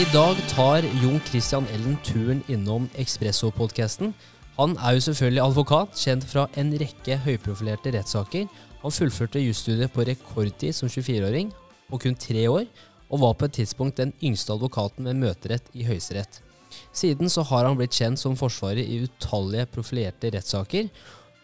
I 0.00 0.04
dag 0.14 0.38
tar 0.48 0.86
Jon 1.02 1.18
Christian 1.28 1.66
Ellen 1.74 1.98
turen 2.00 2.38
innom 2.48 2.86
Ekspresso-podkasten. 2.96 4.14
Han 4.56 4.72
er 4.80 4.94
jo 4.96 5.02
selvfølgelig 5.04 5.42
advokat, 5.44 5.98
kjent 6.00 6.24
fra 6.24 6.46
en 6.56 6.70
rekke 6.80 7.18
høyprofilerte 7.20 7.92
rettssaker. 7.92 8.46
Han 8.80 8.94
fullførte 8.96 9.42
jusstudiet 9.44 9.92
på 9.92 10.06
rekordtid 10.08 10.72
som 10.78 10.88
24-åring, 10.88 11.50
på 11.90 12.00
kun 12.00 12.16
tre 12.16 12.46
år, 12.48 12.64
og 13.10 13.20
var 13.26 13.36
på 13.36 13.50
et 13.50 13.58
tidspunkt 13.58 14.00
den 14.00 14.14
yngste 14.24 14.56
advokaten 14.56 15.04
med 15.04 15.20
møterett 15.20 15.68
i 15.76 15.84
Høyesterett. 15.84 16.40
Siden 16.96 17.28
så 17.28 17.44
har 17.50 17.68
han 17.68 17.76
blitt 17.76 17.98
kjent 18.00 18.22
som 18.22 18.38
forsvarer 18.40 18.80
i 18.80 19.02
utallige 19.04 19.68
profilerte 19.74 20.32
rettssaker. 20.32 20.88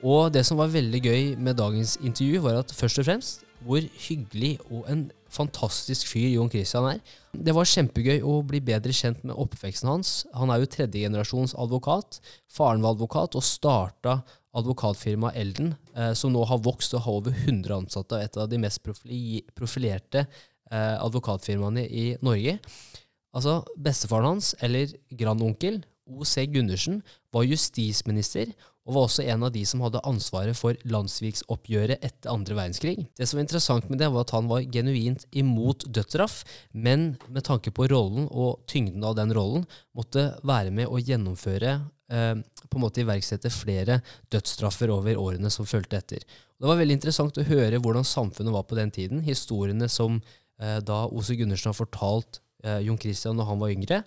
Og 0.01 0.33
det 0.33 0.47
som 0.49 0.57
var 0.57 0.73
veldig 0.73 1.03
gøy 1.05 1.35
med 1.37 1.61
dagens 1.61 1.99
intervju, 2.01 2.41
var 2.49 2.63
at 2.63 2.73
først 2.73 3.05
og 3.05 3.11
fremst 3.11 3.45
hvor 3.67 3.85
hyggelig 4.09 4.57
og 4.71 4.89
en 4.89 5.11
fantastisk 5.33 6.09
fyr 6.09 6.29
Jon 6.35 6.51
Christian 6.51 6.89
er. 6.95 7.05
Det 7.45 7.53
var 7.57 7.69
kjempegøy 7.69 8.23
å 8.25 8.41
bli 8.47 8.61
bedre 8.65 8.95
kjent 8.97 9.23
med 9.27 9.37
oppveksten 9.37 9.91
hans. 9.91 10.11
Han 10.37 10.51
er 10.53 10.63
jo 10.63 10.71
tredjegenerasjons 10.73 11.57
advokat. 11.61 12.21
Faren 12.53 12.85
var 12.85 12.97
advokat 12.97 13.37
og 13.39 13.45
starta 13.45 14.21
advokatfirmaet 14.57 15.37
Elden, 15.37 15.75
eh, 15.97 16.13
som 16.17 16.33
nå 16.33 16.45
har 16.49 16.63
vokst 16.65 16.95
og 16.97 17.05
har 17.05 17.19
over 17.21 17.35
100 17.45 17.75
ansatte, 17.77 18.17
og 18.17 18.25
et 18.25 18.39
av 18.41 18.49
de 18.49 18.61
mest 18.63 18.81
profilerte 18.85 20.25
eh, 20.25 20.97
advokatfirmaene 20.97 21.85
i 21.85 22.07
Norge. 22.25 22.57
Altså, 23.37 23.61
Bestefaren 23.77 24.31
hans, 24.33 24.55
eller 24.65 24.95
grandonkel, 25.13 25.83
O.C. 26.07 26.47
Gundersen, 26.49 27.03
var 27.35 27.45
justisminister 27.45 28.55
og 28.87 28.95
var 28.95 29.09
også 29.09 29.25
en 29.27 29.43
av 29.43 29.51
de 29.55 29.65
som 29.67 29.83
hadde 29.83 30.03
ansvaret 30.07 30.57
for 30.57 30.79
landssviksoppgjøret 30.87 32.05
etter 32.07 32.31
andre 32.31 32.55
verdenskrig. 32.55 32.95
Det 33.19 33.27
som 33.27 33.41
var 33.41 33.47
interessant 33.47 33.89
med 33.91 33.99
det, 33.99 34.11
var 34.15 34.23
at 34.23 34.35
han 34.37 34.47
var 34.51 34.63
genuint 34.73 35.27
imot 35.35 35.89
dødsstraff, 35.91 36.39
men 36.71 37.09
med 37.27 37.47
tanke 37.49 37.75
på 37.75 37.89
rollen 37.91 38.29
og 38.31 38.63
tyngden 38.71 39.05
av 39.07 39.17
den 39.19 39.35
rollen, 39.35 39.67
måtte 39.97 40.29
være 40.47 40.71
med 40.75 40.87
å 40.87 41.01
gjennomføre 41.03 41.73
eh, 42.13 42.35
på 42.71 42.79
en 42.79 42.85
måte 42.85 43.03
iverksette 43.03 43.51
flere 43.51 43.99
dødsstraffer 44.33 44.93
over 44.95 45.19
årene 45.19 45.51
som 45.51 45.67
fulgte 45.67 45.99
etter. 45.99 46.23
Det 46.57 46.71
var 46.71 46.79
veldig 46.79 47.01
interessant 47.01 47.43
å 47.43 47.47
høre 47.49 47.83
hvordan 47.83 48.07
samfunnet 48.07 48.55
var 48.55 48.69
på 48.71 48.79
den 48.79 48.95
tiden. 48.95 49.25
Historiene 49.27 49.91
som 49.91 50.21
eh, 50.63 50.79
da 50.79 51.05
Ose 51.11 51.35
Gundersen 51.35 51.73
har 51.73 51.81
fortalt 51.81 52.39
eh, 52.63 52.85
Jon 52.87 53.03
Christian 53.03 53.35
når 53.37 53.51
han 53.51 53.61
var 53.65 53.75
yngre. 53.75 54.01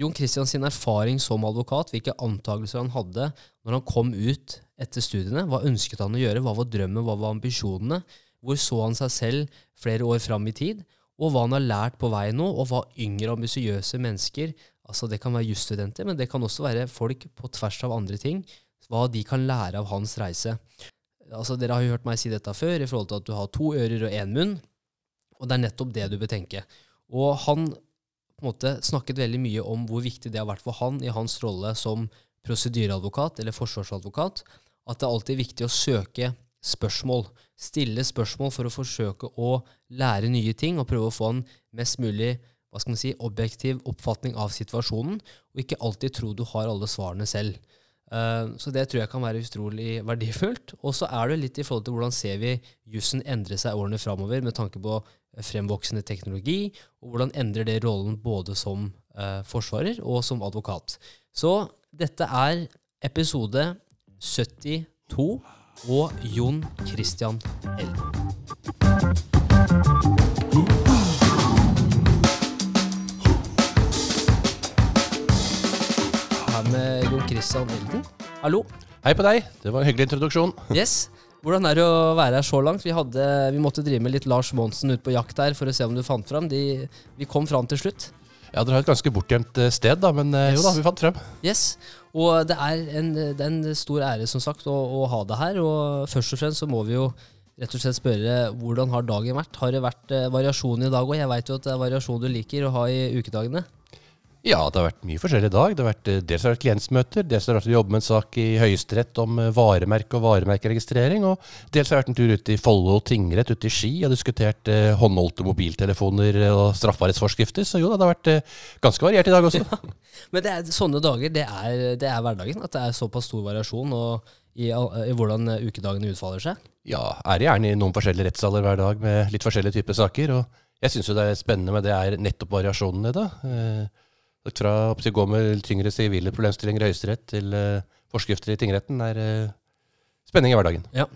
Jon 0.00 0.14
Christian 0.14 0.46
sin 0.46 0.66
erfaring 0.66 1.18
som 1.22 1.44
advokat, 1.46 1.90
hvilke 1.90 2.14
antakelser 2.22 2.78
han 2.82 2.92
hadde 2.94 3.30
når 3.64 3.76
han 3.76 3.86
kom 3.88 4.12
ut 4.14 4.56
etter 4.80 5.04
studiene. 5.04 5.44
Hva 5.50 5.62
ønsket 5.68 6.00
han 6.02 6.16
å 6.16 6.20
gjøre? 6.20 6.42
Hva 6.44 6.56
var 6.56 6.68
drømmen? 6.72 7.04
Hva 7.04 7.16
var 7.20 7.34
ambisjonene? 7.36 8.00
Hvor 8.40 8.56
så 8.60 8.80
han 8.84 8.96
seg 8.96 9.12
selv 9.12 9.60
flere 9.78 10.06
år 10.08 10.22
fram 10.24 10.48
i 10.48 10.56
tid? 10.56 10.82
Og 11.20 11.34
hva 11.34 11.44
han 11.44 11.56
har 11.58 11.66
lært 11.66 11.98
på 12.00 12.08
vei 12.12 12.30
nå, 12.32 12.46
og 12.48 12.70
hva 12.70 12.84
yngre, 12.96 13.34
ambisiøse 13.34 14.00
mennesker 14.00 14.54
altså 14.90 15.06
Det 15.06 15.20
kan 15.22 15.30
være 15.36 15.46
jusstudenter, 15.46 16.02
men 16.02 16.16
det 16.18 16.26
kan 16.26 16.42
også 16.42 16.64
være 16.64 16.88
folk 16.90 17.28
på 17.38 17.50
tvers 17.54 17.76
av 17.86 17.92
andre 17.94 18.16
ting. 18.18 18.40
Hva 18.90 19.04
de 19.06 19.20
kan 19.22 19.44
lære 19.46 19.78
av 19.78 19.86
hans 19.86 20.16
reise. 20.18 20.56
Altså 21.30 21.54
Dere 21.54 21.76
har 21.76 21.84
jo 21.84 21.92
hørt 21.92 22.08
meg 22.08 22.18
si 22.18 22.32
dette 22.32 22.54
før, 22.58 22.82
i 22.82 22.88
forhold 22.90 23.06
til 23.12 23.20
at 23.20 23.28
du 23.28 23.30
har 23.36 23.52
to 23.54 23.70
ører 23.78 24.08
og 24.08 24.16
én 24.18 24.34
munn. 24.34 24.56
Og 25.38 25.46
det 25.46 25.56
er 25.56 25.62
nettopp 25.62 25.92
det 25.94 26.08
du 26.10 26.16
bør 26.18 26.32
tenke. 26.32 26.64
Og 27.14 27.38
han 27.44 27.68
på 27.70 28.42
en 28.42 28.48
måte 28.48 28.72
snakket 28.82 29.20
veldig 29.20 29.38
mye 29.44 29.62
om 29.62 29.86
hvor 29.86 30.02
viktig 30.02 30.32
det 30.32 30.40
har 30.40 30.48
vært 30.48 30.64
for 30.64 30.74
han 30.80 30.98
i 31.04 31.12
hans 31.12 31.38
rolle 31.44 31.74
som 31.78 32.08
prosedyreadvokat 32.46 33.40
eller 33.42 33.56
forsvarsadvokat, 33.56 34.44
at 34.90 35.00
det 35.00 35.08
alltid 35.08 35.34
er 35.34 35.42
viktig 35.42 35.66
å 35.66 35.72
søke 35.72 36.32
spørsmål. 36.64 37.26
Stille 37.60 38.04
spørsmål 38.06 38.52
for 38.54 38.68
å 38.68 38.72
forsøke 38.72 39.32
å 39.40 39.58
lære 40.00 40.30
nye 40.32 40.54
ting 40.56 40.80
og 40.80 40.88
prøve 40.90 41.10
å 41.10 41.14
få 41.14 41.34
en 41.34 41.44
mest 41.76 42.00
mulig 42.02 42.36
hva 42.70 42.78
skal 42.78 42.94
man 42.94 43.00
si, 43.00 43.10
objektiv 43.18 43.80
oppfatning 43.90 44.36
av 44.38 44.52
situasjonen, 44.54 45.18
og 45.18 45.62
ikke 45.62 45.80
alltid 45.82 46.14
tro 46.14 46.30
du 46.38 46.44
har 46.52 46.70
alle 46.70 46.86
svarene 46.90 47.26
selv. 47.26 47.58
Uh, 48.10 48.58
så 48.58 48.72
det 48.74 48.88
tror 48.90 49.04
jeg 49.04 49.10
kan 49.10 49.22
være 49.22 49.42
utrolig 49.42 49.90
verdifullt. 50.06 50.74
Og 50.82 50.94
så 50.98 51.08
er 51.14 51.30
det 51.30 51.40
litt 51.44 51.58
i 51.58 51.66
forhold 51.66 51.86
til 51.86 51.96
hvordan 51.96 52.14
ser 52.14 52.38
vi 52.42 52.56
jussen 52.90 53.22
endre 53.26 53.58
seg 53.58 53.78
årene 53.78 54.00
framover 54.02 54.42
med 54.46 54.56
tanke 54.58 54.82
på 54.82 55.00
fremvoksende 55.46 56.02
teknologi, 56.06 56.72
og 57.02 57.12
hvordan 57.12 57.34
endrer 57.38 57.66
det 57.68 57.80
rollen 57.84 58.16
både 58.22 58.56
som 58.58 58.88
uh, 59.18 59.42
forsvarer 59.46 60.00
og 60.02 60.24
som 60.26 60.42
advokat. 60.46 60.98
Så 61.30 61.52
dette 61.90 62.22
er 62.22 62.66
episode 63.02 63.62
72 64.22 64.84
og 65.90 66.12
Jon 66.22 66.60
Christian 66.86 67.40
Elden. 67.80 68.30
Her 76.46 76.70
med 76.70 77.10
Jon 77.10 77.26
Christian 77.26 77.66
Elden. 77.66 78.04
Hallo. 78.44 78.62
Hei 79.02 79.16
på 79.16 79.24
deg. 79.26 79.42
Det 79.62 79.72
var 79.72 79.82
en 79.82 79.90
hyggelig 79.90 80.06
introduksjon. 80.10 80.54
Yes. 80.70 81.10
Hvordan 81.42 81.66
er 81.66 81.80
det 81.80 81.84
å 81.88 82.14
være 82.14 82.38
her 82.38 82.44
så 82.46 82.60
langt? 82.62 82.84
Vi, 82.84 82.94
hadde, 82.94 83.26
vi 83.50 83.62
måtte 83.64 83.82
drive 83.82 84.04
med 84.04 84.14
litt 84.14 84.30
Lars 84.30 84.52
Monsen 84.54 84.92
ut 84.94 85.02
på 85.02 85.16
jakt 85.16 85.40
her 85.40 85.56
for 85.58 85.66
å 85.66 85.74
se 85.74 85.88
om 85.88 85.96
du 85.96 86.04
fant 86.06 86.28
fram. 86.28 86.46
De, 86.52 86.86
vi 87.18 87.26
kom 87.26 87.48
fram 87.50 87.66
til 87.66 87.80
slutt. 87.82 88.12
Ja, 88.50 88.64
Dere 88.66 88.78
har 88.80 88.82
et 88.84 88.88
ganske 88.90 89.12
bortgjemt 89.14 89.58
eh, 89.62 89.70
sted, 89.74 90.00
da, 90.02 90.10
men 90.16 90.32
eh, 90.34 90.50
Yes. 90.50 90.58
jo 90.58 90.64
da, 90.66 90.72
vi 90.76 90.82
fant 90.86 91.02
frem. 91.04 91.18
Yes. 91.46 91.64
Og 92.10 92.46
det 92.50 92.56
er 92.58 92.80
en, 92.98 93.12
det 93.14 93.38
er 93.38 93.46
en 93.46 93.74
stor 93.78 94.02
ære, 94.02 94.26
som 94.30 94.42
sagt, 94.42 94.64
å, 94.66 94.74
å 94.74 95.04
ha 95.12 95.20
det 95.30 95.38
her. 95.38 95.60
Og 95.62 96.08
først 96.10 96.34
og 96.34 96.40
fremst 96.42 96.62
så 96.64 96.66
må 96.70 96.82
vi 96.88 96.96
jo 96.96 97.10
rett 97.60 97.74
og 97.76 97.82
slett 97.82 97.98
spørre 97.98 98.38
hvordan 98.56 98.90
har 98.94 99.04
dagen 99.06 99.36
vært? 99.38 99.58
Har 99.62 99.70
det 99.74 99.82
vært 99.84 100.14
eh, 100.16 100.26
variasjon 100.32 100.82
i 100.86 100.90
dag 100.90 101.06
òg? 101.06 101.14
Jeg 101.20 101.30
veit 101.30 101.52
jo 101.52 101.58
at 101.60 101.68
det 101.68 101.74
er 101.76 101.82
variasjon 101.84 102.22
du 102.24 102.28
liker 102.32 102.66
å 102.66 102.72
ha 102.78 102.86
i 102.90 103.00
ukedagene. 103.20 103.62
Ja, 104.40 104.62
det 104.72 104.80
har 104.80 104.86
vært 104.86 105.02
mye 105.04 105.20
forskjellig 105.20 105.50
i 105.50 105.52
dag. 105.52 105.74
Det 105.76 105.84
har 105.84 105.90
vært, 105.90 106.08
eh, 106.08 106.20
dels 106.24 106.42
har 106.42 106.50
det 106.50 106.56
vært 106.56 106.64
klientsmøter, 106.64 107.26
dels 107.28 107.44
har 107.46 107.52
det 107.52 107.60
vært 107.60 107.68
å 107.68 107.74
jobbe 107.74 107.92
med 107.92 108.00
en 108.00 108.06
sak 108.06 108.38
i 108.40 108.46
Høyesterett 108.56 109.18
om 109.20 109.38
eh, 109.38 109.50
varemerke 109.52 110.16
og 110.16 110.24
varemerkeregistrering, 110.24 111.26
og 111.28 111.42
dels 111.76 111.90
har 111.90 111.98
det 111.98 112.00
vært 112.00 112.12
en 112.14 112.16
tur 112.16 112.32
ut 112.32 112.48
i 112.48 112.56
Follo 112.56 112.96
tingrett 113.04 113.52
ute 113.52 113.68
i 113.68 113.74
Ski 113.74 113.92
og 114.08 114.14
diskutert 114.14 114.72
eh, 114.72 114.96
håndholdte 114.96 115.44
mobiltelefoner 115.44 116.40
og 116.54 116.72
strafferettsforskrifter. 116.78 117.68
Så 117.68 117.82
jo 117.82 117.92
da, 117.92 118.00
det 118.00 118.08
har 118.08 118.14
vært 118.14 118.32
eh, 118.32 118.58
ganske 118.80 119.04
variert 119.04 119.28
i 119.28 119.36
dag 119.36 119.44
også. 119.44 119.62
Men 120.32 120.48
det 120.48 120.56
er, 120.56 120.72
sånne 120.72 121.04
dager, 121.04 121.36
det 121.36 121.44
er, 121.44 121.86
det 122.00 122.08
er 122.08 122.24
hverdagen. 122.24 122.64
At 122.64 122.72
det 122.72 122.88
er 122.88 122.96
såpass 122.96 123.28
stor 123.28 123.44
variasjon 123.44 123.92
og 123.92 124.36
i, 124.56 124.72
i 124.72 125.14
hvordan 125.20 125.52
eh, 125.52 125.68
ukedagene 125.68 126.14
utfaller 126.14 126.48
seg. 126.48 126.68
Ja, 126.88 127.04
er 127.28 127.44
gjerne 127.44 127.74
i 127.74 127.76
noen 127.76 127.92
forskjellige 127.92 128.32
rettssaler 128.32 128.64
hver 128.64 128.80
dag 128.80 129.04
med 129.04 129.34
litt 129.34 129.44
forskjellige 129.44 129.82
typer 129.82 130.00
saker. 130.00 130.38
Og 130.40 130.62
jeg 130.80 130.96
syns 130.96 131.12
jo 131.12 131.16
det 131.18 131.28
er 131.28 131.36
spennende 131.36 131.76
med 131.76 131.84
det 131.84 131.92
er 131.92 132.16
nettopp 132.16 132.56
variasjonene 132.56 133.12
da. 133.12 133.26
Fra 134.48 134.74
å 134.92 135.12
gå 135.12 135.24
med 135.28 135.62
tyngre 135.66 135.92
sivile 135.92 136.32
problemstillinger 136.32 136.84
i 136.84 136.90
Høyesterett 136.90 137.26
til 137.34 137.52
eh, 137.56 137.82
forskrifter 138.10 138.54
i 138.54 138.60
tingretten 138.60 139.02
er 139.04 139.20
eh, 139.20 139.50
spenning 140.28 140.54
i 140.54 140.56
hverdagen. 140.56 140.86
Ja. 140.96 141.06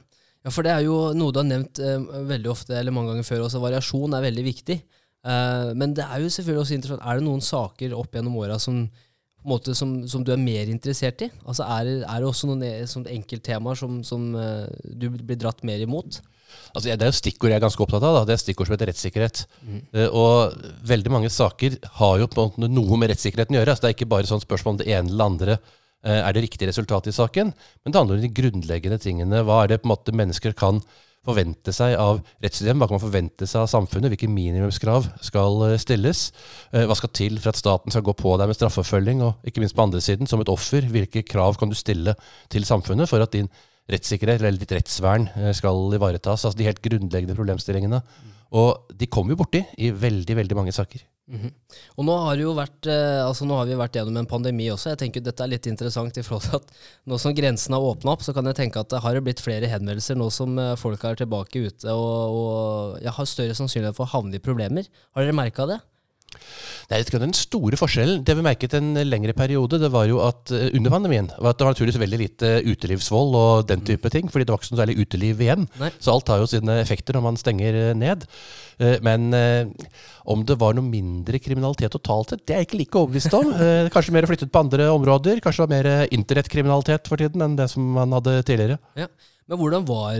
ja, 0.45 0.53
for 0.53 0.67
det 0.67 0.75
er 0.75 0.85
jo 0.85 1.15
noe 1.17 1.33
du 1.33 1.41
har 1.41 1.49
nevnt 1.49 1.81
eh, 1.81 1.97
veldig 2.29 2.53
ofte, 2.53 2.77
eller 2.77 2.95
mange 2.95 3.15
ganger 3.15 3.29
før 3.29 3.47
også. 3.47 3.63
Variasjon 3.65 4.17
er 4.19 4.29
veldig 4.29 4.47
viktig. 4.51 4.83
Men 5.25 5.95
det 5.97 6.05
er 6.05 6.21
jo 6.21 6.29
selvfølgelig 6.29 6.61
også 6.61 6.75
interessant. 6.77 7.05
Er 7.09 7.17
det 7.17 7.25
noen 7.25 7.41
saker 7.41 7.95
opp 7.97 8.13
gjennom 8.13 8.35
åra 8.43 8.59
som, 8.61 8.83
måte, 9.49 9.73
som, 9.73 9.95
som 10.05 10.21
du 10.21 10.35
er 10.35 10.43
mer 10.43 10.69
interessert 10.69 11.25
i? 11.25 11.31
Altså 11.49 11.65
Er 11.65 11.89
er 12.03 12.19
det 12.21 12.29
også 12.29 12.51
noen 12.51 12.61
e- 12.69 13.15
enkelttemaer 13.15 13.81
som, 13.81 14.03
som 14.05 14.27
du 14.85 15.07
blir 15.15 15.39
dratt 15.41 15.65
mer 15.65 15.81
imot? 15.81 16.21
Altså, 16.75 16.89
det 16.91 17.07
er 17.07 17.13
jo 17.13 17.17
stikkord 17.17 17.53
jeg 17.53 17.61
er 17.61 17.65
ganske 17.65 17.85
opptatt 17.85 18.03
av. 18.03 18.19
Da. 18.19 18.25
Det 18.29 18.35
er 18.35 18.43
stikkord 18.43 18.69
som 18.69 18.75
heter 18.75 18.91
rettssikkerhet. 18.91 19.45
Eh, 19.95 20.11
og 20.11 20.59
veldig 20.89 21.15
mange 21.15 21.31
saker 21.33 21.79
har 22.01 22.19
jo 22.21 22.29
på 22.31 22.43
en 22.43 22.53
måte 22.53 22.73
noe 22.73 23.01
med 23.01 23.13
rettssikkerheten 23.13 23.57
å 23.57 23.61
gjøre. 23.61 23.75
Altså, 23.75 23.87
det 23.87 23.91
er 23.93 23.97
ikke 23.99 24.13
bare 24.17 24.31
sånn 24.31 24.45
spørsmål 24.45 24.77
om 24.77 24.83
det 24.83 24.91
ene 24.91 25.13
eller 25.13 25.31
andre 25.31 25.57
eh, 25.57 26.21
er 26.21 26.35
det 26.35 26.45
riktige 26.49 26.71
resultatet 26.71 27.13
i 27.13 27.17
saken, 27.17 27.55
men 27.55 27.95
det 27.95 28.01
handler 28.01 28.21
om 28.21 28.25
de 28.25 28.37
grunnleggende 28.41 29.01
tingene. 29.03 29.43
Hva 29.47 29.63
er 29.63 29.75
det 29.75 29.83
på 29.83 29.89
en 29.89 29.95
måte 29.95 30.17
mennesker 30.17 30.57
kan 30.59 30.83
forvente 31.25 31.73
seg 31.73 31.95
av 31.97 32.19
rettssystemet? 32.45 32.83
Hva 32.83 32.89
kan 32.91 32.99
man 32.99 33.05
forvente 33.07 33.47
seg 33.49 33.63
av 33.63 33.71
samfunnet? 33.73 34.11
Hvilke 34.13 34.29
minimumskrav 34.29 35.07
skal 35.25 35.69
eh, 35.69 35.77
stilles? 35.83 36.25
Hva 36.75 36.99
skal 36.99 37.15
til 37.15 37.39
for 37.39 37.55
at 37.55 37.61
staten 37.61 37.95
skal 37.95 38.05
gå 38.05 38.17
på 38.19 38.35
deg 38.41 38.51
med 38.51 38.59
straffeforfølging? 38.59 39.23
Og 39.25 39.47
ikke 39.47 39.63
minst 39.63 39.79
på 39.79 39.87
andre 39.87 40.03
siden, 40.05 40.29
som 40.31 40.43
et 40.43 40.53
offer, 40.53 40.91
hvilke 40.91 41.23
krav 41.23 41.61
kan 41.61 41.71
du 41.71 41.79
stille 41.79 42.19
til 42.53 42.67
samfunnet 42.67 43.09
for 43.11 43.23
at 43.23 43.37
din 43.37 43.53
rettssikkerhet 43.91 44.41
eller 44.43 44.61
ditt 44.61 44.77
rettsvern 44.77 45.29
eh, 45.37 45.51
skal 45.57 45.97
ivaretas? 45.97 46.45
Altså 46.45 46.57
de 46.59 46.69
helt 46.69 46.83
grunnleggende 46.85 47.37
problemstillingene. 47.37 48.01
Og 48.55 48.95
de 48.95 49.11
kommer 49.11 49.35
jo 49.35 49.43
borti 49.43 49.65
i 49.83 49.91
veldig, 49.91 50.39
veldig 50.43 50.57
mange 50.57 50.75
saker. 50.75 51.03
Mhm. 51.25 51.53
Og 51.97 52.05
nå 52.05 52.15
har, 52.21 52.41
vært, 52.59 52.87
eh, 52.87 53.23
altså 53.25 53.47
nå 53.49 53.57
har 53.57 53.65
vi 53.65 53.79
vært 53.81 53.97
gjennom 53.97 54.19
en 54.21 54.29
pandemi 54.29 54.67
også. 54.69 54.93
Jeg 54.93 55.01
tenker 55.01 55.25
Dette 55.25 55.41
er 55.41 55.55
litt 55.55 55.67
interessant 55.67 56.19
i 56.21 56.25
forhold 56.25 56.45
til 56.45 56.59
at 56.61 56.75
nå 57.09 57.19
som 57.19 57.33
grensen 57.35 57.73
har 57.73 57.81
åpna 57.81 58.13
opp, 58.13 58.23
så 58.27 58.35
kan 58.37 58.45
jeg 58.51 58.59
tenke 58.59 58.83
at 58.83 58.93
det 58.93 59.01
har 59.01 59.21
blitt 59.25 59.41
flere 59.41 59.71
henvendelser 59.73 60.21
nå 60.21 60.29
som 60.31 60.59
eh, 60.61 60.75
folk 60.77 61.03
er 61.05 61.17
tilbake 61.17 61.65
ute 61.65 61.89
og, 61.97 62.37
og 62.37 63.01
jeg 63.01 63.17
har 63.17 63.31
større 63.31 63.57
sannsynlighet 63.57 63.97
for 63.97 64.05
å 64.05 64.15
havne 64.19 64.37
i 64.37 64.45
problemer. 64.45 64.85
Har 65.17 65.25
dere 65.25 65.41
merka 65.41 65.67
det? 65.71 65.81
Nei, 66.91 66.99
jeg 66.99 67.09
ikke 67.09 67.21
Den 67.23 67.35
store 67.37 67.79
forskjellen 67.81 68.25
det 68.27 68.35
vi 68.37 68.45
merket 68.45 68.75
en 68.77 68.93
lengre 69.09 69.35
periode, 69.37 69.79
det 69.81 69.91
var 69.93 70.09
jo 70.09 70.21
at 70.25 70.53
uh, 70.53 70.67
under 70.77 70.93
pandemien 70.93 71.31
var 71.39 71.55
at 71.55 71.61
det 71.61 71.67
var 71.67 71.75
naturligvis 71.75 72.01
veldig 72.03 72.21
lite 72.21 72.51
utelivsvold 72.69 73.39
og 73.41 73.69
den 73.71 73.85
type 73.89 74.11
ting. 74.13 74.29
fordi 74.29 74.45
det 74.45 74.55
var 74.55 74.61
ikke 74.61 74.71
så 74.71 74.81
særlig 74.83 74.99
uteliv 75.01 75.41
igjen. 75.41 75.67
Nei. 75.81 75.91
Så 75.99 76.13
alt 76.13 76.29
har 76.29 76.43
jo 76.43 76.51
sine 76.51 76.79
effekter 76.83 77.17
når 77.17 77.27
man 77.31 77.41
stenger 77.41 77.81
uh, 77.81 77.91
ned. 77.97 78.29
Uh, 78.81 78.97
men 79.07 79.31
om 80.29 80.41
det 80.47 80.57
var 80.61 80.75
noe 80.75 80.87
mindre 80.87 81.39
kriminalitet 81.39 81.93
totalt 81.95 82.33
sett, 82.33 82.43
det 82.45 82.55
er 82.55 82.63
jeg 82.63 82.69
ikke 82.69 82.81
like 82.81 82.99
overbevist 83.01 83.37
om. 83.37 83.53
kanskje 83.95 84.15
mer 84.17 84.27
flyttet 84.29 84.53
på 84.53 84.63
andre 84.65 84.89
områder. 84.93 85.41
Kanskje 85.45 85.65
det 85.65 85.67
var 85.69 85.75
mer 85.75 86.13
internettkriminalitet 86.15 87.09
for 87.11 87.21
tiden 87.21 87.45
enn 87.45 87.57
det 87.59 87.69
som 87.73 87.87
man 87.97 88.13
hadde 88.17 88.41
tidligere. 88.43 88.81
Ja. 88.99 89.09
Men 89.45 89.61
hvordan 89.61 89.85
var, 89.85 90.17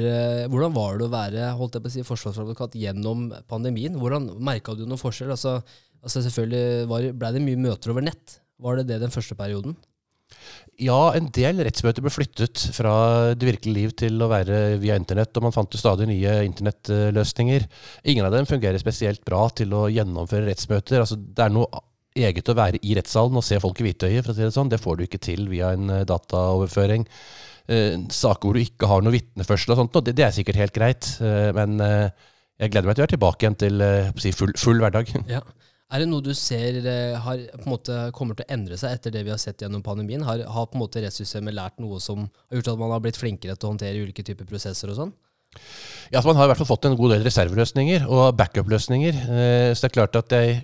hvordan 0.53 0.75
var, 0.75 0.99
det 1.01 1.07
å 1.07 1.13
være 1.13 1.53
holdt 1.57 1.79
jeg 1.79 1.85
på 1.85 1.89
å 1.89 1.95
si, 1.95 2.03
forsvarsadvokat 2.05 2.77
gjennom 2.77 3.31
pandemien? 3.49 3.97
Hvordan 3.97 4.29
Merka 4.45 4.77
du 4.77 4.85
noen 4.85 5.01
forskjell? 5.01 5.33
Altså, 5.33 5.63
Altså 6.05 6.23
Selvfølgelig 6.25 6.87
var, 6.91 7.09
ble 7.17 7.33
det 7.35 7.43
mye 7.45 7.65
møter 7.67 7.95
over 7.95 8.05
nett. 8.07 8.39
Var 8.63 8.81
det 8.81 8.89
det 8.93 9.01
den 9.03 9.13
første 9.15 9.37
perioden? 9.39 9.75
Ja, 10.83 11.13
en 11.15 11.29
del 11.35 11.61
rettsmøter 11.63 12.03
ble 12.03 12.11
flyttet 12.11 12.59
fra 12.75 12.93
det 13.39 13.47
virkelige 13.47 13.77
liv 13.77 13.93
til 13.99 14.19
å 14.23 14.29
være 14.31 14.81
via 14.83 14.97
internett, 14.99 15.35
og 15.39 15.47
man 15.47 15.55
fant 15.55 15.71
jo 15.71 15.79
stadig 15.79 16.09
nye 16.11 16.41
internettløsninger. 16.49 17.67
Ingen 18.11 18.27
av 18.27 18.35
dem 18.35 18.49
fungerer 18.49 18.83
spesielt 18.83 19.23
bra 19.27 19.45
til 19.55 19.75
å 19.77 19.87
gjennomføre 19.93 20.49
rettsmøter. 20.49 21.05
Altså, 21.05 21.19
det 21.19 21.47
er 21.47 21.55
noe 21.55 21.85
eget 22.15 22.51
å 22.51 22.57
være 22.59 22.81
i 22.83 22.95
rettssalen 22.99 23.39
og 23.39 23.47
se 23.47 23.59
folk 23.63 23.81
i 23.81 23.89
hvitøyet, 23.89 24.23
for 24.25 24.33
å 24.33 24.37
si 24.37 24.45
det 24.47 24.55
sånn. 24.55 24.71
Det 24.73 24.83
får 24.83 24.99
du 24.99 25.07
ikke 25.07 25.23
til 25.23 25.49
via 25.51 25.73
en 25.75 25.91
eh, 25.91 26.07
dataoverføring. 26.09 27.07
Eh, 27.71 27.97
saker 28.13 28.49
hvor 28.49 28.59
du 28.59 28.63
ikke 28.63 28.91
har 28.91 29.05
noe 29.05 29.15
vitneførsel 29.15 29.75
og 29.75 29.83
sånt, 29.83 30.01
det, 30.07 30.17
det, 30.19 30.27
er 30.27 30.35
sikkert 30.37 30.61
helt 30.63 30.77
greit. 30.77 31.11
Eh, 31.23 31.51
men 31.57 31.79
jeg 31.79 32.71
gleder 32.71 32.91
meg 32.91 32.97
til 32.97 33.03
å 33.03 33.07
være 33.07 33.15
tilbake 33.17 33.47
igjen 33.47 33.61
til 33.63 33.87
full, 34.39 34.55
full 34.59 34.83
hverdag. 34.83 35.15
Ja. 35.31 35.43
Er 35.95 36.03
det 36.03 36.09
noe 36.11 36.25
du 36.27 36.33
ser 36.35 36.81
eh, 36.83 37.15
har, 37.23 37.43
på 37.55 37.69
en 37.69 37.71
måte, 37.71 37.97
kommer 38.17 38.35
til 38.35 38.43
å 38.49 38.53
endre 38.57 38.79
seg 38.81 38.97
etter 38.97 39.13
det 39.15 39.21
vi 39.27 39.31
har 39.31 39.39
sett 39.39 39.63
gjennom 39.63 39.85
pandemien? 39.87 40.25
Har, 40.27 40.43
har 40.51 40.67
på 40.67 40.75
en 40.75 40.83
måte 40.83 41.03
rettssystemet 41.05 41.55
lært 41.55 41.79
noe 41.83 42.01
som 42.03 42.25
har 42.27 42.59
gjort 42.59 42.73
at 42.73 42.81
man 42.81 42.95
har 42.97 43.05
blitt 43.05 43.21
flinkere 43.21 43.55
til 43.55 43.69
å 43.69 43.75
håndtere 43.77 44.03
ulike 44.03 44.25
typer 44.27 44.49
prosesser 44.49 44.91
og 44.91 44.99
sånn? 44.99 45.15
Ja, 46.11 46.19
så 46.19 46.27
Man 46.27 46.41
har 46.41 46.49
i 46.49 46.51
hvert 46.51 46.61
fall 46.65 46.73
fått 46.73 46.89
en 46.89 46.97
god 46.99 47.15
del 47.15 47.23
reserveløsninger 47.29 48.09
og 48.11 48.35
backup-løsninger. 48.41 49.21
Eh, 49.23 49.69
så 49.71 49.85
det 49.85 49.91
er 49.93 49.97
klart 50.01 50.19
at 50.19 50.35
jeg 50.35 50.57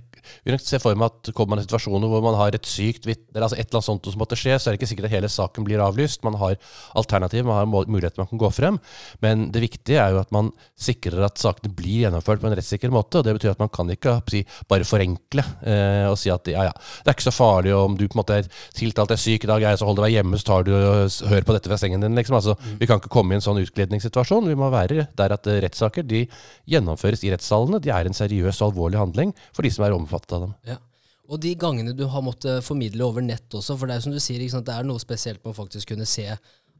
vil 0.44 0.56
nok 0.56 0.64
se 0.64 0.80
for 0.82 0.98
meg 0.98 1.10
at 1.10 1.32
kommer 1.36 1.54
man 1.54 1.62
i 1.62 1.66
situasjoner 1.66 2.10
hvor 2.10 2.24
man 2.24 2.38
har 2.38 2.56
et 2.56 2.68
sykt 2.68 3.08
vitne, 3.08 3.40
altså 3.40 3.58
et 3.58 3.66
eller 3.66 3.80
annet 3.80 3.88
sånt 3.88 4.10
som 4.10 4.20
måtte 4.20 4.38
skje, 4.38 4.56
så 4.58 4.70
er 4.70 4.76
det 4.76 4.80
ikke 4.80 4.90
sikkert 4.92 5.08
at 5.10 5.14
hele 5.16 5.30
saken 5.32 5.66
blir 5.66 5.82
avlyst. 5.84 6.24
Man 6.26 6.38
har 6.40 6.56
alternativ, 6.98 7.44
man 7.48 7.60
har 7.60 7.68
muligheter 7.70 8.22
man 8.22 8.30
kan 8.30 8.40
gå 8.40 8.50
frem. 8.54 8.78
Men 9.24 9.48
det 9.54 9.62
viktige 9.64 10.00
er 10.02 10.14
jo 10.14 10.20
at 10.22 10.32
man 10.34 10.50
sikrer 10.78 11.24
at 11.26 11.40
sakene 11.40 11.72
blir 11.74 12.06
gjennomført 12.06 12.42
på 12.42 12.50
en 12.50 12.56
rettssikker 12.58 12.92
måte. 12.94 13.20
og 13.20 13.26
Det 13.26 13.36
betyr 13.38 13.54
at 13.54 13.62
man 13.62 13.72
kan 13.72 13.90
ikke 13.92 14.18
si, 14.30 14.42
bare 14.70 14.86
forenkle 14.88 15.44
eh, 15.66 16.06
og 16.10 16.18
si 16.20 16.32
at 16.32 16.50
ja, 16.50 16.68
ja, 16.68 16.74
det 16.74 17.12
er 17.12 17.18
ikke 17.18 17.28
så 17.28 17.34
farlig 17.34 17.74
om 17.76 17.96
du 17.98 18.06
på 18.06 18.16
en 18.16 18.22
måte 18.22 18.40
er 18.40 18.50
tiltalt 18.76 19.14
er 19.14 19.20
syk 19.20 19.46
i 19.46 19.50
dag, 19.50 19.64
jeg 19.64 19.80
så 19.80 19.88
hold 19.88 20.00
deg 20.02 20.14
hjemme, 20.14 20.38
så 20.40 20.50
tar 20.50 20.66
du 20.66 20.72
og 20.76 21.30
hører 21.30 21.46
på 21.46 21.56
dette 21.56 21.70
fra 21.72 21.80
sengen 21.80 22.04
din. 22.04 22.16
Liksom. 22.18 22.36
Altså. 22.38 22.56
Vi 22.80 22.88
kan 22.88 23.00
ikke 23.00 23.12
komme 23.12 23.34
i 23.34 23.40
en 23.40 23.44
sånn 23.44 23.60
utglidningssituasjon. 23.62 24.48
Vi 24.50 24.58
må 24.58 24.70
være 24.72 25.06
der 25.18 25.36
at 25.36 25.48
rettssaker 25.64 26.06
de 26.06 26.24
gjennomføres 26.70 27.24
i 27.26 27.32
rettssalene. 27.34 27.80
De 27.82 27.92
er 27.94 28.08
en 28.08 28.16
seriøs 28.16 28.60
og 28.60 28.70
alvorlig 28.70 29.00
handling 29.00 29.34
for 29.56 29.66
de 29.66 29.72
som 29.72 29.86
er 29.86 29.96
omfattet 29.96 30.19
omfattet 30.20 30.36
av 30.36 30.40
dem. 30.40 30.54
Ja. 30.66 30.78
Og 31.30 31.40
de 31.40 31.54
gangene 31.54 31.94
du 31.94 32.06
har 32.10 32.22
måttet 32.22 32.64
formidle 32.64 33.04
over 33.04 33.22
nett 33.22 33.54
også, 33.54 33.76
for 33.78 33.86
det 33.86 33.94
er 33.94 34.00
jo 34.00 34.08
som 34.08 34.14
du 34.14 34.20
sier, 34.20 34.40
det 34.42 34.74
er 34.74 34.84
noe 34.84 34.98
spesielt 34.98 35.44
med 35.44 35.52
å 35.52 35.60
faktisk 35.62 35.92
kunne 35.92 36.06
se 36.06 36.26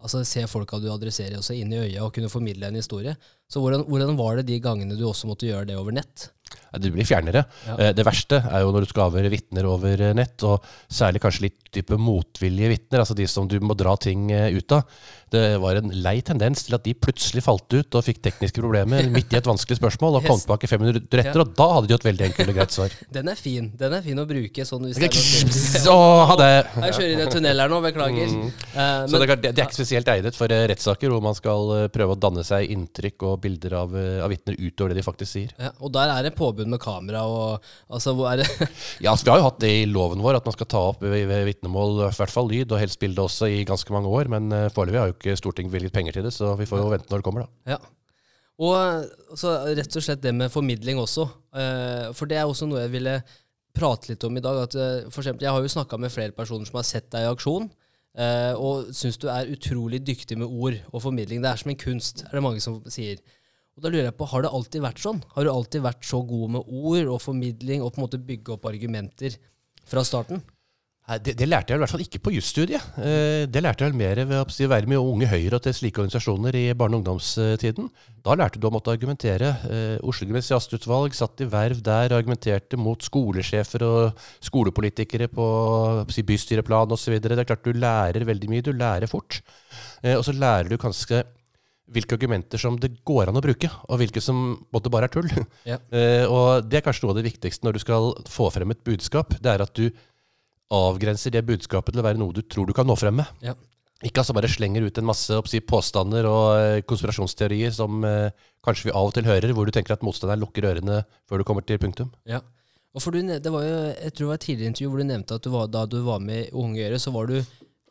altså 0.01 0.23
se 0.25 0.47
folka 0.49 0.79
du 0.81 0.89
adresserer 0.91 1.37
også 1.39 1.55
inn 1.55 1.73
i 1.75 1.79
øyet 1.79 2.01
og 2.01 2.15
kunne 2.15 2.31
formidle 2.33 2.71
en 2.71 2.79
historie. 2.79 3.13
Så 3.51 3.61
hvordan, 3.61 3.85
hvordan 3.85 4.17
var 4.17 4.39
det 4.39 4.47
de 4.49 4.61
gangene 4.61 4.97
du 4.97 5.05
også 5.07 5.29
måtte 5.29 5.47
gjøre 5.47 5.69
det 5.69 5.77
over 5.77 5.93
nett? 5.93 6.31
Det 6.70 6.91
blir 6.94 7.06
fjernere. 7.06 7.44
Ja. 7.67 7.76
Eh, 7.79 7.93
det 7.97 8.06
verste 8.06 8.41
er 8.47 8.62
jo 8.62 8.70
når 8.75 8.87
du 8.87 8.93
skal 8.93 9.08
avhøre 9.08 9.31
vitner 9.32 9.67
over 9.67 10.02
eh, 10.06 10.14
nett, 10.17 10.38
og 10.47 10.62
særlig 10.91 11.23
kanskje 11.23 11.49
litt 11.49 11.70
type 11.75 11.99
motvillige 11.99 12.70
vitner, 12.75 13.02
altså 13.02 13.17
de 13.19 13.26
som 13.31 13.49
du 13.50 13.58
må 13.62 13.75
dra 13.79 13.97
ting 14.00 14.31
eh, 14.35 14.55
ut 14.55 14.76
av. 14.76 14.87
Det 15.31 15.43
var 15.62 15.79
en 15.79 15.93
lei 16.02 16.17
tendens 16.26 16.64
til 16.67 16.75
at 16.75 16.82
de 16.82 16.94
plutselig 16.99 17.44
falt 17.47 17.70
ut 17.70 17.94
og 17.99 18.02
fikk 18.02 18.19
tekniske 18.23 18.62
problemer 18.62 19.06
midt 19.14 19.35
i 19.35 19.38
et 19.38 19.50
vanskelig 19.50 19.79
spørsmål, 19.81 20.19
og 20.19 20.29
kom 20.31 20.43
tilbake 20.43 20.70
fem 20.70 20.82
minutter 20.85 21.23
etter, 21.23 21.43
ja. 21.43 21.44
og 21.44 21.55
da 21.58 21.69
hadde 21.76 21.91
de 21.91 21.97
et 21.99 22.06
veldig 22.06 22.26
enkelt 22.31 22.52
og 22.52 22.61
greit 22.61 22.76
svar. 22.76 22.97
Den 23.19 23.32
er 23.32 23.38
fin. 23.38 23.70
Den 23.79 23.99
er 23.99 24.06
fin 24.06 24.23
å 24.23 24.26
bruke 24.31 24.67
sånn 24.67 24.87
hvis 24.87 24.99
det 25.00 25.11
er 25.11 26.37
det. 26.41 26.50
Jeg 26.87 26.97
kjører 26.97 27.11
inn 27.11 27.23
i 27.23 27.26
en 27.26 27.35
tunnel 27.35 27.64
her 27.64 27.70
nå, 27.70 27.82
beklager. 27.85 28.31
Mm. 28.31 28.47
Uh, 28.75 29.06
Så 29.11 29.19
det, 29.19 29.26
er, 29.26 29.43
det, 29.43 29.52
er 29.56 29.67
ikke 29.67 29.79
spesielt 29.81 30.11
egnet 30.14 30.38
for 30.38 30.50
rettssaker 30.50 31.11
hvor 31.11 31.23
man 31.25 31.37
skal 31.38 31.75
prøve 31.94 32.14
å 32.14 32.20
danne 32.20 32.47
seg 32.47 32.70
inntrykk 32.70 33.26
og 33.26 33.38
bilder 33.43 33.76
av, 33.82 33.94
av 34.26 34.31
vitner 34.31 34.58
utover 34.58 34.94
det 34.94 35.00
de 35.00 35.06
faktisk 35.06 35.35
sier. 35.35 35.55
Ja, 35.58 35.73
og 35.79 35.93
der 35.94 36.14
er 36.14 36.26
det 36.26 36.35
påbud 36.41 36.71
med 36.73 36.81
kamera 36.83 37.23
og 37.29 37.71
altså, 37.93 38.15
hvor 38.17 38.31
er 38.33 38.43
det 38.43 38.49
Ja, 39.05 39.13
altså, 39.13 39.27
Vi 39.27 39.33
har 39.33 39.41
jo 39.41 39.47
hatt 39.47 39.61
det 39.63 39.71
i 39.83 39.87
loven 39.89 40.23
vår, 40.25 40.41
at 40.41 40.49
man 40.49 40.57
skal 40.57 40.69
ta 40.71 40.83
opp 40.91 41.05
ved 41.05 41.31
vitnemål 41.49 42.01
i 42.01 42.11
hvert 42.11 42.35
fall 42.35 42.51
lyd, 42.51 42.73
og 42.73 42.81
helst 42.81 43.01
bilde 43.03 43.25
også, 43.25 43.51
i 43.51 43.65
ganske 43.69 43.95
mange 43.95 44.11
år. 44.11 44.31
Men 44.33 44.51
uh, 44.53 44.69
foreløpig 44.75 45.01
har 45.01 45.11
jo 45.11 45.17
ikke 45.17 45.39
Stortinget 45.39 45.75
bevilget 45.75 45.97
penger 45.97 46.17
til 46.17 46.27
det, 46.27 46.35
så 46.37 46.55
vi 46.59 46.69
får 46.69 46.83
jo 46.83 46.93
vente 46.93 47.11
når 47.11 47.23
det 47.23 47.27
kommer, 47.29 47.47
da. 47.47 47.77
Ja. 47.77 47.81
Og 48.61 49.37
så 49.41 49.55
rett 49.73 49.95
og 49.97 50.05
slett 50.05 50.25
det 50.25 50.35
med 50.37 50.53
formidling 50.53 51.01
også. 51.01 51.29
Uh, 51.57 52.11
for 52.17 52.31
det 52.31 52.41
er 52.41 52.49
også 52.49 52.69
noe 52.69 52.85
jeg 52.85 52.95
ville 52.97 53.21
prate 53.77 54.11
litt 54.11 54.25
om 54.27 54.37
i 54.37 54.45
dag. 54.45 54.65
at 54.67 54.77
uh, 54.77 55.11
for 55.11 55.23
eksempel, 55.23 55.47
Jeg 55.47 55.55
har 55.57 55.65
jo 55.65 55.75
snakka 55.77 56.01
med 56.01 56.13
flere 56.13 56.37
personer 56.37 56.69
som 56.69 56.81
har 56.81 56.89
sett 56.89 57.11
deg 57.13 57.27
i 57.27 57.33
aksjon. 57.35 57.71
Og 58.59 58.89
syns 58.91 59.21
du 59.23 59.29
er 59.31 59.53
utrolig 59.53 60.01
dyktig 60.03 60.35
med 60.37 60.51
ord 60.51 60.75
og 60.91 61.03
formidling. 61.05 61.39
Det 61.45 61.47
er 61.47 61.61
som 61.61 61.71
en 61.71 61.79
kunst, 61.79 62.25
er 62.27 62.35
det 62.35 62.43
mange 62.43 62.59
som 62.61 62.81
sier. 62.91 63.21
Og 63.81 63.87
da 63.87 63.94
lurer 63.94 64.11
jeg 64.11 64.17
på, 64.21 64.29
Har 64.29 64.44
det 64.44 64.53
alltid 64.53 64.82
vært 64.85 64.99
sånn? 65.00 65.23
Har 65.32 65.47
du 65.47 65.50
alltid 65.50 65.81
vært 65.88 66.05
så 66.05 66.21
god 66.29 66.56
med 66.59 66.67
ord 66.69 67.15
og 67.17 67.21
formidling 67.25 67.81
og 67.81 67.94
på 67.94 68.00
en 68.03 68.05
måte 68.05 68.21
bygge 68.21 68.53
opp 68.53 68.67
argumenter 68.69 69.38
fra 69.88 70.05
starten? 70.05 70.43
Det, 71.11 71.32
det, 71.35 71.47
lærte 71.49 71.73
jeg 71.73 71.81
i 71.81 71.82
hvert 71.82 71.91
fall 71.91 72.03
ikke 72.05 72.21
på 72.23 72.32
jusstudiet. 72.37 72.85
Eh, 73.03 73.47
det 73.50 73.62
lærte 73.65 73.88
jeg 73.88 73.97
mer 73.99 74.21
ved 74.21 74.37
å 74.44 74.69
være 74.71 74.87
med 74.87 75.00
Unge 75.00 75.27
Høyre 75.27 75.56
og 75.56 75.65
til 75.65 75.75
slike 75.75 75.99
organisasjoner 76.05 76.55
i 76.61 76.62
barne- 76.77 77.00
og 77.00 77.00
ungdomstiden. 77.00 77.88
Da 78.23 78.37
lærte 78.38 78.61
du 78.61 78.69
å 78.69 78.71
måtte 78.71 78.93
argumentere. 78.93 79.49
Eh, 79.65 79.97
Oslo 80.06 80.29
gymnasiastutvalg 80.29 81.17
satt 81.17 81.43
i 81.43 81.49
verv 81.50 81.81
der 81.83 82.12
og 82.12 82.21
argumenterte 82.21 82.79
mot 82.79 83.03
skolesjefer 83.03 83.83
og 83.88 84.23
skolepolitikere 84.44 85.26
på 85.33 85.49
bystyreplan 86.29 86.94
osv. 86.94 87.17
Det 87.19 87.33
er 87.33 87.49
klart 87.49 87.67
du 87.67 87.75
lærer 87.75 88.29
veldig 88.29 88.53
mye. 88.53 88.69
Du 88.69 88.71
lærer 88.76 89.11
fort. 89.11 89.41
Eh, 90.05 90.15
og 90.15 90.23
så 90.29 90.37
lærer 90.37 90.71
du 90.71 90.79
kanskje 90.79 91.25
hvilke 91.95 92.17
argumenter 92.17 92.61
som 92.61 92.77
det 92.81 92.93
går 93.07 93.31
an 93.31 93.39
å 93.41 93.45
bruke, 93.45 93.71
og 93.89 94.01
hvilke 94.01 94.23
som 94.25 94.61
både 94.73 94.93
bare 94.93 95.11
er 95.11 95.15
tull. 95.15 95.31
Ja. 95.71 95.79
uh, 95.93 96.25
og 96.35 96.69
Det 96.69 96.81
er 96.81 96.87
kanskje 96.87 97.07
noe 97.07 97.15
av 97.15 97.21
det 97.21 97.29
viktigste 97.29 97.67
når 97.67 97.77
du 97.77 97.83
skal 97.83 98.13
få 98.31 98.51
frem 98.55 98.73
et 98.75 98.85
budskap. 98.87 99.35
Det 99.43 99.51
er 99.53 99.65
at 99.65 99.75
du 99.77 99.91
avgrenser 100.71 101.35
det 101.35 101.43
budskapet 101.49 101.95
til 101.95 102.03
å 102.03 102.07
være 102.07 102.21
noe 102.21 102.35
du 102.35 102.45
tror 102.47 102.69
du 102.69 102.75
kan 102.77 102.87
nå 102.89 102.97
frem 102.99 103.19
med. 103.21 103.43
Ja. 103.45 103.57
Ikke 104.07 104.23
altså 104.23 104.33
bare 104.33 104.49
slenger 104.49 104.87
ut 104.87 104.97
en 104.97 105.09
masse 105.11 105.35
oppsi, 105.37 105.61
påstander 105.61 106.29
og 106.31 106.47
uh, 106.57 106.79
konspirasjonsteorier 106.88 107.75
som 107.76 108.00
uh, 108.07 108.31
kanskje 108.64 108.88
vi 108.88 108.95
av 108.95 109.11
og 109.11 109.17
til 109.17 109.29
hører, 109.29 109.53
hvor 109.57 109.69
du 109.69 109.75
tenker 109.76 109.97
at 109.97 110.07
motstanderen 110.07 110.41
lukker 110.41 110.71
ørene 110.71 111.03
før 111.29 111.43
du 111.43 111.49
kommer 111.49 111.67
til 111.67 111.81
punktum. 111.83 112.14
Ja. 112.29 112.41
Og 112.91 113.05
for 113.05 113.14
du, 113.14 113.23
det 113.23 113.53
var 113.53 113.62
jo, 113.62 113.75
Jeg 113.93 114.14
tror 114.14 114.25
det 114.25 114.31
var 114.31 114.38
et 114.41 114.47
tidligere 114.47 114.71
intervju 114.73 114.88
hvor 114.91 115.03
du 115.03 115.07
nevnte 115.07 115.37
at 115.37 115.45
du 115.45 115.50
var, 115.53 115.69
da 115.71 115.85
du 115.87 116.00
var 116.07 116.23
med 116.25 116.47
i 116.47 116.55
Unge 116.59 116.81
Gjøre, 116.81 117.03
så 117.03 117.12
var 117.14 117.29
du 117.31 117.37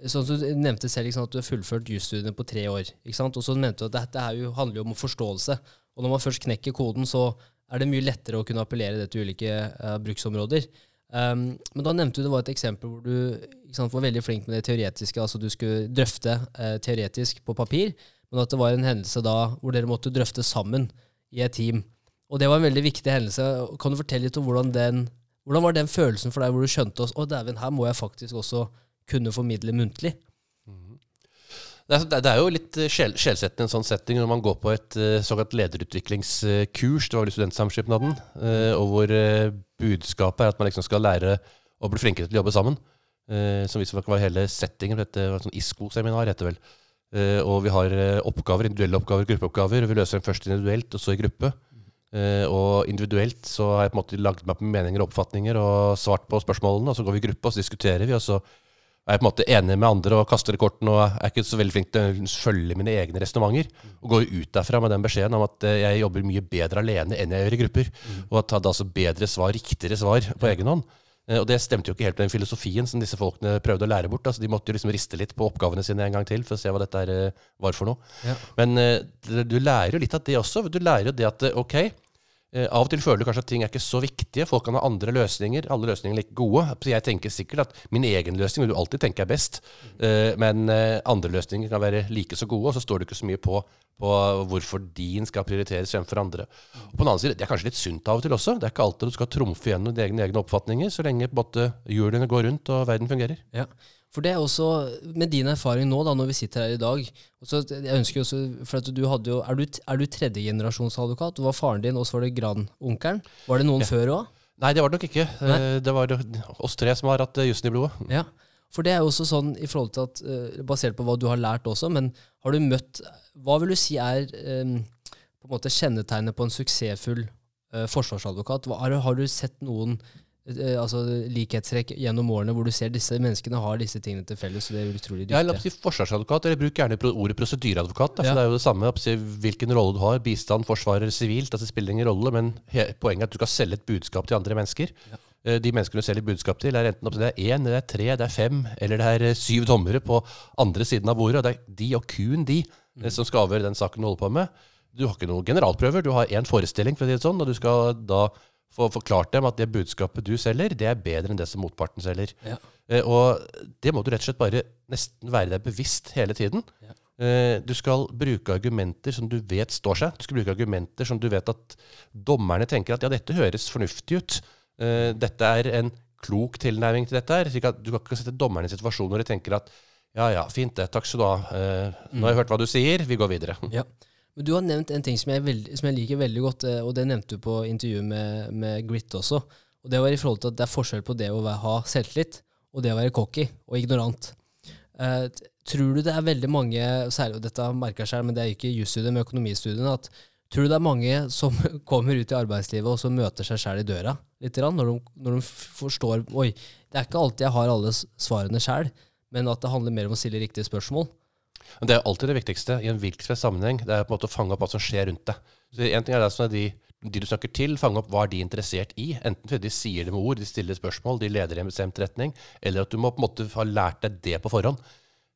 Sånn 0.07 0.27
Du 0.29 0.43
nevnte 0.55 0.87
selv 0.87 1.11
sant, 1.11 1.27
at 1.27 1.33
du 1.33 1.41
har 1.41 1.47
fullført 1.47 1.89
jusstudiene 1.91 2.31
på 2.35 2.45
tre 2.47 2.67
år. 2.71 2.93
Og 3.03 3.41
så 3.43 3.55
nevnte 3.57 3.83
du 3.83 3.89
at 3.89 3.97
dette 3.97 4.27
jo, 4.37 4.53
handler 4.55 4.79
jo 4.79 4.85
om 4.87 4.95
forståelse. 4.95 5.57
Og 5.97 6.05
når 6.05 6.13
man 6.13 6.23
først 6.23 6.45
knekker 6.45 6.75
koden, 6.75 7.07
så 7.09 7.33
er 7.69 7.81
det 7.81 7.89
mye 7.91 8.05
lettere 8.05 8.39
å 8.39 8.45
kunne 8.47 8.63
appellere 8.63 9.01
det 9.01 9.09
til 9.11 9.27
ulike 9.27 9.51
uh, 9.51 9.97
bruksområder. 10.01 10.69
Um, 11.09 11.51
men 11.75 11.85
da 11.85 11.93
nevnte 11.97 12.21
du 12.21 12.27
det 12.27 12.31
var 12.31 12.45
et 12.45 12.51
eksempel 12.53 12.91
hvor 12.91 13.03
du 13.03 13.73
sant, 13.73 13.91
var 13.91 14.05
veldig 14.05 14.23
flink 14.23 14.47
med 14.47 14.55
det 14.55 14.63
teoretiske. 14.69 15.19
altså 15.19 15.41
Du 15.41 15.49
skulle 15.51 15.89
drøfte 15.91 16.37
uh, 16.55 16.77
teoretisk 16.79 17.43
på 17.43 17.57
papir, 17.57 17.93
men 18.29 18.43
at 18.43 18.51
det 18.53 18.59
var 18.61 18.73
en 18.73 18.87
hendelse 18.87 19.23
da 19.25 19.37
hvor 19.59 19.75
dere 19.75 19.89
måtte 19.89 20.13
drøfte 20.13 20.45
sammen 20.45 20.87
i 21.33 21.43
et 21.43 21.57
team. 21.59 21.83
Og 22.29 22.39
det 22.39 22.47
var 22.49 22.61
en 22.61 22.69
veldig 22.69 22.85
viktig 22.85 23.11
hendelse. 23.11 23.45
Kan 23.81 23.93
du 23.93 23.99
fortelle 23.99 24.29
litt 24.29 24.37
om 24.39 24.45
hvordan 24.47 24.73
den 24.73 25.07
hvordan 25.49 25.63
var 25.65 25.73
den 25.73 25.87
følelsen 25.89 26.29
for 26.29 26.43
deg 26.43 26.53
hvor 26.53 26.61
du 26.61 26.69
skjønte 26.69 27.01
oss, 27.01 27.13
å 27.17 27.23
dæven, 27.25 27.57
her 27.57 27.71
må 27.73 27.87
jeg 27.87 27.97
faktisk 27.97 28.37
også 28.37 28.67
kunne 29.09 29.33
formidle 29.35 29.75
muntlig. 29.75 30.15
Det 31.89 32.19
er, 32.21 32.37
jo 32.37 32.51
litt 32.53 32.77
eh, 32.77 32.89
sjel, 32.91 33.15
sjelsettende 33.17 33.65
en 33.65 33.71
sånn 33.71 33.87
setting 33.87 34.19
når 34.19 34.27
man 34.29 34.41
går 34.45 34.59
på 34.61 34.69
et 34.75 34.97
uh, 35.01 35.23
såkalt 35.25 35.55
lederutviklingskurs. 35.57 37.07
Det 37.09 37.17
var 37.17 37.25
vel 37.25 37.33
Studentsamskipnaden. 37.33 38.13
Uh, 38.37 38.75
og 38.77 38.91
hvor 38.91 39.13
budskapet 39.81 40.43
er 40.45 40.53
at 40.53 40.61
man 40.61 40.69
liksom 40.69 40.85
skal 40.85 41.01
lære 41.01 41.39
å 41.81 41.89
bli 41.89 42.01
flinkere 42.01 42.29
til 42.29 42.37
å 42.37 42.43
jobbe 42.43 42.53
sammen. 42.53 42.77
som 43.69 43.79
visstnok 43.79 44.07
var 44.09 44.21
hele 44.21 44.43
settingen. 44.49 44.97
Dette 44.99 45.27
var 45.29 45.37
et 45.37 45.45
sånn 45.45 45.55
ISKO-seminar, 45.55 46.27
heter 46.27 46.47
det 46.47 46.51
vel. 46.51 47.43
og 47.45 47.59
vi 47.63 47.71
har 47.71 47.93
oppgaver, 48.27 48.67
individuelle 48.67 48.97
oppgaver, 48.97 49.27
gruppeoppgaver. 49.29 49.85
Vi 49.87 49.97
løser 49.97 50.17
dem 50.17 50.25
først 50.25 50.47
individuelt, 50.47 50.93
og 50.93 50.99
så 50.99 51.13
i 51.13 51.19
gruppe. 51.21 51.53
og 52.49 52.89
individuelt 52.89 53.45
så 53.45 53.69
har 53.77 53.85
jeg 53.85 53.93
på 53.93 53.95
en 53.95 54.01
måte 54.01 54.19
lagd 54.19 54.43
meg 54.43 54.57
opp 54.57 54.65
meninger 54.65 54.99
og 54.99 55.07
oppfatninger 55.07 55.61
og 55.61 55.95
svart 56.01 56.27
på 56.27 56.41
spørsmålene. 56.41 56.89
Og 56.89 56.97
så 56.97 57.05
går 57.05 57.15
vi 57.15 57.21
i 57.23 57.27
gruppe, 57.29 57.45
og 57.47 57.53
så 57.53 57.61
diskuterer 57.61 58.05
vi. 58.05 58.17
og 58.17 58.21
så 58.21 58.41
er 59.09 59.17
jeg 59.17 59.21
på 59.21 59.25
en 59.25 59.27
måte 59.31 59.45
enig 59.49 59.75
med 59.75 59.89
andre 59.89 60.19
og 60.21 60.27
kaster 60.29 60.55
kortene 60.61 60.91
og 60.93 60.99
er 61.17 61.31
ikke 61.31 61.41
så 61.47 61.57
veldig 61.57 61.73
flink 61.73 61.89
til 61.95 62.19
å 62.21 62.29
følge 62.29 62.77
mine 62.77 62.93
egne 62.93 63.21
resonnementer. 63.23 63.71
Og 64.03 64.13
går 64.13 64.27
ut 64.29 64.51
derfra 64.53 64.81
med 64.83 64.93
den 64.93 65.05
beskjeden 65.05 65.37
om 65.37 65.45
at 65.47 65.65
eh, 65.65 65.79
jeg 65.81 66.01
jobber 66.03 66.27
mye 66.29 66.43
bedre 66.45 66.83
alene 66.83 67.17
enn 67.17 67.33
jeg 67.33 67.47
gjør 67.47 67.55
i 67.57 67.61
grupper. 67.63 67.91
Og 68.29 68.39
at 68.43 68.53
hadde 68.59 68.71
altså 68.71 68.85
bedre 68.99 69.29
svar, 69.31 69.53
riktigere 69.55 69.97
svar 69.97 70.29
på 70.39 70.49
egen 70.51 70.69
hånd. 70.69 70.83
Eh, 71.29 71.39
Og 71.41 71.47
det 71.49 71.57
stemte 71.63 71.89
jo 71.89 71.97
ikke 71.97 72.05
helt 72.05 72.21
med 72.21 72.27
den 72.27 72.35
filosofien 72.35 72.89
som 72.91 73.01
disse 73.01 73.17
folkene 73.17 73.57
prøvde 73.65 73.87
å 73.87 73.91
lære 73.91 74.11
bort. 74.13 74.29
Altså, 74.29 74.43
de 74.45 74.51
måtte 74.53 74.69
jo 74.69 74.77
liksom 74.77 74.93
riste 74.93 75.17
litt 75.17 75.33
på 75.33 75.49
oppgavene 75.49 75.85
sine 75.85 76.05
en 76.05 76.19
gang 76.19 76.29
til 76.29 76.45
for 76.45 76.53
å 76.57 76.61
se 76.61 76.69
hva 76.69 76.83
dette 76.85 77.05
eh, 77.09 77.47
var 77.65 77.73
for 77.77 77.89
noe. 77.89 78.13
Ja. 78.27 78.37
Men 78.61 78.77
du 79.49 79.57
lærer 79.57 79.97
jo 79.97 80.03
litt 80.05 80.13
av 80.13 80.21
det 80.27 80.37
også. 80.37 80.67
Du 80.69 80.77
lærer 80.83 81.09
jo 81.09 81.17
det 81.17 81.27
at 81.33 81.49
ok, 81.57 81.79
av 82.49 82.81
og 82.81 82.89
til 82.89 83.01
føler 83.03 83.21
du 83.21 83.27
kanskje 83.27 83.43
at 83.43 83.49
ting 83.51 83.61
er 83.61 83.69
ikke 83.69 83.81
så 83.83 83.99
viktige. 84.01 84.47
Folk 84.49 84.63
kan 84.65 84.73
ha 84.73 84.81
andre 84.87 85.13
løsninger. 85.13 85.67
Alle 85.69 85.91
løsninger 85.91 86.15
er 86.15 86.21
like 86.23 86.33
gode. 86.37 86.63
Så 86.81 86.89
jeg 86.89 87.05
tenker 87.05 87.33
sikkert 87.33 87.67
at 87.67 87.75
min 87.93 88.07
egen 88.09 88.39
løsning 88.39 88.65
vil 88.65 88.73
du 88.73 88.79
alltid 88.79 89.03
tenke 89.03 89.21
er 89.21 89.29
best. 89.29 89.59
Eh, 90.01 90.33
Men 90.41 90.65
eh, 90.73 90.97
andre 91.05 91.29
løsninger 91.29 91.69
kan 91.69 91.83
være 91.83 92.07
like 92.09 92.35
så 92.39 92.47
gode, 92.49 92.71
og 92.71 92.73
så 92.73 92.81
står 92.81 92.99
det 92.99 93.09
ikke 93.09 93.19
så 93.19 93.29
mye 93.29 93.41
på, 93.41 93.61
på 94.01 94.15
hvorfor 94.49 94.81
din 94.97 95.29
skal 95.29 95.45
prioriteres 95.45 95.93
fremfor 95.93 96.23
andre. 96.23 96.47
Og 96.89 96.95
på 96.95 97.03
den 97.03 97.11
annen 97.11 97.21
side, 97.21 97.35
Det 97.37 97.45
er 97.45 97.51
kanskje 97.53 97.69
litt 97.69 97.77
sunt 97.77 98.09
av 98.09 98.17
og 98.17 98.25
til 98.25 98.33
også. 98.33 98.57
Det 98.57 98.65
er 98.65 98.73
ikke 98.73 98.87
alltid 98.87 99.13
du 99.13 99.17
skal 99.19 99.27
trumfe 99.29 99.69
gjennom 99.69 99.93
dine 99.93 100.25
egne, 100.25 100.41
oppfatninger, 100.41 100.89
så 100.89 101.05
lenge 101.05 101.29
både 101.29 101.69
en 101.69 101.93
hjulene 101.93 102.27
går 102.27 102.49
rundt 102.49 102.69
og 102.73 102.87
verden 102.89 103.07
fungerer. 103.07 103.37
Ja. 103.53 103.69
For 104.09 104.25
det 104.25 104.31
er 104.33 104.39
også, 104.41 104.65
med 105.13 105.29
din 105.29 105.45
erfaring 105.51 105.85
nå, 105.89 105.99
da, 106.07 106.15
når 106.17 106.31
vi 106.31 106.33
sitter 106.39 106.63
her 106.65 106.71
i 106.73 106.81
dag 106.81 107.03
også, 107.43 107.59
jeg 107.69 107.93
ønsker 107.99 108.23
også, 108.23 108.39
for 108.65 108.79
at 108.81 108.87
du 108.97 109.03
hadde 109.07 109.29
jo, 109.29 109.39
Er 109.45 109.55
du, 109.59 109.63
er 109.87 109.97
du 110.01 110.05
tredjegenerasjonsadvokat? 110.59 111.35
Det 111.37 111.45
var 111.45 111.53
faren 111.57 111.81
din, 111.83 111.97
og 111.99 112.07
så 112.09 112.17
var 112.17 112.25
det 112.25 112.33
grandonkelen. 112.39 113.21
Var 113.47 113.57
det 113.61 113.67
noen 113.69 113.81
Ja. 113.85 113.89
før 113.91 114.07
òg? 114.17 114.27
Nei, 114.59 114.73
det 114.73 114.81
var 114.81 114.89
det 114.89 114.97
nok 114.99 115.07
ikke. 115.09 115.27
Nei? 115.45 115.79
Det 115.79 115.93
var 115.93 116.13
oss 116.59 116.75
tre 116.75 116.95
som 116.95 117.09
har 117.09 117.19
hatt 117.23 117.37
eh, 117.37 117.47
jussen 117.51 117.69
i 117.69 117.71
blodet. 117.71 117.91
Ja. 118.11 118.23
For 118.73 118.83
det 118.83 118.91
er 118.93 118.99
jo 118.99 119.07
også 119.09 119.25
sånn 119.25 119.53
i 119.57 119.65
forhold 119.69 119.93
til 119.93 120.03
at, 120.03 120.21
eh, 120.25 120.61
basert 120.67 120.97
på 120.97 121.05
hva 121.07 121.15
du 121.17 121.27
har 121.29 121.37
lært 121.37 121.63
også, 121.69 121.89
men 121.91 122.11
har 122.43 122.51
du 122.51 122.59
møtt 122.59 123.01
Hva 123.39 123.55
vil 123.61 123.69
du 123.71 123.75
si 123.79 123.95
er 123.97 124.25
eh, 124.35 124.73
på 125.39 125.47
en 125.47 125.53
måte 125.53 125.69
kjennetegnet 125.71 126.35
på 126.35 126.43
en 126.43 126.49
suksessfull 126.51 127.21
eh, 127.73 127.85
forsvarsadvokat? 127.87 128.65
Hva, 128.67 128.79
har, 128.81 128.89
du- 128.89 128.99
har 129.05 129.15
du 129.15 129.27
sett 129.27 129.55
noen 129.61 129.95
eh, 130.01 130.19
altså, 130.79 131.03
likhetstrekk 131.29 131.93
gjennom 131.99 132.29
årene 132.33 132.53
hvor 132.55 132.67
du 132.67 132.73
ser 132.73 132.91
disse 132.93 133.17
menneskene 133.21 133.61
har 133.61 133.79
disse 133.81 134.01
tingene 134.03 134.25
til 134.27 134.39
felles, 134.39 134.69
og 134.69 134.77
det 134.77 134.81
er 134.83 134.99
utrolig 134.99 135.29
Ja, 135.29 135.43
la 135.45 135.55
oss 135.55 135.63
si 135.65 135.71
forsvarsadvokat, 135.73 136.49
eller 136.49 136.59
bruk 136.59 136.81
gjerne 136.81 136.99
ordet 137.11 137.37
prosedyreadvokat. 137.39 138.23
Ja. 138.25 138.35
Det 138.35 138.43
er 138.43 138.49
jo 138.49 138.57
det 138.57 138.65
samme, 138.65 138.91
si, 139.01 139.15
hvilken 139.15 139.73
rolle 139.77 139.97
du 139.97 140.03
har, 140.03 140.21
bistand, 140.25 140.67
forsvarer, 140.69 141.11
sivilt. 141.13 141.53
altså 141.53 141.67
Det 141.67 141.73
spiller 141.73 141.95
ingen 141.95 142.09
rolle, 142.09 142.33
men 142.35 142.53
poenget 142.99 143.27
er 143.27 143.29
at 143.29 143.35
du 143.35 143.39
skal 143.41 143.53
selge 143.53 143.79
et 143.79 143.89
budskap 143.89 144.29
til 144.29 144.39
andre 144.39 144.57
mennesker. 144.59 144.93
Ja. 145.11 145.23
De 145.63 145.71
menneskene 145.71 146.01
du 146.03 146.05
selger 146.05 146.25
budskap 146.27 146.59
til, 146.59 146.75
er 146.75 146.89
enten 146.89 147.13
det 147.15 147.29
er 147.29 147.55
én, 147.55 147.63
det 147.63 147.77
er 147.77 147.85
tre, 147.87 148.09
det 148.19 148.25
er 148.25 148.33
fem, 148.33 148.65
eller 148.81 148.99
det 148.99 149.11
er 149.13 149.29
eh, 149.29 149.37
syv 149.37 149.69
dommere 149.69 150.01
på 150.03 150.19
andre 150.59 150.85
siden 150.85 151.09
av 151.09 151.15
bordet. 151.15 151.39
og 151.39 151.47
Det 151.47 151.53
er 151.55 151.77
de 151.79 151.93
og 151.95 152.09
kun 152.11 152.43
de 152.43 152.59
mm. 152.65 153.07
som 153.13 153.27
skal 153.27 153.45
avgjøre 153.45 153.69
den 153.69 153.79
saken 153.79 154.03
du 154.03 154.09
holder 154.09 154.25
på 154.25 154.33
med. 154.35 154.67
Du 154.99 155.05
har 155.05 155.15
ikke 155.15 155.29
noen 155.29 155.45
generalprøver, 155.45 156.03
du 156.03 156.11
har 156.11 156.31
én 156.33 156.47
forestilling, 156.49 156.97
for 156.97 157.05
å 157.05 157.09
si 157.09 157.15
det 157.15 157.23
sånn, 157.23 157.39
og 157.39 157.47
du 157.47 157.55
skal 157.55 157.93
da 158.09 158.25
få 158.75 158.88
forklart 158.93 159.31
dem 159.33 159.45
at 159.49 159.57
det 159.57 159.69
budskapet 159.73 160.23
du 160.27 160.35
selger, 160.38 160.75
det 160.77 160.88
er 160.88 160.95
bedre 160.95 161.33
enn 161.33 161.39
det 161.39 161.47
som 161.49 161.61
motparten 161.63 162.03
selger. 162.05 162.33
Ja. 162.45 162.57
Eh, 162.89 163.01
Og 163.05 163.39
det 163.81 163.93
må 163.93 164.03
du 164.03 164.11
rett 164.11 164.21
og 164.21 164.29
slett 164.29 164.39
bare 164.41 164.63
nesten 164.89 165.31
være 165.33 165.49
deg 165.55 165.63
bevisst 165.65 166.11
hele 166.15 166.33
tiden. 166.38 166.63
Ja. 166.85 166.93
Eh, 167.19 167.59
Du 167.65 167.73
skal 167.75 168.07
bruke 168.13 168.53
argumenter 168.55 169.11
som 169.11 169.27
du 169.27 169.39
vet 169.41 169.71
står 169.75 169.95
seg. 170.03 170.17
Du 170.17 170.23
skal 170.23 170.38
bruke 170.39 170.53
argumenter 170.55 171.05
som 171.05 171.19
du 171.19 171.27
vet 171.29 171.49
at 171.49 171.75
dommerne 172.13 172.65
tenker 172.69 172.93
at 172.95 173.03
ja, 173.03 173.09
dette 173.09 173.33
høres 173.35 173.67
fornuftig 173.69 174.17
ut. 174.21 174.39
Eh, 174.79 175.11
Dette 175.13 175.43
er 175.59 175.67
en 175.81 175.91
klok 176.23 176.57
tilnærming 176.59 177.05
til 177.07 177.15
dette. 177.19 177.31
her, 177.33 177.49
slik 177.49 177.65
at 177.65 177.83
Du 177.83 177.91
kan 177.91 177.99
ikke 178.01 178.17
sette 178.21 178.35
dommerne 178.38 178.65
i 178.65 178.71
situasjoner 178.71 179.09
hvor 179.09 179.17
de 179.23 179.27
tenker 179.33 179.55
at 179.55 179.69
ja, 180.15 180.29
ja, 180.33 180.43
fint 180.49 180.73
det, 180.75 180.88
takk 180.91 181.05
skal 181.05 181.19
du 181.19 181.25
ha. 181.25 181.35
Eh, 181.53 181.91
Nå 182.13 182.25
har 182.25 182.33
jeg 182.33 182.39
hørt 182.41 182.49
hva 182.49 182.57
du 182.57 182.65
sier, 182.65 183.03
vi 183.05 183.15
går 183.15 183.29
videre. 183.29 183.57
Ja. 183.71 183.83
Men 184.39 184.46
du 184.48 184.53
har 184.55 184.63
nevnt 184.63 184.91
en 184.96 185.03
ting 185.03 185.17
som 185.19 185.34
jeg, 185.34 185.43
veld, 185.43 185.65
som 185.75 185.89
jeg 185.89 185.98
liker 185.98 186.19
veldig 186.22 186.41
godt, 186.46 186.65
eh, 186.69 186.77
og 186.79 186.93
det 186.96 187.03
nevnte 187.10 187.36
du 187.36 187.41
på 187.43 187.58
intervjuet 187.67 188.05
med, 188.08 188.53
med 188.55 188.86
Grit 188.88 189.17
også. 189.19 189.41
Og 189.84 189.91
det 189.91 190.00
var 190.00 190.15
i 190.15 190.19
forhold 190.22 190.39
til 190.39 190.53
at 190.53 190.62
det 190.62 190.63
er 190.63 190.72
forskjell 190.72 191.03
på 191.03 191.15
det 191.19 191.27
å 191.36 191.41
ha 191.43 191.74
selvtillit 191.84 192.39
og 192.72 192.86
det 192.86 192.93
å 192.93 193.00
være 193.01 193.12
cocky 193.17 193.43
og 193.67 193.75
ignorant. 193.75 194.29
Eh, 194.96 195.25
tror 195.67 195.91
du 195.91 196.00
det 196.08 196.15
er 196.15 196.24
veldig 196.24 196.51
mange, 196.55 196.88
særlig 197.12 197.41
og 197.41 197.43
dette 197.50 197.67
merker 197.75 198.05
jeg 198.05 198.13
selv, 198.13 198.29
men 198.29 198.39
det 198.39 198.46
er 198.46 198.55
ikke 198.55 198.72
jusstudiet, 198.72 199.12
men 199.12 199.25
økonomistudiene, 199.25 199.98
at 200.00 200.08
tror 200.48 200.63
du 200.63 200.72
det 200.72 200.79
er 200.79 200.88
mange 200.88 201.19
som 201.36 201.60
kommer 201.91 202.15
ut 202.15 202.31
i 202.31 202.39
arbeidslivet 202.39 202.93
og 202.96 203.00
som 203.03 203.19
møter 203.19 203.43
seg 203.43 203.60
selv 203.60 203.84
i 203.84 203.88
døra 203.91 204.15
litt, 204.39 204.55
når, 204.55 204.93
de, 204.93 204.98
når 205.19 205.41
de 205.41 205.48
forstår 205.84 206.24
Oi, 206.31 206.53
det 206.88 206.96
er 206.96 207.12
ikke 207.12 207.25
alltid 207.25 207.50
jeg 207.50 207.58
har 207.60 207.75
alle 207.75 207.91
svarene 207.91 208.63
selv, 208.63 209.08
men 209.36 209.51
at 209.51 209.60
det 209.60 209.75
handler 209.75 210.00
mer 210.00 210.08
om 210.08 210.15
å 210.15 210.24
stille 210.24 210.39
riktige 210.39 210.63
spørsmål. 210.63 211.12
Men 211.79 211.88
Det 211.88 211.95
er 211.95 212.05
alltid 212.05 212.31
det 212.31 212.38
viktigste 212.41 212.77
i 212.83 212.91
en 212.91 212.99
hvilken 213.01 213.39
sammenheng. 213.39 213.81
Det 213.85 213.95
er 213.95 214.05
på 214.05 214.13
en 214.13 214.17
måte 214.17 214.29
å 214.29 214.35
fange 214.35 214.55
opp 214.55 214.63
hva 214.63 214.69
som 214.71 214.81
skjer 214.83 215.09
rundt 215.09 215.25
deg. 215.29 215.41
Så 215.75 215.85
en 215.85 216.05
ting 216.05 216.15
er 216.17 216.23
det 216.23 216.31
som 216.33 216.45
er 216.45 216.53
de, 216.53 216.63
de 217.05 217.21
du 217.23 217.27
snakker 217.29 217.51
til, 217.55 217.77
fange 217.77 218.01
opp 218.01 218.09
hva 218.11 218.25
er 218.25 218.33
de 218.33 218.41
interessert 218.43 218.95
i. 218.97 219.11
Enten 219.21 219.45
fordi 219.45 219.67
de 219.67 219.73
sier 219.73 220.07
det 220.07 220.13
med 220.15 220.23
ord, 220.23 220.41
de 220.41 220.47
stiller 220.49 220.77
spørsmål, 220.77 221.21
de 221.21 221.29
leder 221.31 221.59
i 221.59 221.63
en 221.63 221.69
bestemt 221.69 222.01
retning, 222.01 222.33
eller 222.61 222.83
at 222.83 222.91
du 222.91 222.97
må 222.97 223.13
på 223.13 223.21
en 223.21 223.27
måte 223.27 223.47
ha 223.53 223.67
lært 223.67 224.01
deg 224.05 224.17
det 224.25 224.41
på 224.43 224.51
forhånd. 224.51 224.81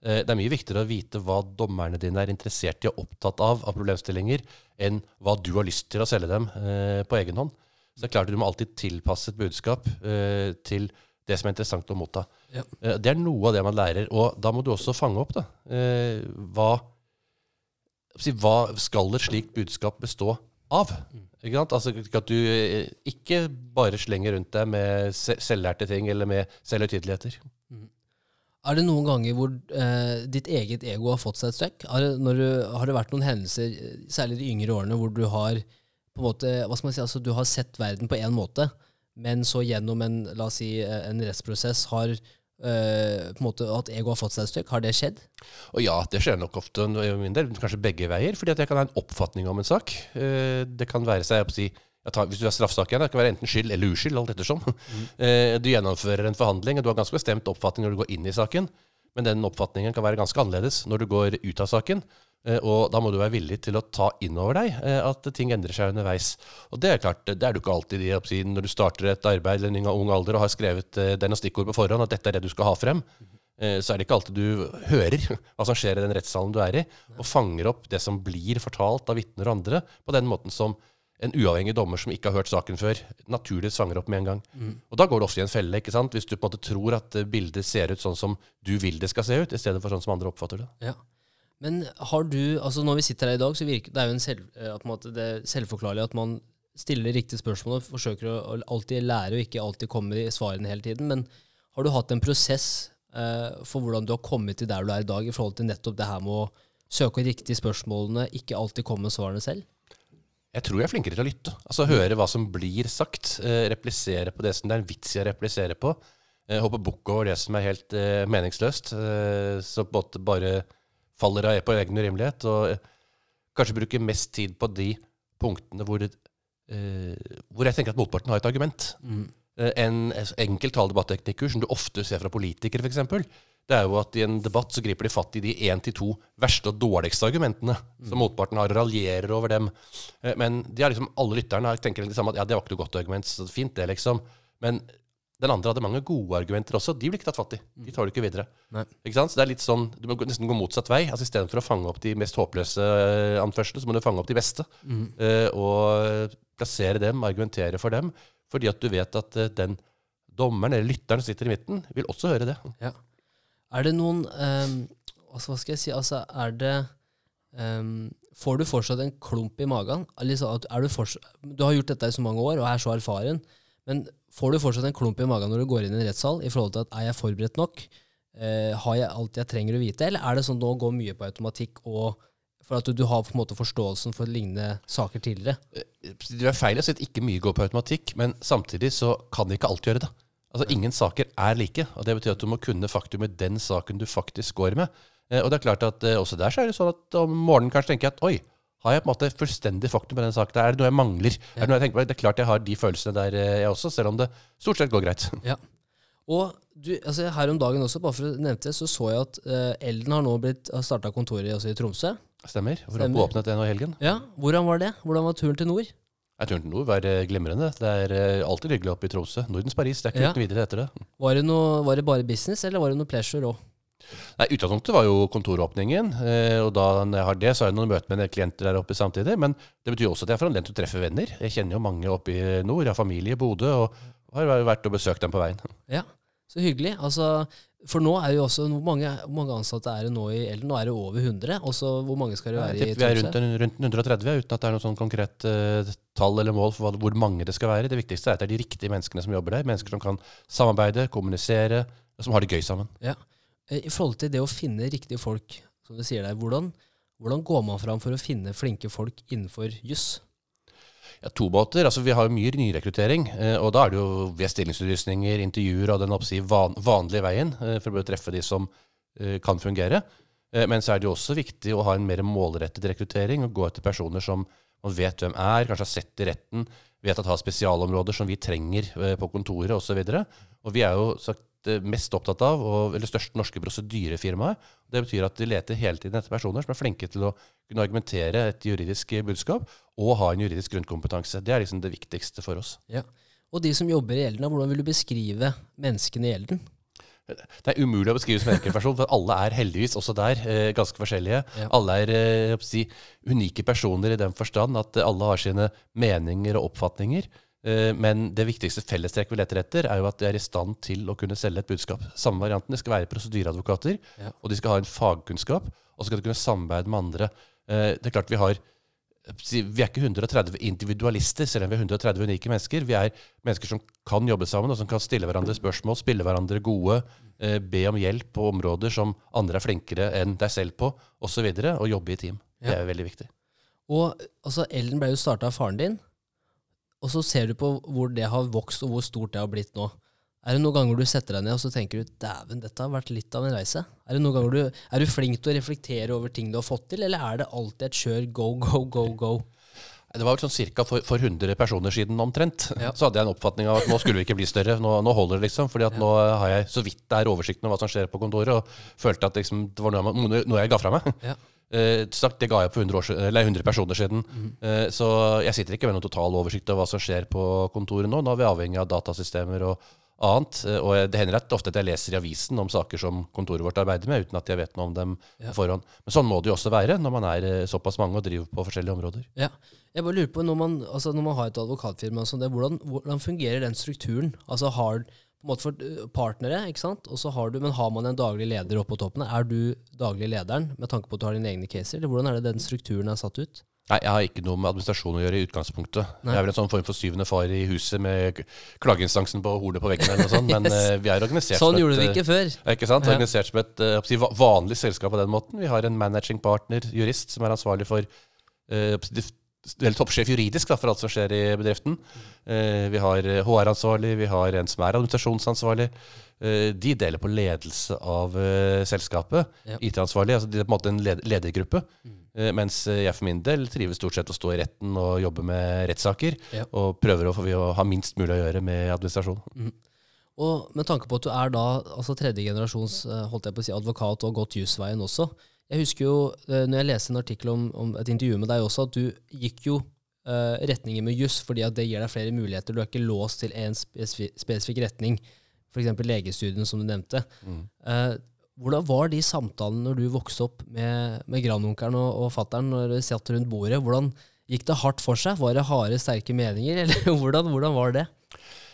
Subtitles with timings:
[0.03, 3.39] Eh, Det er mye viktigere å vite hva dommerne dine er interessert i og opptatt
[3.39, 4.41] av av problemstillinger,
[4.79, 7.53] enn hva du har lyst til å selge dem eh, på egen hånd.
[7.93, 10.89] Så det er klart Du må alltid tilpasse et budskap eh, til
[11.27, 12.25] det som er interessant å motta.
[12.53, 12.63] Ja.
[12.81, 14.07] Eh, Det er noe av det man lærer.
[14.11, 16.19] Og da må du også fange opp da, eh,
[16.55, 16.71] hva,
[18.41, 20.35] hva skal et slikt budskap bestå
[20.73, 20.91] av.
[21.43, 21.73] Ikke sant?
[21.75, 26.47] Altså At du eh, ikke bare slenger rundt deg med se- selvlærte ting eller med
[26.63, 27.39] selvhøytideligheter.
[28.63, 31.83] Er det noen ganger hvor eh, ditt eget ego har fått seg et støkk?
[31.91, 32.05] Har,
[32.79, 33.73] har det vært noen hendelser,
[34.07, 35.59] særlig de yngre årene, hvor du har
[36.13, 38.69] på en måte, hva skal man si, altså du har sett verden på én måte,
[39.15, 42.15] men så gjennom en, la oss si, eh, en rettsprosess har
[42.63, 44.69] Uh, på en måte at ego har fått seg et støkk?
[44.71, 45.17] Har det skjedd?
[45.73, 48.85] Og ja, det skjer nok ofte, del, kanskje begge veier, fordi at jeg kan ha
[48.85, 49.91] en oppfatning om en sak.
[50.13, 51.65] Uh, Det kan være seg, si,
[52.03, 54.33] jeg tar, hvis du har straffesak igjen, det kan være enten skyld eller uskyld, alt
[54.35, 54.63] ettersom.
[55.23, 58.27] Eh, Du gjennomfører en forhandling, og du har ganske bestemt oppfatning når du går inn
[58.27, 58.67] i saken,
[59.15, 62.01] men den oppfatningen kan være ganske annerledes når du går ut av saken.
[62.45, 65.29] Eh, Og da må du være villig til å ta inn over deg eh, at
[65.35, 66.33] ting endrer seg underveis.
[66.75, 69.29] Og det er klart, det er du ikke alltid i oppsiden når du starter et
[69.31, 72.11] arbeid eller en ung alder og har skrevet eh, den og stikkord på forhånd, at
[72.17, 73.03] dette er det du skal ha frem.
[73.63, 75.15] Så er det ikke alltid du hører
[75.55, 76.81] hva som skjer i den rettssalen du er i,
[77.15, 80.73] og fanger opp det som blir fortalt av vitner og andre, på den måten som
[81.23, 82.97] en uavhengig dommer som ikke har hørt saken før,
[83.31, 84.41] naturlig fanger opp med en gang.
[84.91, 86.17] Og da går det ofte i en felle, ikke sant?
[86.17, 88.35] hvis du på en måte tror at bildet ser ut sånn som
[88.65, 90.67] du vil det skal se ut, i stedet for sånn som andre oppfatter det.
[90.89, 90.97] Ja.
[91.63, 94.19] Men har du, altså når vi sitter her i dag, så virker det er jo
[94.19, 96.37] selv, eh, måte det er selvforklarlig at man
[96.75, 100.83] stiller riktige spørsmål og forsøker å alltid lære og ikke alltid komme med svarene hele
[100.83, 101.07] tiden.
[101.11, 101.23] Men
[101.77, 102.67] har du hatt en prosess
[103.15, 105.69] eh, for hvordan du har kommet til der du er i dag, i forhold til
[105.69, 106.49] nettopp det her med å
[106.93, 109.63] søke riktige spørsmålene, ikke alltid komme med svarene selv?
[110.53, 111.55] Jeg tror jeg er flinkere til å lytte.
[111.65, 113.37] Altså høre hva som blir sagt.
[113.41, 115.95] Eh, replisere på det som det er en vits i å replisere på.
[116.49, 118.91] Eh, hoppe bukk over det som er helt eh, meningsløst.
[118.97, 120.57] Eh, så på en måte bare
[121.23, 122.49] faller av på egen urimelighet.
[122.51, 122.91] Og eh,
[123.57, 124.91] kanskje bruke mest tid på de
[125.41, 128.93] punktene hvor, eh, hvor jeg tenker at motparten har et argument.
[129.03, 129.31] Mm.
[129.53, 129.97] en
[130.41, 133.27] enkel taledebatteknikker som du ofte ser fra politikere, f.eks.
[133.69, 135.93] det er jo at i en debatt så griper de fatt i de én til
[135.93, 136.07] to
[136.41, 139.69] verste og dårligste argumentene som motparten har, og raljerer over dem.
[140.23, 142.99] Eh, Men de liksom, alle lytterne tenker liksom at ja, det var ikke noe godt
[143.03, 144.23] argument, så fint det, liksom.
[144.65, 144.81] Men
[145.43, 146.95] den andre hadde mange gode argumenter også.
[146.95, 147.59] De blir ikke tatt fatt i.
[147.85, 148.45] De tar du ikke videre.
[149.03, 149.17] Ikke?
[149.17, 151.03] Så det er litt sånn, Du må nesten gå motsatt vei.
[151.09, 154.29] altså Istedenfor å fange opp de mest håpløse eh, anførslene, så må du fange opp
[154.29, 154.65] de beste.
[155.19, 158.13] eh, og plassere dem, argumentere for dem.
[158.53, 159.77] Fordi at du vet at uh, den
[160.33, 162.57] dommeren eller lytteren som sitter i midten, vil også høre det.
[162.81, 162.93] Ja.
[163.73, 164.75] Er det noen um,
[165.33, 165.93] altså, Hva skal jeg si?
[165.93, 166.75] Altså, er det
[167.57, 170.07] um, Får du fortsatt en klump i magen?
[170.17, 172.95] Altså, er du, fortsatt, du har gjort dette i så mange år og er så
[172.95, 173.41] erfaren,
[173.89, 176.41] men får du fortsatt en klump i magen når du går inn i en rettssal
[176.45, 177.83] i forhold til at er jeg forberedt nok?
[178.33, 180.95] Eh, har jeg alt jeg trenger å vite, eller er det sånn at nå går
[180.97, 182.15] mye på automatikk og
[182.63, 185.57] for at du, du har på en måte forståelsen for lignende saker tidligere?
[186.01, 189.51] Det er feil å si at ikke mye går på automatikk, men samtidig så kan
[189.51, 190.09] ikke alt gjøre det.
[190.55, 193.59] Altså Ingen saker er like, og det betyr at du må kunne faktum i den
[193.61, 195.03] saken du faktisk går med.
[195.29, 197.35] Eh, Og det er klart at eh, også der så er det sånn at om
[197.35, 198.35] morgenen kanskje tenker jeg at oi,
[198.83, 200.59] har jeg på en måte fullstendig faktum på den saken?
[200.63, 201.37] Er det noe jeg mangler?
[201.55, 202.05] Er det noe jeg tenker på?
[202.09, 204.27] Det er klart jeg har de følelsene der, eh, jeg også, selv om det
[204.59, 205.29] stort sett går greit.
[205.47, 205.55] Ja.
[206.27, 209.25] Og du, altså her om dagen også, bare for å nevne det, så så jeg
[209.25, 212.13] at uh, Elden har nå blitt, har starta kontoret altså i Tromsø.
[212.47, 212.79] Stemmer.
[212.87, 213.25] Hvor Stemmer.
[213.25, 213.95] åpnet det nå i helgen.
[214.03, 214.93] Ja, Hvordan var det?
[215.03, 215.91] Hvordan var turen til nord?
[216.43, 217.69] Jeg til nord var eh, glimrende.
[217.77, 219.43] Det er alltid hyggelig oppe i Tromsø.
[219.51, 220.01] Nordens Paris.
[220.01, 220.31] Det er ikke Ja.
[220.33, 220.87] uten videre etter det.
[221.23, 223.59] Var det, noe, var det bare business, eller var det noe pleasure òg?
[224.39, 226.13] Nei, Utgangspunktet var jo kontoråpningen.
[226.23, 228.97] eh, og da jeg har det, så har jeg noen møter med klienter der oppe
[228.97, 229.37] samtidig.
[229.39, 231.35] Men det betyr også at jeg får anledning til å treffe venner.
[231.39, 232.85] Jeg kjenner jo mange oppe i nord.
[232.85, 234.01] Jeg har familie i Bodø og
[234.33, 235.59] har vært og besøkt dem på veien.
[235.91, 236.03] Ja,
[236.49, 236.95] så hyggelig.
[237.01, 237.45] Altså,
[237.89, 240.69] for nå er jo også Hvor mange, hvor mange ansatte er det nå i Elden?
[240.71, 241.59] Nå er det over 100.
[241.61, 243.01] Og så hvor mange skal det være være i Tromsø?
[243.01, 246.55] vi er rundt, rundt 130, uten at det er noe sånn konkret uh, tall eller
[246.55, 247.91] mål for hvor mange det skal være.
[247.91, 249.67] Det viktigste er at det er de riktige menneskene som jobber der.
[249.67, 251.83] Mennesker som kan samarbeide, kommunisere,
[252.17, 252.89] og som har det gøy sammen.
[253.03, 253.17] Ja.
[253.71, 256.71] Eh, I forhold til det å finne riktige folk, som du sier der, hvordan,
[257.21, 260.21] hvordan går man fram for å finne flinke folk innenfor juss?
[261.23, 261.85] Ja, to måter.
[261.87, 265.93] Altså, vi har jo mye nyrekruttering, eh, og da er det jo ved stillingsutlysninger, intervjuer
[265.93, 268.69] og den oppsi, van, vanlige veien eh, for å treffe de som
[269.45, 269.99] kan fungere.
[270.65, 273.67] Men så er det jo også viktig å ha en mer målrettet rekruttering og gå
[273.67, 276.63] etter personer som man vet hvem er, kanskje har sett i retten,
[277.05, 278.89] vet at har spesialområder som vi trenger
[279.21, 280.01] på kontoret osv.
[280.01, 281.45] Og, så og vi er jo sagt
[281.83, 284.71] mest opptatt av, og, eller største norske prosedyrefirmaet.
[284.91, 287.85] Det betyr at de leter hele tiden etter personer som er flinke til å kunne
[287.85, 289.65] argumentere et juridisk budskap,
[289.97, 291.41] og ha en juridisk grunnkompetanse.
[291.45, 292.77] Det er liksom det viktigste for oss.
[292.91, 293.05] Ja.
[293.53, 296.63] Og de som jobber i Elden, hvordan vil du beskrive menneskene i Elden?
[297.23, 300.99] Det er umulig å beskrive som enkeltperson, for alle er heldigvis også der eh, ganske
[300.99, 301.39] forskjellige.
[301.61, 301.67] Ja.
[301.77, 302.83] Alle er eh, si,
[303.29, 307.29] unike personer i den forstand at eh, alle har sine meninger og oppfatninger.
[307.63, 310.75] Eh, men det viktigste fellestrekk vi leter etter, er jo at de er i stand
[310.83, 312.03] til å kunne selge et budskap.
[312.19, 312.75] Samme varianten.
[312.75, 314.31] De skal være prosedyreadvokater, Ja.
[314.41, 317.29] og de skal ha en fagkunnskap, og så skal de kunne samarbeide med andre.
[317.67, 318.59] Eh, det er klart vi har
[319.23, 322.83] vi er ikke 130 individualister, selv om vi er 130 unike mennesker.
[322.83, 323.13] Vi er
[323.45, 327.01] mennesker som kan jobbe sammen, og som kan stille hverandre spørsmål, spille hverandre gode,
[327.39, 331.23] eh, be om hjelp på områder som andre er flinkere enn deg selv på, osv.
[331.23, 332.39] Og, så videre, og jobbe i team.
[332.61, 333.27] Det er er veldig viktig.
[333.89, 335.99] Og altså, Ellen ble jo starta av faren din,
[337.03, 339.73] og så ser du på hvor det har vokst, og hvor stort det har blitt
[339.75, 339.89] nå.
[340.43, 342.91] Er det noen ganger du setter deg ned og så tenker du, dæven, dette har
[342.91, 343.83] vært litt av en reise?
[344.11, 347.21] Er, du, er du flink til å reflektere over ting du har fått til, eller
[347.23, 349.33] er det alltid et kjør go, go, go, go?
[350.13, 352.67] Det var vel sånn cirka for, for 100 personer siden omtrent.
[352.77, 352.91] Ja.
[352.93, 354.75] Så hadde jeg en oppfatning av at nå skulle vi ikke bli større.
[354.83, 355.71] Nå, nå holder det, liksom.
[355.73, 358.21] fordi at nå har jeg så vidt det er oversikten over hva som skjer på
[358.21, 361.07] kontoret, og følte at liksom, det var noe, jeg- noe jeg ga fra meg.
[361.25, 361.33] Ja.
[361.73, 364.21] Eh, sagt, det ga jeg på 100, år, eller 100 personer siden.
[364.61, 365.07] Eh, så
[365.41, 368.21] jeg sitter ikke med noen total oversikt over hva som skjer på kontoret nå.
[368.21, 369.91] Nå er vi avhengig av datasystemer og
[370.23, 370.59] annet.
[370.69, 373.65] Uh, og det hender at ofte at jeg leser i avisen om saker som kontoret
[373.65, 375.49] vårt arbeider med, uten at jeg vet noe om dem Ja.
[375.49, 375.83] på forhånd.
[376.05, 378.65] Men sånn må det jo også være når man er såpass mange og driver på
[378.69, 379.25] forskjellige områder.
[379.35, 379.49] Ja.
[379.93, 382.79] Jeg bare lurer på, når man, altså når man har et advokatfirma, sånn, det, hvordan,
[382.85, 384.31] hvordan fungerer den strukturen?
[384.47, 385.03] Altså har
[385.43, 387.09] på en måte for øh, partnere, ikke sant?
[387.11, 389.25] Og så har du, men har man en daglig leder oppe på toppen?
[389.27, 391.99] Er du daglig lederen med tanke på at du har dine egne caser?
[391.99, 393.63] Eller hvordan er det den strukturen er satt ut?
[393.91, 396.11] Nei, jeg har ikke noe med administrasjon å gjøre i utgangspunktet.
[396.23, 396.31] Nei.
[396.31, 398.39] Jeg er vel en sånn form for syvende far i huset med
[398.79, 400.77] klageinstansen på hornet på veggen eller noe sånt, men Yes.
[400.93, 402.53] eh, vi er organisert Sånn gjorde vi eh, ikke før.
[402.77, 403.09] Ikke sant?
[403.11, 405.59] Organisert som et eh, vanlig selskap på den måten.
[405.59, 408.95] Vi har en managing partner, jurist, som er ansvarlig for eh,
[409.79, 411.95] eller toppsjef juridisk da, for alt som skjer i bedriften.
[412.45, 415.85] Eh, vi har HR-ansvarlig, vi har en som er administrasjonsansvarlig.
[416.43, 419.47] Eh, de deler på ledelse av eh, selskapet.
[419.69, 419.77] Ja.
[419.79, 420.35] IT-ansvarlig.
[420.35, 421.83] altså De er på en måte en led ledergruppe.
[422.03, 422.19] Mm.
[422.57, 425.83] Mens jeg for min del trives stort sett å stå i retten og jobbe med
[425.91, 426.35] rettssaker.
[426.57, 426.63] Ja.
[426.81, 429.37] Og prøver å, få- å ha minst mulig å gjøre med administrasjon.
[430.41, 433.67] Og med tanke på at du er da altså tredje generasjons holdt jeg på å
[433.67, 435.27] si, advokat og gått jusveien også.
[435.73, 438.65] Jeg husker jo, eh, når jeg leste en artikkel om, om et intervju med deg
[438.65, 442.35] også, at du gikk jo uh, retninger med juss fordi at det gir deg flere
[442.35, 442.75] muligheter.
[442.75, 445.17] Du er ikke låst til én spesifikk, retning,
[445.73, 445.89] f.eks.
[446.05, 447.23] legestudien, som du nevnte.
[447.41, 447.63] Mm.
[447.89, 448.13] Uh,
[448.61, 452.99] hvordan var de samtalene når du vokste opp med, med grandonkelen og, og fattern når
[453.01, 453.81] satt rundt bordet?
[453.81, 454.13] Hvordan
[454.51, 455.39] Gikk det hardt for seg?
[455.39, 458.05] Var det harde, sterke meninger, eller hvordan, hvordan var det?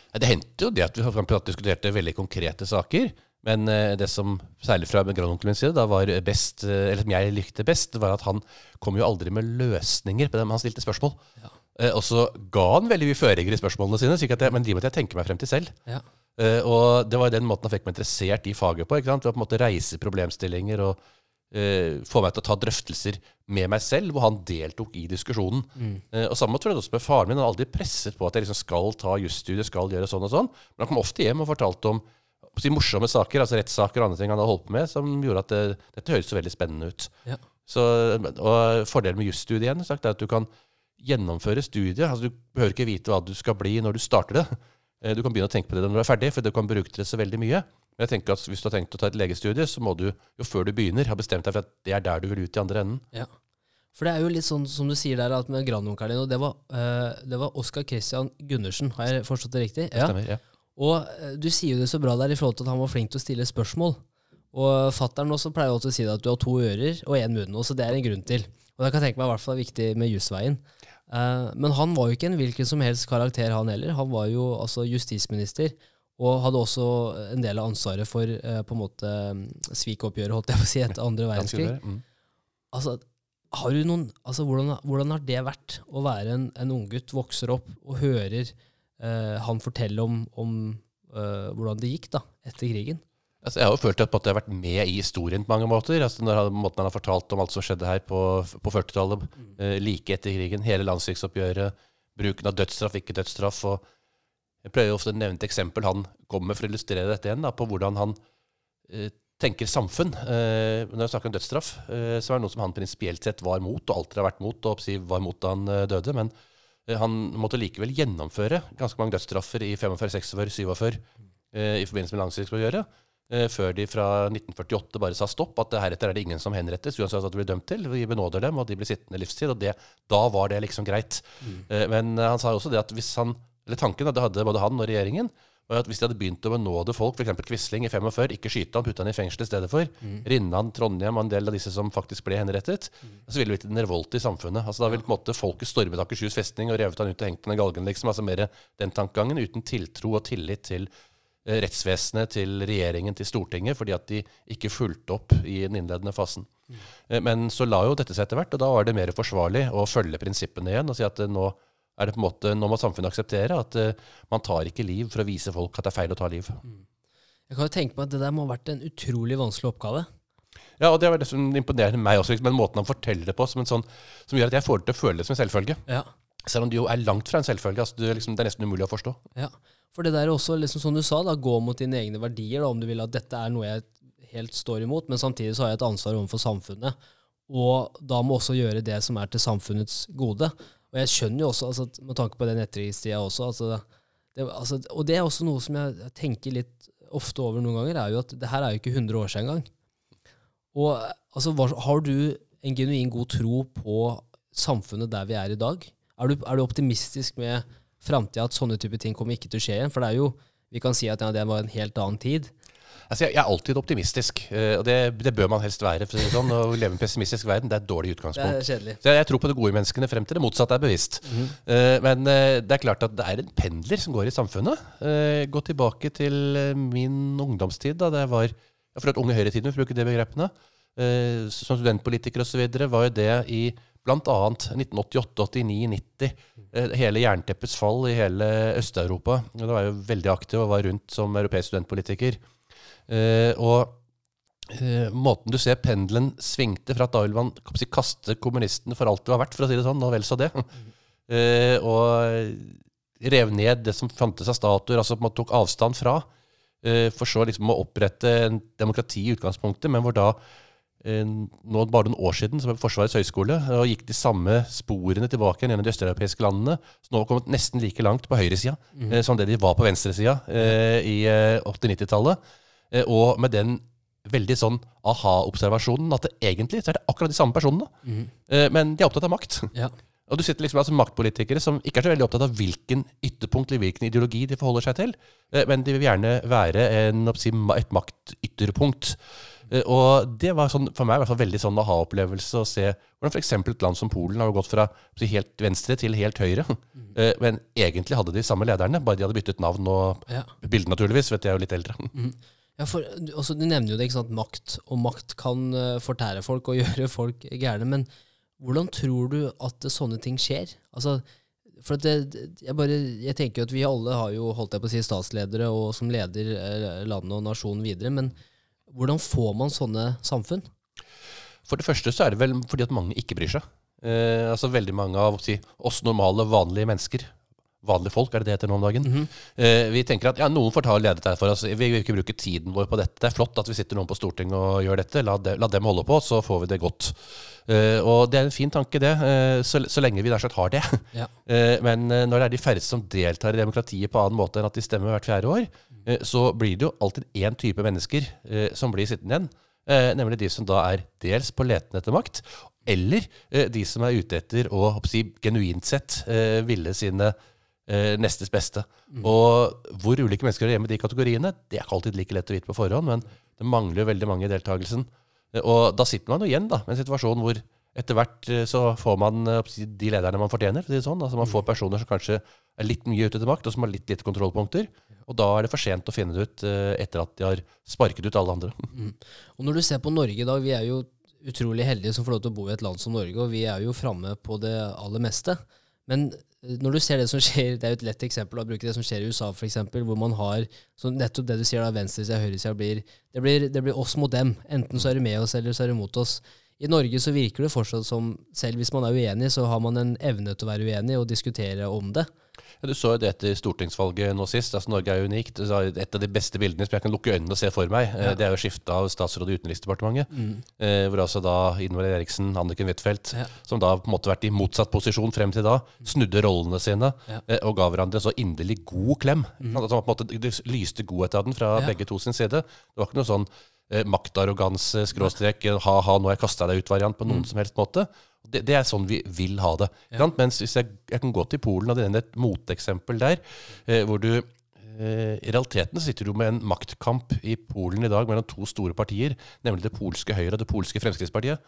[0.09, 3.11] Det hendte jo det at vi diskuterte veldig konkrete saker.
[3.47, 7.13] Men eh, det som særlig fra grandonkelen min side da var best, eh, eller som
[7.15, 8.41] jeg likte best, var at han
[8.83, 11.13] kom jo aldri med løsninger på dem han stilte spørsmål.
[11.43, 11.51] Ja.
[11.79, 14.91] Eh, og så ga han veldig mye føringer i spørsmålene sine, jeg, men de måtte
[14.91, 15.71] jeg tenke meg frem til selv.
[15.87, 16.03] Ja.
[16.39, 18.95] Og det var den måten han fikk meg interessert i faget på.
[18.95, 19.25] ikke sant?
[19.25, 21.01] Ved å på en måte reise problemstillinger og
[21.51, 23.17] uh, få meg til å ta drøftelser
[23.51, 25.65] med meg selv, hvor han deltok i diskusjonen.
[25.75, 25.97] Mm.
[26.15, 27.41] Uh, og Samme tror jeg også med faren min.
[27.41, 30.31] Han har aldri presset på at jeg liksom skal ta jusstudiet, skal gjøre sånn og
[30.31, 30.47] sånn.
[30.71, 31.99] Men han kom ofte hjem og fortalte om
[32.57, 35.43] si, morsomme saker, altså rettssaker og andre ting han hadde holdt på med, som gjorde
[35.45, 35.61] at det,
[35.99, 37.07] dette høres så veldig spennende ut.
[37.29, 37.37] Ja.
[37.69, 37.83] Så,
[38.17, 40.47] og Fordelen med jusstudiet igjen, sagt, er at du kan
[41.05, 42.07] gjennomføre studiet.
[42.07, 44.45] Altså, du behøver ikke vite hva du skal bli når du starter det.
[45.03, 46.67] Eh, du kan begynne å tenke på det når du er ferdig, for du kan
[46.69, 47.61] bruke det så veldig mye.
[47.95, 50.09] Men jeg tenker at hvis du har tenkt å ta et legestudie, så må du
[50.09, 52.57] jo før du begynner, ha bestemt deg for at det er der du vil ut
[52.57, 52.99] i andre enden.
[53.15, 53.27] Ja.
[53.97, 56.29] For det er jo litt sånn som du sier der, at med grandonkelen din, og
[56.31, 59.87] det var, uh, det var Oskar Christian Gundersen, har jeg forstått det riktig?
[59.91, 60.07] Ja.
[60.07, 60.37] Stemmer, ja.
[60.79, 62.91] Og uh, du sier jo det så bra der i forhold til at han var
[62.91, 63.97] flink til å stille spørsmål.
[64.59, 67.59] Og fattern også pleier også å si at du har to ører og én munn,
[67.61, 68.47] så det er en grunn til.
[68.79, 70.57] Og det kan jeg tenke meg i hvert fall er viktig med jusveien.
[71.09, 73.93] Uh, men han var jo ikke en hvilken som helst karakter, han heller.
[73.97, 75.73] Han var jo altså justisminister
[76.19, 76.85] og hadde også
[77.33, 80.71] en del av ansvaret for eh, på en måte mm, svikoppgjøret, holdt jeg på å
[80.73, 81.67] si, etter andre verdenskrig.
[81.79, 82.01] Mm.
[82.75, 82.97] Altså,
[83.59, 87.53] har du noen, altså hvordan, hvordan, har det vært å være en, en unggutt, vokser
[87.55, 88.67] opp og hører eh,
[88.99, 90.55] han fortelle om, om
[91.15, 92.99] eh, hvordan det gikk da, etter krigen?
[93.39, 96.01] Altså, jeg har jo følt at jeg har vært med i historien på mange måter.
[96.03, 99.53] Altså, når måten han har fortalt om alt som skjedde her på, på 40-tallet, mm.
[99.63, 101.87] eh, like etter krigen, hele landssviksoppgjøret,
[102.19, 103.63] bruken av dødsstraff, ikke dødsstraff.
[103.69, 103.87] og
[104.65, 107.45] jeg pleier ofte å nevne et eksempel han kommer med for å illustrere dette igjen,
[107.45, 108.15] da, på hvordan han
[108.91, 109.07] eh,
[109.39, 110.11] tenker samfunn.
[110.19, 113.43] Eh, når jeg snakker om dødsstraff, eh, så er det noe som han prinsipielt sett
[113.45, 116.15] var mot, og alltid har vært mot, og var mot da han eh, døde.
[116.17, 116.48] Men eh,
[116.97, 120.97] han måtte likevel gjennomføre ganske mange dødsstraffer i 45, 46, 47
[121.53, 122.97] i forbindelse med langsiktighetsoppgjøret.
[123.29, 126.97] Eh, før de fra 1948 bare sa stopp, at heretter er det ingen som henrettes,
[126.97, 127.85] uansett hva de blir dømt til.
[127.91, 129.51] Vi benåder dem, og de blir sittende livstid.
[129.53, 129.75] og det,
[130.09, 131.21] Da var det liksom greit.
[131.45, 131.89] Mm.
[131.93, 133.35] Men han sa også det at hvis han
[133.69, 135.29] eller tanken det hadde både han og regjeringen,
[135.69, 137.43] var at hvis de hadde begynt å benåde folk, f.eks.
[137.45, 140.15] Quisling i 45, ikke skyte han, putte han i fengsel i stedet for, mm.
[140.33, 143.11] Rinnan, Trondheim og en del av disse som faktisk ble henrettet, mm.
[143.27, 144.65] så ville det blitt en revolt i samfunnet.
[144.65, 147.29] Altså Da ville på en måte folket stormet Akershus festning og revet han ut og
[147.29, 148.09] hengt han i galgen, liksom.
[148.09, 148.47] Altså mer
[148.81, 154.09] den tankegangen, uten tiltro og tillit til eh, rettsvesenet, til regjeringen, til Stortinget, fordi at
[154.09, 154.23] de
[154.57, 156.49] ikke fulgte opp i den innledende fasen.
[156.69, 156.83] Mm.
[157.13, 159.67] Eh, men så la jo dette seg etter hvert, og da var det mer forsvarlig
[159.69, 161.51] å følge prinsippene igjen og si at nå
[161.99, 165.09] er det på en måte, Nå må samfunnet akseptere at uh, man tar ikke liv
[165.11, 166.47] for å vise folk at det er feil å ta liv.
[166.63, 166.79] Mm.
[167.49, 170.05] Jeg kan jo tenke meg at det der må ha vært en utrolig vanskelig oppgave.
[170.79, 173.47] Ja, og det var det som imponerer meg også, men måten han forteller det på,
[173.49, 173.83] som, sånn,
[174.29, 175.75] som gjør at jeg får det til å føle det som en selvfølge.
[175.89, 176.05] Ja.
[176.47, 177.83] Selv om det jo er langt fra en selvfølge.
[177.83, 179.13] Altså, det, liksom, det, er nesten umulig å forstå.
[179.41, 179.49] Ja,
[179.95, 182.63] For det der er også, liksom, som du sa, da, gå mot dine egne verdier,
[182.63, 183.83] da, om du vil at dette er noe jeg
[184.31, 187.09] helt står imot, men samtidig så har jeg et ansvar overfor samfunnet.
[187.49, 190.51] Og da må også gjøre det som er til samfunnets gode.
[190.89, 193.79] Og jeg skjønner jo også, altså, med tanke på den etterkrigstida også altså,
[194.35, 197.99] det, altså, Og det er også noe som jeg tenker litt ofte over noen ganger,
[197.99, 199.63] er jo at det her er jo ikke 100 år siden engang.
[200.77, 200.91] Og
[201.35, 201.53] altså,
[201.85, 202.15] har du
[202.65, 203.99] en genuin god tro på
[204.55, 205.85] samfunnet der vi er i dag?
[206.19, 207.65] Er du, er du optimistisk med
[208.03, 209.93] framtida, at sånne type ting kommer ikke til å skje igjen?
[209.93, 210.33] For det er jo,
[210.69, 212.49] vi kan si at ja, det var en helt annen tid.
[213.09, 216.05] Altså, jeg, jeg, er alltid optimistisk, uh, og det, det, bør man helst være.
[216.05, 218.59] for å si sånn, Å leve i en pessimistisk verden det er et dårlig utgangspunkt.
[218.59, 220.83] Det er Så jeg, jeg, tror på de gode menneskene frem til det motsatte er
[220.83, 221.17] bevisst.
[221.25, 221.49] Mm -hmm.
[221.73, 224.77] uh, men uh, det er klart at det er en pendler som går i samfunnet.
[225.49, 226.33] gå tilbake til
[226.75, 230.49] min ungdomstid, da det var jeg føler at Unge Høyre-tiden, for å bruke de begrepene.
[231.49, 232.67] som studentpolitiker osv.
[232.89, 233.71] var jo det i
[234.05, 234.49] bl.a.
[234.75, 236.31] 1988, 89, 90.
[236.95, 239.41] Hele jernteppets fall i hele Øst-Europa.
[239.53, 242.37] Da var jeg jo veldig aktiv og var rundt som europeisk studentpolitiker.
[243.09, 243.79] Uh, og
[244.77, 249.09] uh, måten du ser pendelen svingte fra at da ville man si, kaste kommunistene for
[249.09, 250.51] alt det var verdt, for å si det sånn, og vel så det.
[250.53, 256.21] Uh, og rev ned det som fantes av statuer, altså man tok avstand fra.
[257.11, 260.29] for så liksom å opprette en demokrati i utgangspunktet, men hvor da
[261.03, 265.65] eh, nå bare noen år siden som Forsvarets høgskole og gikk de samme sporene tilbake
[265.65, 266.77] gjennom de østeuropeiske landene.
[267.03, 268.75] Så nå har kommet nesten like langt på høyresida
[269.09, 272.49] eh, som det de var på venstresida eh, i eh, 80-90-tallet.
[272.91, 273.79] Eh, og med den
[274.29, 274.77] veldig sånn
[275.09, 278.23] aha-observasjonen at det egentlig så er det akkurat de samme personene, mm.
[278.53, 279.61] eh, men de er opptatt av makt.
[279.77, 279.89] Ja.
[280.29, 283.71] Og du sitter liksom altså maktpolitikere som ikke er så veldig opptatt av hvilken ytterpunkt
[283.71, 285.15] eller hvilken ideologi de forholder seg til,
[285.53, 289.15] eh, men de vil gjerne være en, et maktytterpunkt.
[289.85, 293.35] Og det var sånn, for meg i hvert fall veldig sånn aha-opplevelse å se hvordan
[293.35, 293.51] f.eks.
[293.53, 294.87] et land som Polen har gått fra
[295.21, 296.65] helt venstre til helt høyre.
[297.19, 300.43] Eh, Men egentlig hadde de samme lederne, bare de hadde byttet navn og Ja.
[300.61, 301.31] bilde, naturligvis.
[301.33, 301.95] vet jeg er jo litt eldre.
[302.79, 304.77] Ja, for altså, Du nevner jo det, ikke sant, makt.
[304.87, 307.87] Og makt kan uh, fortære folk og gjøre folk gærne.
[307.89, 308.05] Men
[308.63, 310.71] hvordan tror du at sånne ting skjer?
[310.95, 311.19] Altså,
[311.83, 314.89] for det- jeg, bare, jeg tenker jo at vi alle har jo holdt jeg på
[314.89, 318.11] å si statsledere og som leder eh, landet og nasjonen videre.
[318.11, 318.33] Men
[318.95, 320.63] hvordan får man sånne samfunn?
[321.63, 323.67] For det første så er det vel fordi at mange ikke bryr seg.
[324.03, 327.23] Eh, altså Veldig mange av si, oss normale, vanlige mennesker,
[327.87, 329.27] vanlige folk er det det heter nå om dagen, Mhm.
[329.57, 331.63] eh, vi tenker at ja, noen får ta og lede dette for oss.
[331.63, 333.15] Vi vil ikke bruke tiden vår på dette.
[333.19, 335.23] Det er flott at vi sitter noen på Stortinget og gjør dette.
[335.23, 337.13] La, de, la dem holde på, så får vi det godt.
[337.69, 340.55] Eh, og det er en fin tanke, det, eh, så, så lenge vi nær sagt
[340.57, 340.81] har det.
[341.13, 341.27] Ja.
[341.47, 344.59] Eh, men eh, når det er de færreste som deltar i demokratiet på annen måte
[344.59, 345.67] enn at de stemmer hvert fjerde år,
[346.05, 348.25] eh, så blir det jo alltid én type mennesker
[348.75, 349.49] som blir sittende igjen.
[349.89, 352.41] Eh, nemlig de som da er dels på leten etter makt,
[352.89, 353.21] eller
[353.69, 356.23] de som er ute etter å å si, genuint sett
[356.65, 357.27] ville sine
[358.21, 358.83] nestes beste.
[359.25, 362.51] Og hvor ulike mennesker er hjemme i de kategoriene, det er ikke alltid like lett
[362.51, 365.07] å vite på forhånd, men det mangler jo veldig mange i deltakelsen.
[365.53, 367.59] Eh, Og da sitter man jo igjen da, med en situasjon hvor
[367.99, 370.85] etter hvert eh, så får man eh, de lederne man fortjener.
[370.85, 371.21] for det er sånn.
[371.25, 373.91] Altså Man får personer som kanskje er litt mye ute til makt, og som har
[373.91, 374.87] litt lite kontrollpunkter.
[375.29, 377.63] Og da er det for sent å finne det ut eh, etter at de har
[377.89, 378.71] sparket ut alle andre.
[379.57, 381.03] Og når du ser på Norge i dag, vi er jo
[381.49, 383.61] utrolig heldige som får lov til å bo i et land som Norge, og vi
[383.69, 385.55] er jo framme på det aller meste.
[386.09, 388.67] Men eh, når du ser det som skjer, det er jo et lett eksempel å
[388.67, 390.65] bruke det som skjer i USA f.eks., hvor man har
[390.99, 393.03] så nettopp det du sier da, venstresida og høyresida blir
[393.39, 394.55] blir det blir oss mot dem.
[394.67, 396.39] Enten så er du med oss, eller så er du mot oss.
[396.79, 399.99] I Norge så virker det fortsatt som, selv hvis man er uenig, så har man
[399.99, 402.23] en evne til å være uenig og diskutere om det.
[402.81, 404.71] Du så jo det etter stortingsvalget nå sist.
[404.73, 405.59] altså Norge er unikt.
[405.59, 408.23] Et av de beste bildene som jeg kan lukke øynene og se for meg, eh,
[408.29, 408.33] Ja.
[408.35, 410.27] det er jo skiftet av statsråd i Utenriksdepartementet.
[410.31, 410.63] Mm.
[411.11, 413.45] hvor altså da Ingvar Eriksen, Anniken Huitfeldt, Ja.
[413.67, 417.13] som da på en måte vært i motsatt posisjon frem til da, snudde rollene sine
[417.27, 417.41] Ja.
[417.49, 419.45] eh, og ga hverandre en så inderlig god klem.
[419.75, 422.49] Altså, på en måte, det lyste godhet av den fra begge to sin side.
[422.63, 422.65] Det
[422.97, 423.47] var ikke noe sånn
[423.91, 428.07] eh, maktarroganse, skråstrek, ha-ha, nå har jeg kasta deg ut-variant på noen som helst måte.
[428.49, 429.89] Det, det er sånn vi vil ha det.
[430.11, 430.27] Ja.
[430.37, 433.37] Mens hvis jeg, jeg kan gå til Polen, og det er et moteksempel der,
[433.87, 438.27] eh, hvor du eh, I realiteten sitter du med en maktkamp i Polen i dag
[438.27, 441.61] mellom to store partier, nemlig det polske Høyre og det polske Fremskrittspartiet,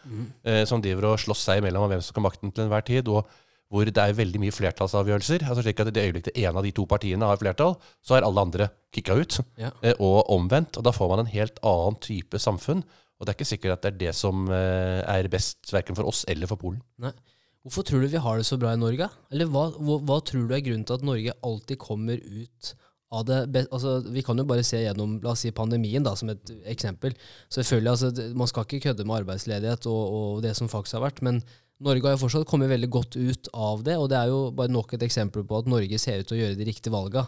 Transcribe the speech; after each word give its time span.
eh, 0.44 0.64
som 0.68 0.82
driver 0.84 1.12
og 1.12 1.22
slåss 1.22 1.46
seg 1.48 1.62
imellom 1.62 1.86
om 1.86 1.94
hvem 1.94 2.04
som 2.04 2.18
ha 2.20 2.26
makten 2.28 2.52
til 2.52 2.66
enhver 2.66 2.84
tid. 2.84 3.08
og 3.08 3.26
hvor 3.72 3.88
det 3.88 3.96
er 3.96 4.12
veldig 4.12 4.40
mye 4.42 4.52
flertallsavgjørelser. 4.52 5.46
altså 5.48 5.62
slik 5.64 5.78
at 5.80 5.88
I 5.88 5.94
det 5.96 6.02
øyeblikket 6.04 6.36
en 6.36 6.56
av 6.60 6.62
de 6.62 6.72
to 6.76 6.84
partiene 6.84 7.24
har 7.24 7.38
flertall, 7.40 7.78
så 8.04 8.18
er 8.18 8.26
alle 8.26 8.42
andre 8.44 8.66
kicka 8.92 9.16
ut. 9.16 9.38
Ja. 9.56 9.70
Eh, 9.82 9.94
Og 9.98 10.28
omvendt. 10.28 10.76
og 10.76 10.84
Da 10.84 10.90
får 10.92 11.08
man 11.08 11.20
en 11.20 11.32
helt 11.32 11.58
annen 11.64 11.96
type 11.96 12.36
samfunn. 12.36 12.84
Og 13.22 13.26
det 13.26 13.30
er 13.30 13.38
ikke 13.38 13.52
sikkert 13.52 13.76
at 13.76 13.84
det 13.84 13.92
er 13.92 13.98
det 14.00 14.12
som 14.18 14.48
eh, 14.50 14.98
er 15.06 15.30
best 15.30 15.70
verken 15.70 15.94
for 15.94 16.10
oss 16.10 16.24
eller 16.26 16.50
for 16.50 16.58
Polen. 16.58 16.80
Nei. 16.98 17.14
Hvorfor 17.62 17.86
tror 17.86 18.02
du 18.02 18.10
vi 18.10 18.18
har 18.18 18.40
det 18.40 18.46
så 18.48 18.58
bra 18.58 18.72
i 18.74 18.80
Norge? 18.80 19.06
Eller 19.30 19.46
hva, 19.46 19.68
hva, 19.78 20.00
hva 20.02 20.16
tror 20.26 20.48
du 20.50 20.54
er 20.56 20.64
grunnen 20.66 20.82
til 20.88 20.98
at 20.98 21.04
Norge 21.06 21.34
alltid 21.46 21.78
kommer 21.78 22.18
ut 22.18 22.72
av 23.12 23.26
det 23.28 23.66
altså, 23.70 24.00
Vi 24.10 24.24
kan 24.26 24.40
jo 24.40 24.46
bare 24.48 24.64
se 24.66 24.80
gjennom 24.80 25.18
la 25.22 25.36
oss 25.36 25.44
si, 25.44 25.52
pandemien 25.54 26.02
da, 26.02 26.16
som 26.18 26.32
et 26.32 26.50
eksempel. 26.72 27.14
Selvfølgelig, 27.52 27.92
altså, 27.92 28.32
Man 28.34 28.50
skal 28.50 28.66
ikke 28.66 28.88
kødde 28.88 29.06
med 29.06 29.20
arbeidsledighet 29.20 29.86
og, 29.92 30.16
og 30.18 30.42
det 30.42 30.56
som 30.58 30.70
faktisk 30.72 30.98
har 30.98 31.06
vært, 31.06 31.22
men 31.22 31.38
Norge 31.82 32.06
har 32.06 32.16
jo 32.16 32.22
fortsatt 32.24 32.46
kommet 32.50 32.70
veldig 32.70 32.90
godt 32.94 33.16
ut 33.18 33.48
av 33.58 33.80
det, 33.86 33.96
og 33.98 34.08
det 34.10 34.18
er 34.18 34.28
jo 34.30 34.42
bare 34.54 34.70
nok 34.70 34.92
et 34.94 35.02
eksempel 35.02 35.42
på 35.46 35.58
at 35.58 35.70
Norge 35.70 35.98
ser 35.98 36.22
ut 36.22 36.28
til 36.30 36.38
å 36.38 36.42
gjøre 36.44 36.58
de 36.58 36.66
riktige 36.68 36.94
valga. 36.94 37.24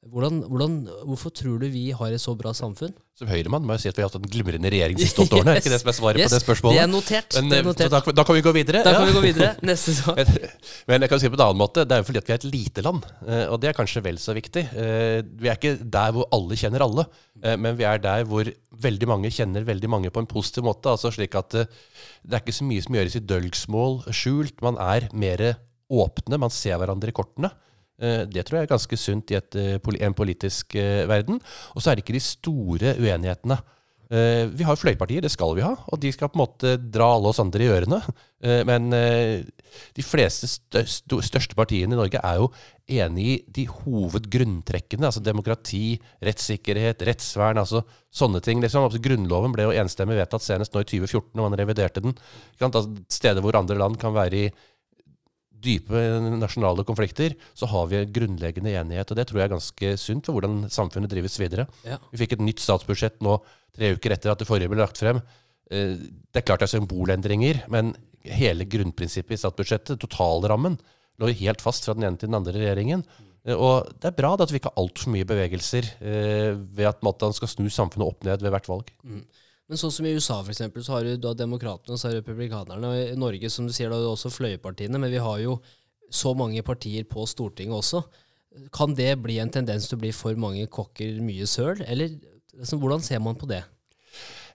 Hvordan, 0.00 0.38
hvordan, 0.48 0.76
hvorfor 1.04 1.28
tror 1.36 1.58
du 1.60 1.66
vi 1.68 1.90
har 1.92 2.08
et 2.16 2.20
så 2.22 2.32
bra 2.32 2.54
samfunn? 2.56 2.94
Som 3.20 3.28
Høyremann 3.28 3.66
må 3.68 3.74
jeg 3.76 3.82
si 3.82 3.88
at 3.90 3.98
vi 3.98 4.00
har 4.00 4.08
hatt 4.08 4.16
en 4.16 4.30
glimrende 4.32 4.70
regjering 4.72 4.96
de 4.96 5.04
siste 5.04 5.20
åtte 5.26 5.36
årene. 5.36 5.52
yes. 5.58 5.60
ikke 5.60 5.72
det 5.74 5.80
som 5.82 5.90
er 5.92 5.96
svaret 5.98 6.22
Yes, 6.22 6.30
på 6.32 6.36
det 6.38 6.40
spørsmålet? 6.46 6.78
Det 6.78 6.80
er 6.80 6.88
notert. 6.88 7.36
Men, 7.36 7.50
det 7.52 7.58
eh, 7.58 7.60
er 7.60 7.66
så 7.66 7.68
notert. 7.68 7.92
da, 7.92 8.14
da 8.16 8.24
kan 8.24 8.38
vi 8.38 8.44
gå 8.46 8.54
videre. 8.56 8.80
Da 8.86 8.94
Ja. 8.94 9.02
kan 9.02 9.10
vi 9.10 9.16
gå 9.18 9.22
videre. 9.26 9.50
Neste 9.68 9.92
sak. 9.98 10.16
Men 10.88 11.04
jeg 11.04 11.12
kan 11.12 11.20
si 11.20 11.28
det 11.28 11.32
på 11.34 11.36
en 11.36 11.44
annen 11.50 11.60
måte. 11.60 11.84
Det 11.84 11.98
er 11.98 12.00
jo 12.00 12.08
fordi 12.08 12.22
at 12.22 12.30
vi 12.30 12.32
er 12.32 12.40
et 12.40 12.48
lite 12.48 12.86
land, 12.88 13.04
eh, 13.28 13.44
og 13.52 13.60
det 13.60 13.68
er 13.68 13.76
kanskje 13.76 14.04
vel 14.08 14.16
så 14.24 14.32
viktig. 14.40 14.64
Eh, 14.72 15.20
Vi 15.44 15.52
er 15.52 15.60
ikke 15.60 15.74
der 15.84 16.16
hvor 16.16 16.30
alle 16.32 16.56
kjenner 16.64 16.86
alle, 16.88 17.04
eh, 17.44 17.56
men 17.60 17.76
vi 17.76 17.84
er 17.92 18.00
der 18.00 18.24
hvor 18.24 18.48
veldig 18.88 19.06
mange 19.12 19.28
kjenner 19.36 19.68
veldig 19.68 19.90
mange 19.92 20.08
på 20.16 20.24
en 20.24 20.30
positiv 20.32 20.64
måte. 20.64 20.88
Altså 20.96 21.12
slik 21.12 21.36
at 21.36 21.54
eh, 21.60 21.68
det 22.24 22.40
er 22.40 22.40
ikke 22.46 22.56
så 22.56 22.64
mye 22.72 22.80
som 22.88 22.96
gjøres 22.96 23.20
i 23.20 23.26
dølgsmål 23.36 24.00
skjult. 24.16 24.56
Man 24.64 24.80
er 24.80 25.10
mer 25.12 25.58
åpne, 25.92 26.40
man 26.40 26.48
ser 26.54 26.80
hverandre 26.80 27.12
i 27.12 27.20
kortene. 27.20 27.52
Eh, 28.00 28.24
Det 28.26 28.46
tror 28.46 28.60
jeg 28.60 28.68
er 28.68 28.74
ganske 28.74 28.96
sunt 28.96 29.30
i 29.30 29.36
et, 29.36 29.56
eh, 29.56 29.78
en 30.00 30.14
politisk 30.14 30.74
eh, 30.74 31.06
verden. 31.06 31.40
Og 31.74 31.82
så 31.82 31.90
er 31.90 31.96
det 31.96 32.04
ikke 32.04 32.18
de 32.18 32.24
store 32.24 32.96
uenighetene. 32.98 33.60
Vi 34.10 34.64
har 34.66 34.74
fløypartier, 34.74 35.22
det 35.22 35.30
skal 35.30 35.54
vi 35.54 35.62
ha, 35.62 35.70
og 35.86 36.00
de 36.00 36.10
skal 36.10 36.26
på 36.28 36.34
en 36.34 36.40
måte 36.42 36.70
dra 36.90 37.14
alle 37.14 37.28
oss 37.30 37.38
andre 37.38 37.62
i 37.62 37.68
ørene. 37.70 38.00
Men 38.66 38.90
de 38.90 40.02
fleste 40.02 40.48
største 40.50 41.54
partiene 41.54 41.94
i 41.94 41.96
Norge 42.00 42.18
er 42.18 42.40
jo 42.40 42.48
enig 42.90 43.26
i 43.28 43.44
de 43.46 43.68
hovedgrunntrekkene. 43.70 45.06
Altså 45.06 45.22
demokrati, 45.22 46.00
rettssikkerhet, 46.26 47.06
rettsvern, 47.06 47.62
altså 47.62 47.84
sånne 48.10 48.42
ting. 48.42 48.58
Liksom. 48.58 48.88
Altså, 48.88 48.98
grunnloven 48.98 49.54
ble 49.54 49.68
jo 49.68 49.76
enstemmig 49.78 50.18
vedtatt 50.18 50.42
senest 50.42 50.74
nå 50.74 50.82
i 50.82 50.90
2014, 50.90 51.30
når 51.38 51.46
man 51.46 51.58
reviderte 51.62 52.02
den. 52.02 52.18
Altså, 52.58 52.88
steder 53.06 53.46
hvor 53.46 53.62
andre 53.62 53.78
land 53.78 53.94
kan 54.02 54.18
være 54.18 54.42
i 54.42 54.50
dype 55.62 56.00
nasjonale 56.40 56.84
konflikter, 56.88 57.34
så 57.54 57.68
har 57.70 57.88
vi 57.90 57.98
en 58.00 58.12
grunnleggende 58.14 58.72
enighet. 58.80 59.10
Og 59.12 59.18
det 59.18 59.26
tror 59.28 59.40
jeg 59.42 59.48
er 59.48 59.54
ganske 59.54 59.92
sunt 60.00 60.26
for 60.28 60.38
hvordan 60.38 60.64
samfunnet 60.72 61.12
drives 61.12 61.38
videre. 61.40 61.66
Ja. 61.86 61.98
Vi 62.12 62.22
fikk 62.22 62.36
et 62.38 62.44
nytt 62.44 62.62
statsbudsjett 62.64 63.20
nå 63.24 63.38
tre 63.76 63.92
uker 63.96 64.16
etter 64.16 64.32
at 64.32 64.40
det 64.42 64.48
forrige 64.48 64.70
ble 64.72 64.80
lagt 64.82 65.00
frem. 65.00 65.20
Eh, 65.70 65.96
Det 66.32 66.42
er 66.42 66.46
klart 66.46 66.62
det 66.64 66.68
er 66.70 66.78
symbolendringer, 66.78 67.64
men 67.68 67.94
hele 68.24 68.66
grunnprinsippet 68.68 69.36
i 69.36 69.40
statsbudsjettet, 69.40 70.00
totalrammen, 70.02 70.78
lå 71.20 71.32
helt 71.40 71.60
fast 71.60 71.84
fra 71.84 71.94
den 71.94 72.04
ene 72.08 72.18
til 72.20 72.28
den 72.28 72.38
andre 72.40 72.56
regjeringen. 72.56 73.04
Eh, 73.44 73.54
Og 73.54 73.92
det 74.00 74.10
er 74.10 74.16
bra 74.18 74.34
at 74.34 74.50
vi 74.50 74.58
ikke 74.60 74.72
har 74.72 74.82
altfor 74.82 75.12
mye 75.12 75.28
bevegelser 75.28 75.84
eh, 76.00 76.54
ved 76.56 76.86
at 76.88 77.02
man 77.02 77.32
skal 77.32 77.48
snu 77.48 77.68
samfunnet 77.68 78.08
opp 78.08 78.24
ned 78.24 78.42
ved 78.42 78.50
hvert 78.50 78.68
valg. 78.68 78.90
Men 79.70 79.78
sånn 79.78 79.92
som 79.94 80.06
i 80.08 80.16
USA, 80.16 80.40
for 80.42 80.50
eksempel, 80.50 80.82
så 80.82 80.96
har 80.96 81.06
du 81.06 81.12
da 81.22 81.30
demokratene 81.38 81.94
og 81.94 82.14
republikanerne. 82.16 82.88
Og 82.88 83.12
i 83.12 83.18
Norge, 83.18 83.50
som 83.54 83.68
du 83.68 83.74
sier, 83.74 83.86
da 83.86 84.00
har 84.00 84.10
også 84.10 84.32
fløyepartiene, 84.34 84.98
men 84.98 85.12
vi 85.12 85.22
har 85.22 85.38
jo 85.44 85.60
så 86.10 86.32
mange 86.34 86.64
partier 86.66 87.06
på 87.06 87.22
Stortinget 87.30 87.78
også. 87.78 88.00
Kan 88.74 88.96
det 88.98 89.12
bli 89.22 89.38
en 89.38 89.52
tendens 89.54 89.86
til 89.86 89.94
å 89.94 90.02
bli 90.02 90.10
for 90.10 90.34
mange 90.42 90.66
kokker, 90.66 91.20
mye 91.22 91.46
søl? 91.46 91.84
Eller 91.86 92.16
liksom, 92.58 92.82
hvordan 92.82 93.04
ser 93.06 93.22
man 93.22 93.38
på 93.38 93.46
det? 93.46 93.62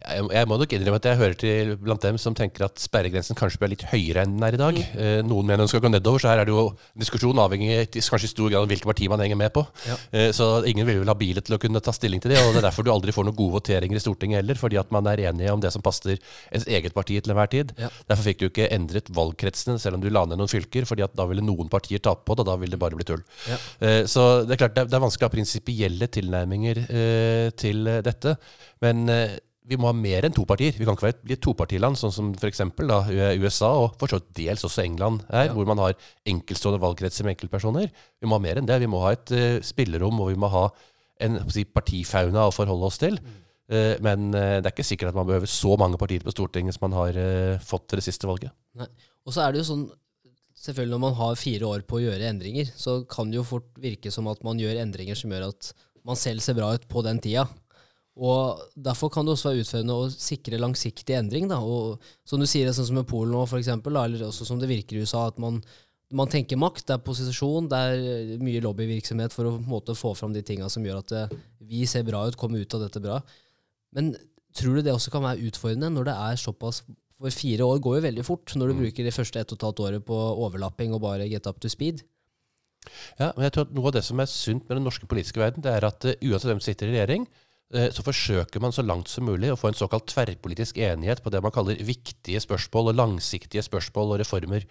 Jeg, 0.06 0.26
jeg 0.36 0.48
må 0.50 0.58
nok 0.60 0.74
innrømme 0.76 1.00
at 1.00 1.08
jeg 1.10 1.20
hører 1.20 1.36
til 1.39 1.72
blant 1.82 2.04
dem 2.04 2.18
som 2.22 2.36
tenker 2.38 2.68
at 2.68 2.82
sperregrensen 2.82 3.38
kanskje 3.38 3.62
blir 3.62 3.72
litt 3.74 3.86
høyere 3.89 4.26
enn 4.26 4.36
den 4.36 4.46
er 4.46 4.58
i 4.58 4.60
dag. 4.62 4.78
Mm. 4.78 5.00
Eh, 5.02 5.20
noen 5.26 5.48
mener 5.48 5.63
den 5.63 5.72
skal 5.72 5.82
gå 5.84 5.89
nedover, 5.91 6.22
så 6.22 6.32
her 6.32 6.44
er 6.44 6.50
det 6.50 6.54
jo 6.54 6.65
diskusjon 7.00 7.41
avhengig 7.41 7.88
kanskje 7.96 8.30
i 8.30 8.32
stor 8.32 8.52
grad 8.52 8.65
av 8.65 8.70
hvilket 8.72 8.89
parti 8.89 9.10
man 9.12 9.24
henger 9.24 9.39
med 9.39 9.54
på. 9.56 9.63
Ja. 9.88 9.98
Eh, 10.12 10.30
så 10.36 10.50
ingen 10.70 10.88
vil 10.88 11.02
vel 11.02 11.12
ha 11.12 11.18
bilet 11.18 11.48
til 11.48 11.58
å 11.58 11.62
kunne 11.62 11.82
ta 11.84 11.94
stilling 11.96 12.22
til 12.24 12.36
det, 12.36 12.41
og 12.44 12.54
det 12.54 12.62
er 12.62 12.68
derfor 12.68 12.86
du 12.86 12.91
aldri 12.94 13.15
får 13.15 13.28
noen 13.30 13.38
gode 13.38 13.58
voteringer 13.58 14.00
i 14.00 14.04
Stortinget 14.04 14.41
heller, 14.41 14.60
fordi 14.60 14.80
at 14.82 14.94
man 14.96 15.10
er 15.10 15.24
enige 15.30 15.56
om 15.56 15.63
det 15.63 15.74
som 15.74 15.86
passer 15.86 16.20
ens 16.52 16.68
eget 16.70 16.96
parti 16.96 17.18
til 17.18 17.34
enhver 17.34 17.52
tid. 17.52 17.74
Ja. 17.82 17.89
Derfor 18.12 18.30
fikk 18.30 18.44
du 18.44 18.48
ikke 18.50 18.70
endret 18.76 19.10
valgkretsene 19.15 19.80
selv 19.82 19.98
om 19.98 20.06
du 20.06 20.12
la 20.13 20.26
ned 20.30 20.41
noen 20.41 20.52
fylker, 20.52 20.88
fordi 20.89 21.06
at 21.08 21.15
da 21.18 21.28
ville 21.30 21.46
noen 21.46 21.72
partier 21.72 22.04
tape 22.04 22.28
på 22.28 22.38
det, 22.38 22.46
og 22.46 22.52
da 22.52 22.60
ville 22.62 22.78
det 22.78 22.84
bare 22.84 23.00
bli 23.00 23.08
tull. 23.08 23.26
Ja. 23.50 23.60
Eh, 23.80 24.04
så 24.12 24.46
det 24.46 24.58
er 24.58 24.63
klart 24.65 24.78
det 24.78 24.86
er, 24.86 25.04
vanskelig 25.06 25.26
å 25.26 25.32
ha 25.32 25.36
prinsipielle 25.36 26.12
tilnærminger 26.12 26.86
til 27.60 27.88
dette, 28.06 28.36
men 28.84 29.06
vi 29.65 29.78
må 29.82 29.89
ha 29.89 29.95
mer 29.97 30.28
enn 30.28 30.34
to 30.36 30.45
partier. 30.47 30.75
Vi 30.78 30.86
kan 30.86 30.97
ikke 30.97 31.08
være 31.08 31.17
et, 31.34 31.39
topartiland, 31.41 31.97
sånn 31.97 32.13
som 32.13 32.28
f.eks. 32.38 32.62
USA 33.41 33.71
og 33.82 33.95
for 33.99 34.12
så 34.12 34.19
dels 34.38 34.65
også 34.67 34.84
England 34.84 35.23
er, 35.30 35.47
ja. 35.49 35.56
hvor 35.56 35.65
man 35.69 35.82
har 35.82 35.95
enkeltstående 36.30 36.82
valgkretser 36.84 37.25
med 37.25 37.36
enkeltpersoner. 37.36 37.89
Vi 38.21 38.30
må 38.30 38.38
ha 38.38 38.43
mer 38.43 38.62
enn 38.62 38.69
det. 38.69 38.78
Vi 38.84 38.91
må 38.91 39.01
ha 39.04 39.15
et 39.15 39.34
uh, 39.34 39.58
spillerom, 39.65 40.21
og 40.21 40.30
vi 40.34 40.38
må 40.41 40.51
ha 40.54 40.67
en 41.25 41.39
si, 41.49 41.65
partifauna 41.65 42.45
å 42.45 42.54
forholde 42.54 42.91
oss 42.91 43.01
til. 43.01 43.17
Mm. 43.17 43.41
Uh, 43.73 43.91
men 44.06 44.30
uh, 44.36 44.60
det 44.60 44.69
er 44.69 44.73
ikke 44.75 44.86
sikkert 44.86 45.13
at 45.13 45.17
man 45.17 45.30
behøver 45.32 45.49
så 45.49 45.73
mange 45.82 45.99
partier 46.01 46.25
på 46.25 46.36
Stortinget 46.36 46.78
som 46.78 46.86
man 46.86 46.99
har 47.01 47.19
fått 47.65 47.89
til 47.89 48.01
det 48.01 48.06
siste 48.06 48.30
valget. 48.30 48.54
Nei. 48.78 48.89
Og 49.25 49.34
så 49.34 49.41
er 49.41 49.54
det 49.54 49.63
jo 49.63 49.69
sånn, 49.71 49.86
selvfølgelig 50.65 50.93
Når 50.93 51.01
man 51.01 51.17
har 51.17 51.38
fire 51.41 51.67
år 51.73 51.84
på 51.89 51.97
å 51.97 52.06
gjøre 52.06 52.30
endringer, 52.30 52.69
så 52.78 52.99
kan 53.10 53.32
det 53.32 53.41
jo 53.41 53.49
fort 53.49 53.67
virke 53.82 54.13
som 54.13 54.30
at 54.30 54.45
man 54.45 54.62
gjør 54.62 54.78
endringer 54.84 55.17
som 55.17 55.34
gjør 55.34 55.49
at 55.49 55.73
man 56.06 56.17
selv 56.19 56.45
ser 56.45 56.58
bra 56.58 56.69
ut 56.78 56.86
på 56.89 57.01
den 57.06 57.17
tida. 57.21 57.47
Og 58.15 58.62
Derfor 58.80 59.12
kan 59.12 59.28
det 59.28 59.34
også 59.36 59.49
være 59.49 59.63
utfordrende 59.63 59.95
å 59.99 60.12
sikre 60.12 60.60
langsiktig 60.60 61.17
endring. 61.17 61.49
Da. 61.51 61.60
Og 61.60 62.04
Som 62.28 62.39
du 62.39 62.47
sier, 62.47 62.71
sånn 62.73 62.88
som 62.88 62.99
med 62.99 63.10
Polen 63.10 63.36
nå, 63.36 63.43
for 63.49 63.60
eksempel, 63.60 63.95
da, 63.95 64.06
eller 64.08 64.28
også 64.30 64.47
som 64.47 64.62
det 64.62 64.71
virker 64.71 64.97
i 64.97 65.04
USA, 65.04 65.28
at 65.28 65.41
man, 65.41 65.60
man, 66.15 66.32
tenker 66.32 66.60
makt, 66.60 66.86
det 66.88 66.95
er 66.95 67.04
posisjon, 67.04 67.67
det 67.71 67.82
er 67.82 68.43
mye 68.43 68.63
lobbyvirksomhet 68.63 69.36
for 69.36 69.51
å 69.51 69.58
måte, 69.60 69.97
få 69.97 70.13
fram 70.15 70.36
de 70.36 70.45
tinga 70.45 70.69
som 70.71 70.86
gjør 70.86 71.01
at 71.04 71.12
det, 71.12 71.25
eh, 71.28 71.43
vi 71.65 71.84
ser 71.89 72.06
bra 72.08 72.23
ut, 72.28 72.39
kommer 72.39 72.62
ut 72.62 72.78
av 72.78 72.86
dette 72.86 73.04
bra. 73.04 73.19
Men 73.95 74.13
tror 74.56 74.78
du 74.78 74.86
det 74.86 74.95
også 74.95 75.12
kan 75.12 75.25
være 75.25 75.49
utfordrende 75.49 75.91
når 75.91 76.12
det 76.12 76.19
er 76.30 76.39
såpass 76.39 76.86
For 77.15 77.32
fire 77.32 77.63
år 77.63 77.80
går 77.80 77.93
jo 77.95 78.04
veldig 78.04 78.23
fort 78.28 78.51
når 78.60 78.67
du 78.67 78.73
mm. 78.73 78.80
bruker 78.82 79.06
de 79.08 79.12
første 79.15 79.39
ett 79.39 79.51
og 79.54 79.56
et 79.56 79.63
halvt 79.63 79.80
året 79.86 80.04
på 80.04 80.15
overlapping 80.43 80.91
og 80.93 80.99
bare 80.99 81.30
get 81.32 81.47
up 81.47 81.62
to 81.63 81.69
speed. 81.71 82.01
Ja, 83.15 83.30
men 83.38 83.45
jeg 83.45 83.54
tror 83.56 83.63
at 83.63 83.71
Noe 83.71 83.88
av 83.88 83.95
det 83.95 84.04
som 84.04 84.19
er 84.19 84.28
sunt 84.28 84.67
med 84.67 84.75
den 84.75 84.84
norske 84.84 85.08
politiske 85.08 85.39
verden, 85.39 85.63
det 85.63 85.71
er 85.71 85.88
at 85.88 86.04
uh, 86.04 86.12
uansett 86.12 86.51
hvem 86.51 86.60
som 86.60 86.67
sitter 86.67 86.91
i 86.91 86.97
regjering, 86.97 87.23
Eh, 87.23 87.45
så 87.73 88.04
forsøker 88.06 88.62
man 88.62 88.71
så 88.71 88.84
langt 88.86 89.10
som 89.10 89.25
mulig 89.25 89.49
å 89.51 89.58
få 89.58 89.71
en 89.71 89.78
såkalt 89.78 90.06
tverrpolitisk 90.12 90.78
enighet 90.86 91.23
på 91.23 91.32
det 91.34 91.41
man 91.43 91.51
kaller 91.51 91.80
viktige 91.84 92.39
spørsmål 92.43 92.91
og 92.91 92.99
langsiktige 92.99 93.63
spørsmål 93.65 94.13
og 94.13 94.21
reformer. 94.21 94.67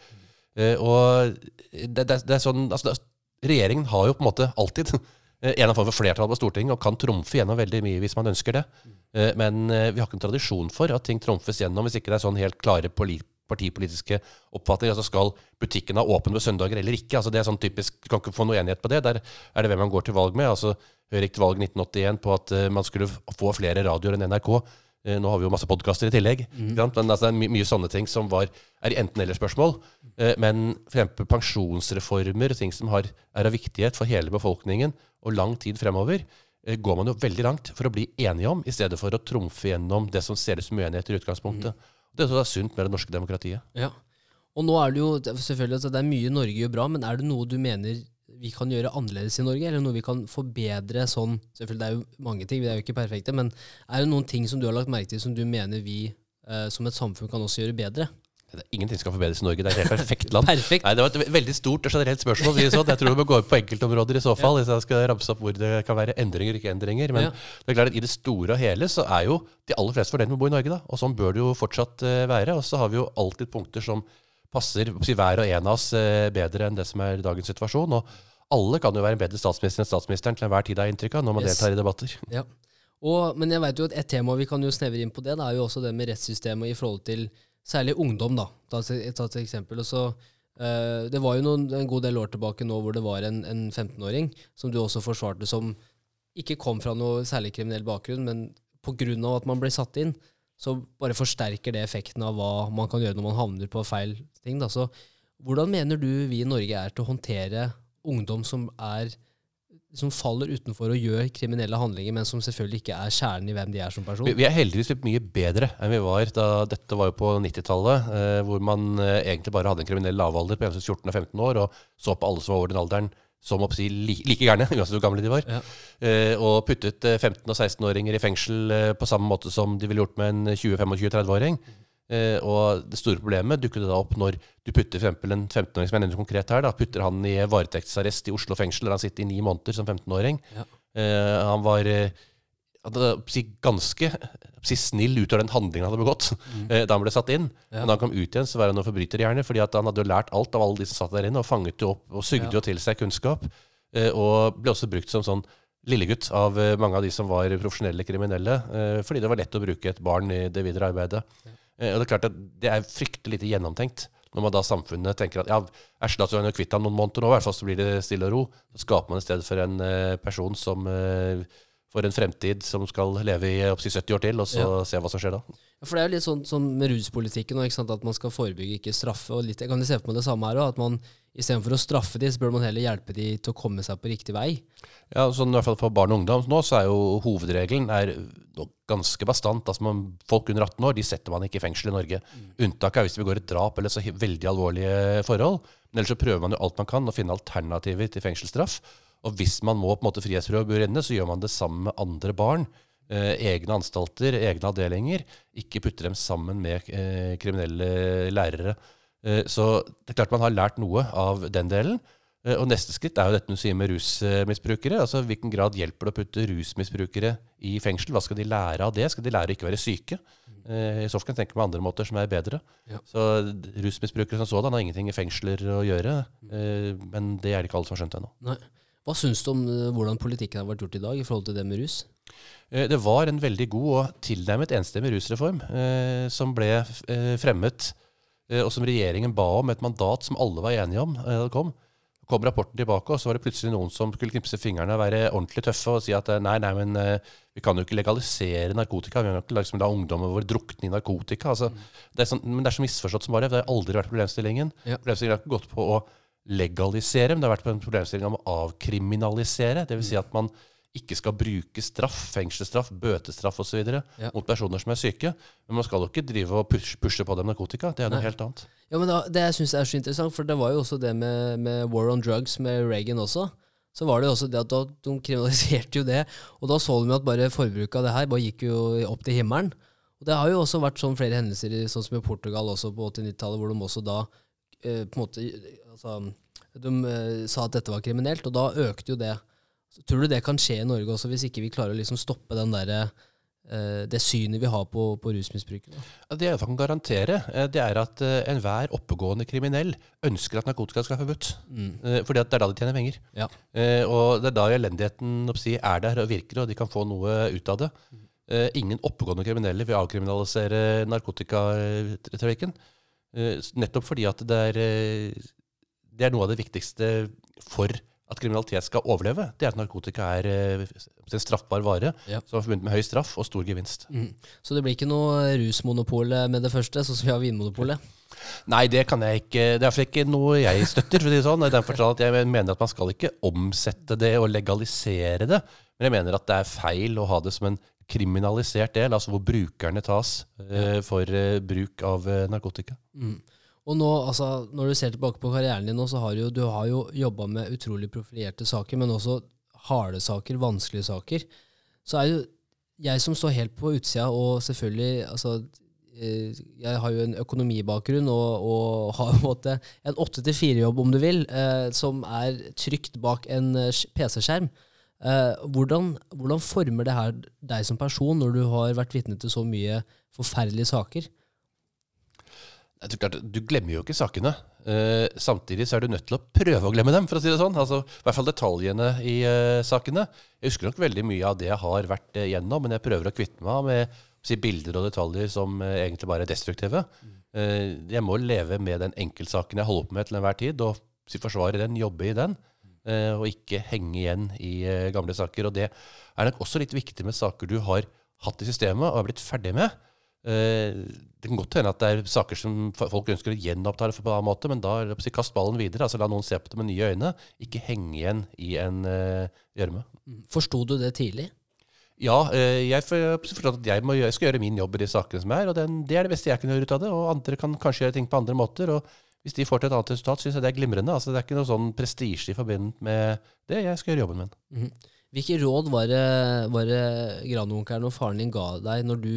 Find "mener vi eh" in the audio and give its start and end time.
55.48-56.66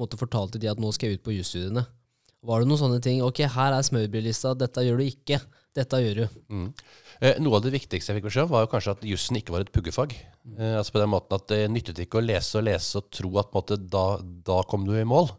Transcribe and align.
måte 0.00 0.20
fortalte 0.20 0.60
de 0.60 0.70
at 0.70 0.80
nå 0.80 0.92
skal 0.94 1.10
jeg 1.10 1.20
ut 1.20 1.26
på 1.26 1.36
jusstudiene? 1.36 1.84
Var 2.48 2.62
det 2.62 2.70
noen 2.70 2.80
sånne 2.80 3.00
ting? 3.02 3.20
Ok, 3.26 3.42
her 3.50 3.74
er 3.74 3.86
smørbrødlista, 3.86 4.54
dette 4.58 4.84
gjør 4.86 5.00
du 5.00 5.08
ikke. 5.08 5.40
Dette 5.76 6.00
gjør 6.02 6.20
du. 6.22 6.40
Mm. 6.54 6.68
Eh, 7.18 7.38
noe 7.42 7.58
av 7.58 7.64
det 7.64 7.74
viktigste 7.74 8.12
jeg 8.12 8.18
fikk 8.18 8.28
beskjed 8.28 8.46
om, 8.46 8.54
var 8.54 8.64
jo 8.64 8.70
kanskje 8.72 8.94
at 8.94 9.04
jussen 9.06 9.38
ikke 9.38 9.54
var 9.54 9.66
et 9.66 9.72
puggefag. 9.74 10.14
Eh, 10.54 10.74
altså 10.78 10.94
på 10.94 11.02
den 11.02 11.12
måten 11.12 11.34
at 11.34 11.46
Det 11.50 11.60
nyttet 11.70 12.00
ikke 12.02 12.20
å 12.20 12.24
lese 12.24 12.60
og 12.60 12.66
lese 12.68 13.00
og 13.00 13.10
tro 13.14 13.32
at 13.42 13.54
måte, 13.54 13.78
da, 13.78 14.06
da 14.22 14.62
kom 14.70 14.86
du 14.86 14.94
i 14.94 15.06
mål. 15.06 15.32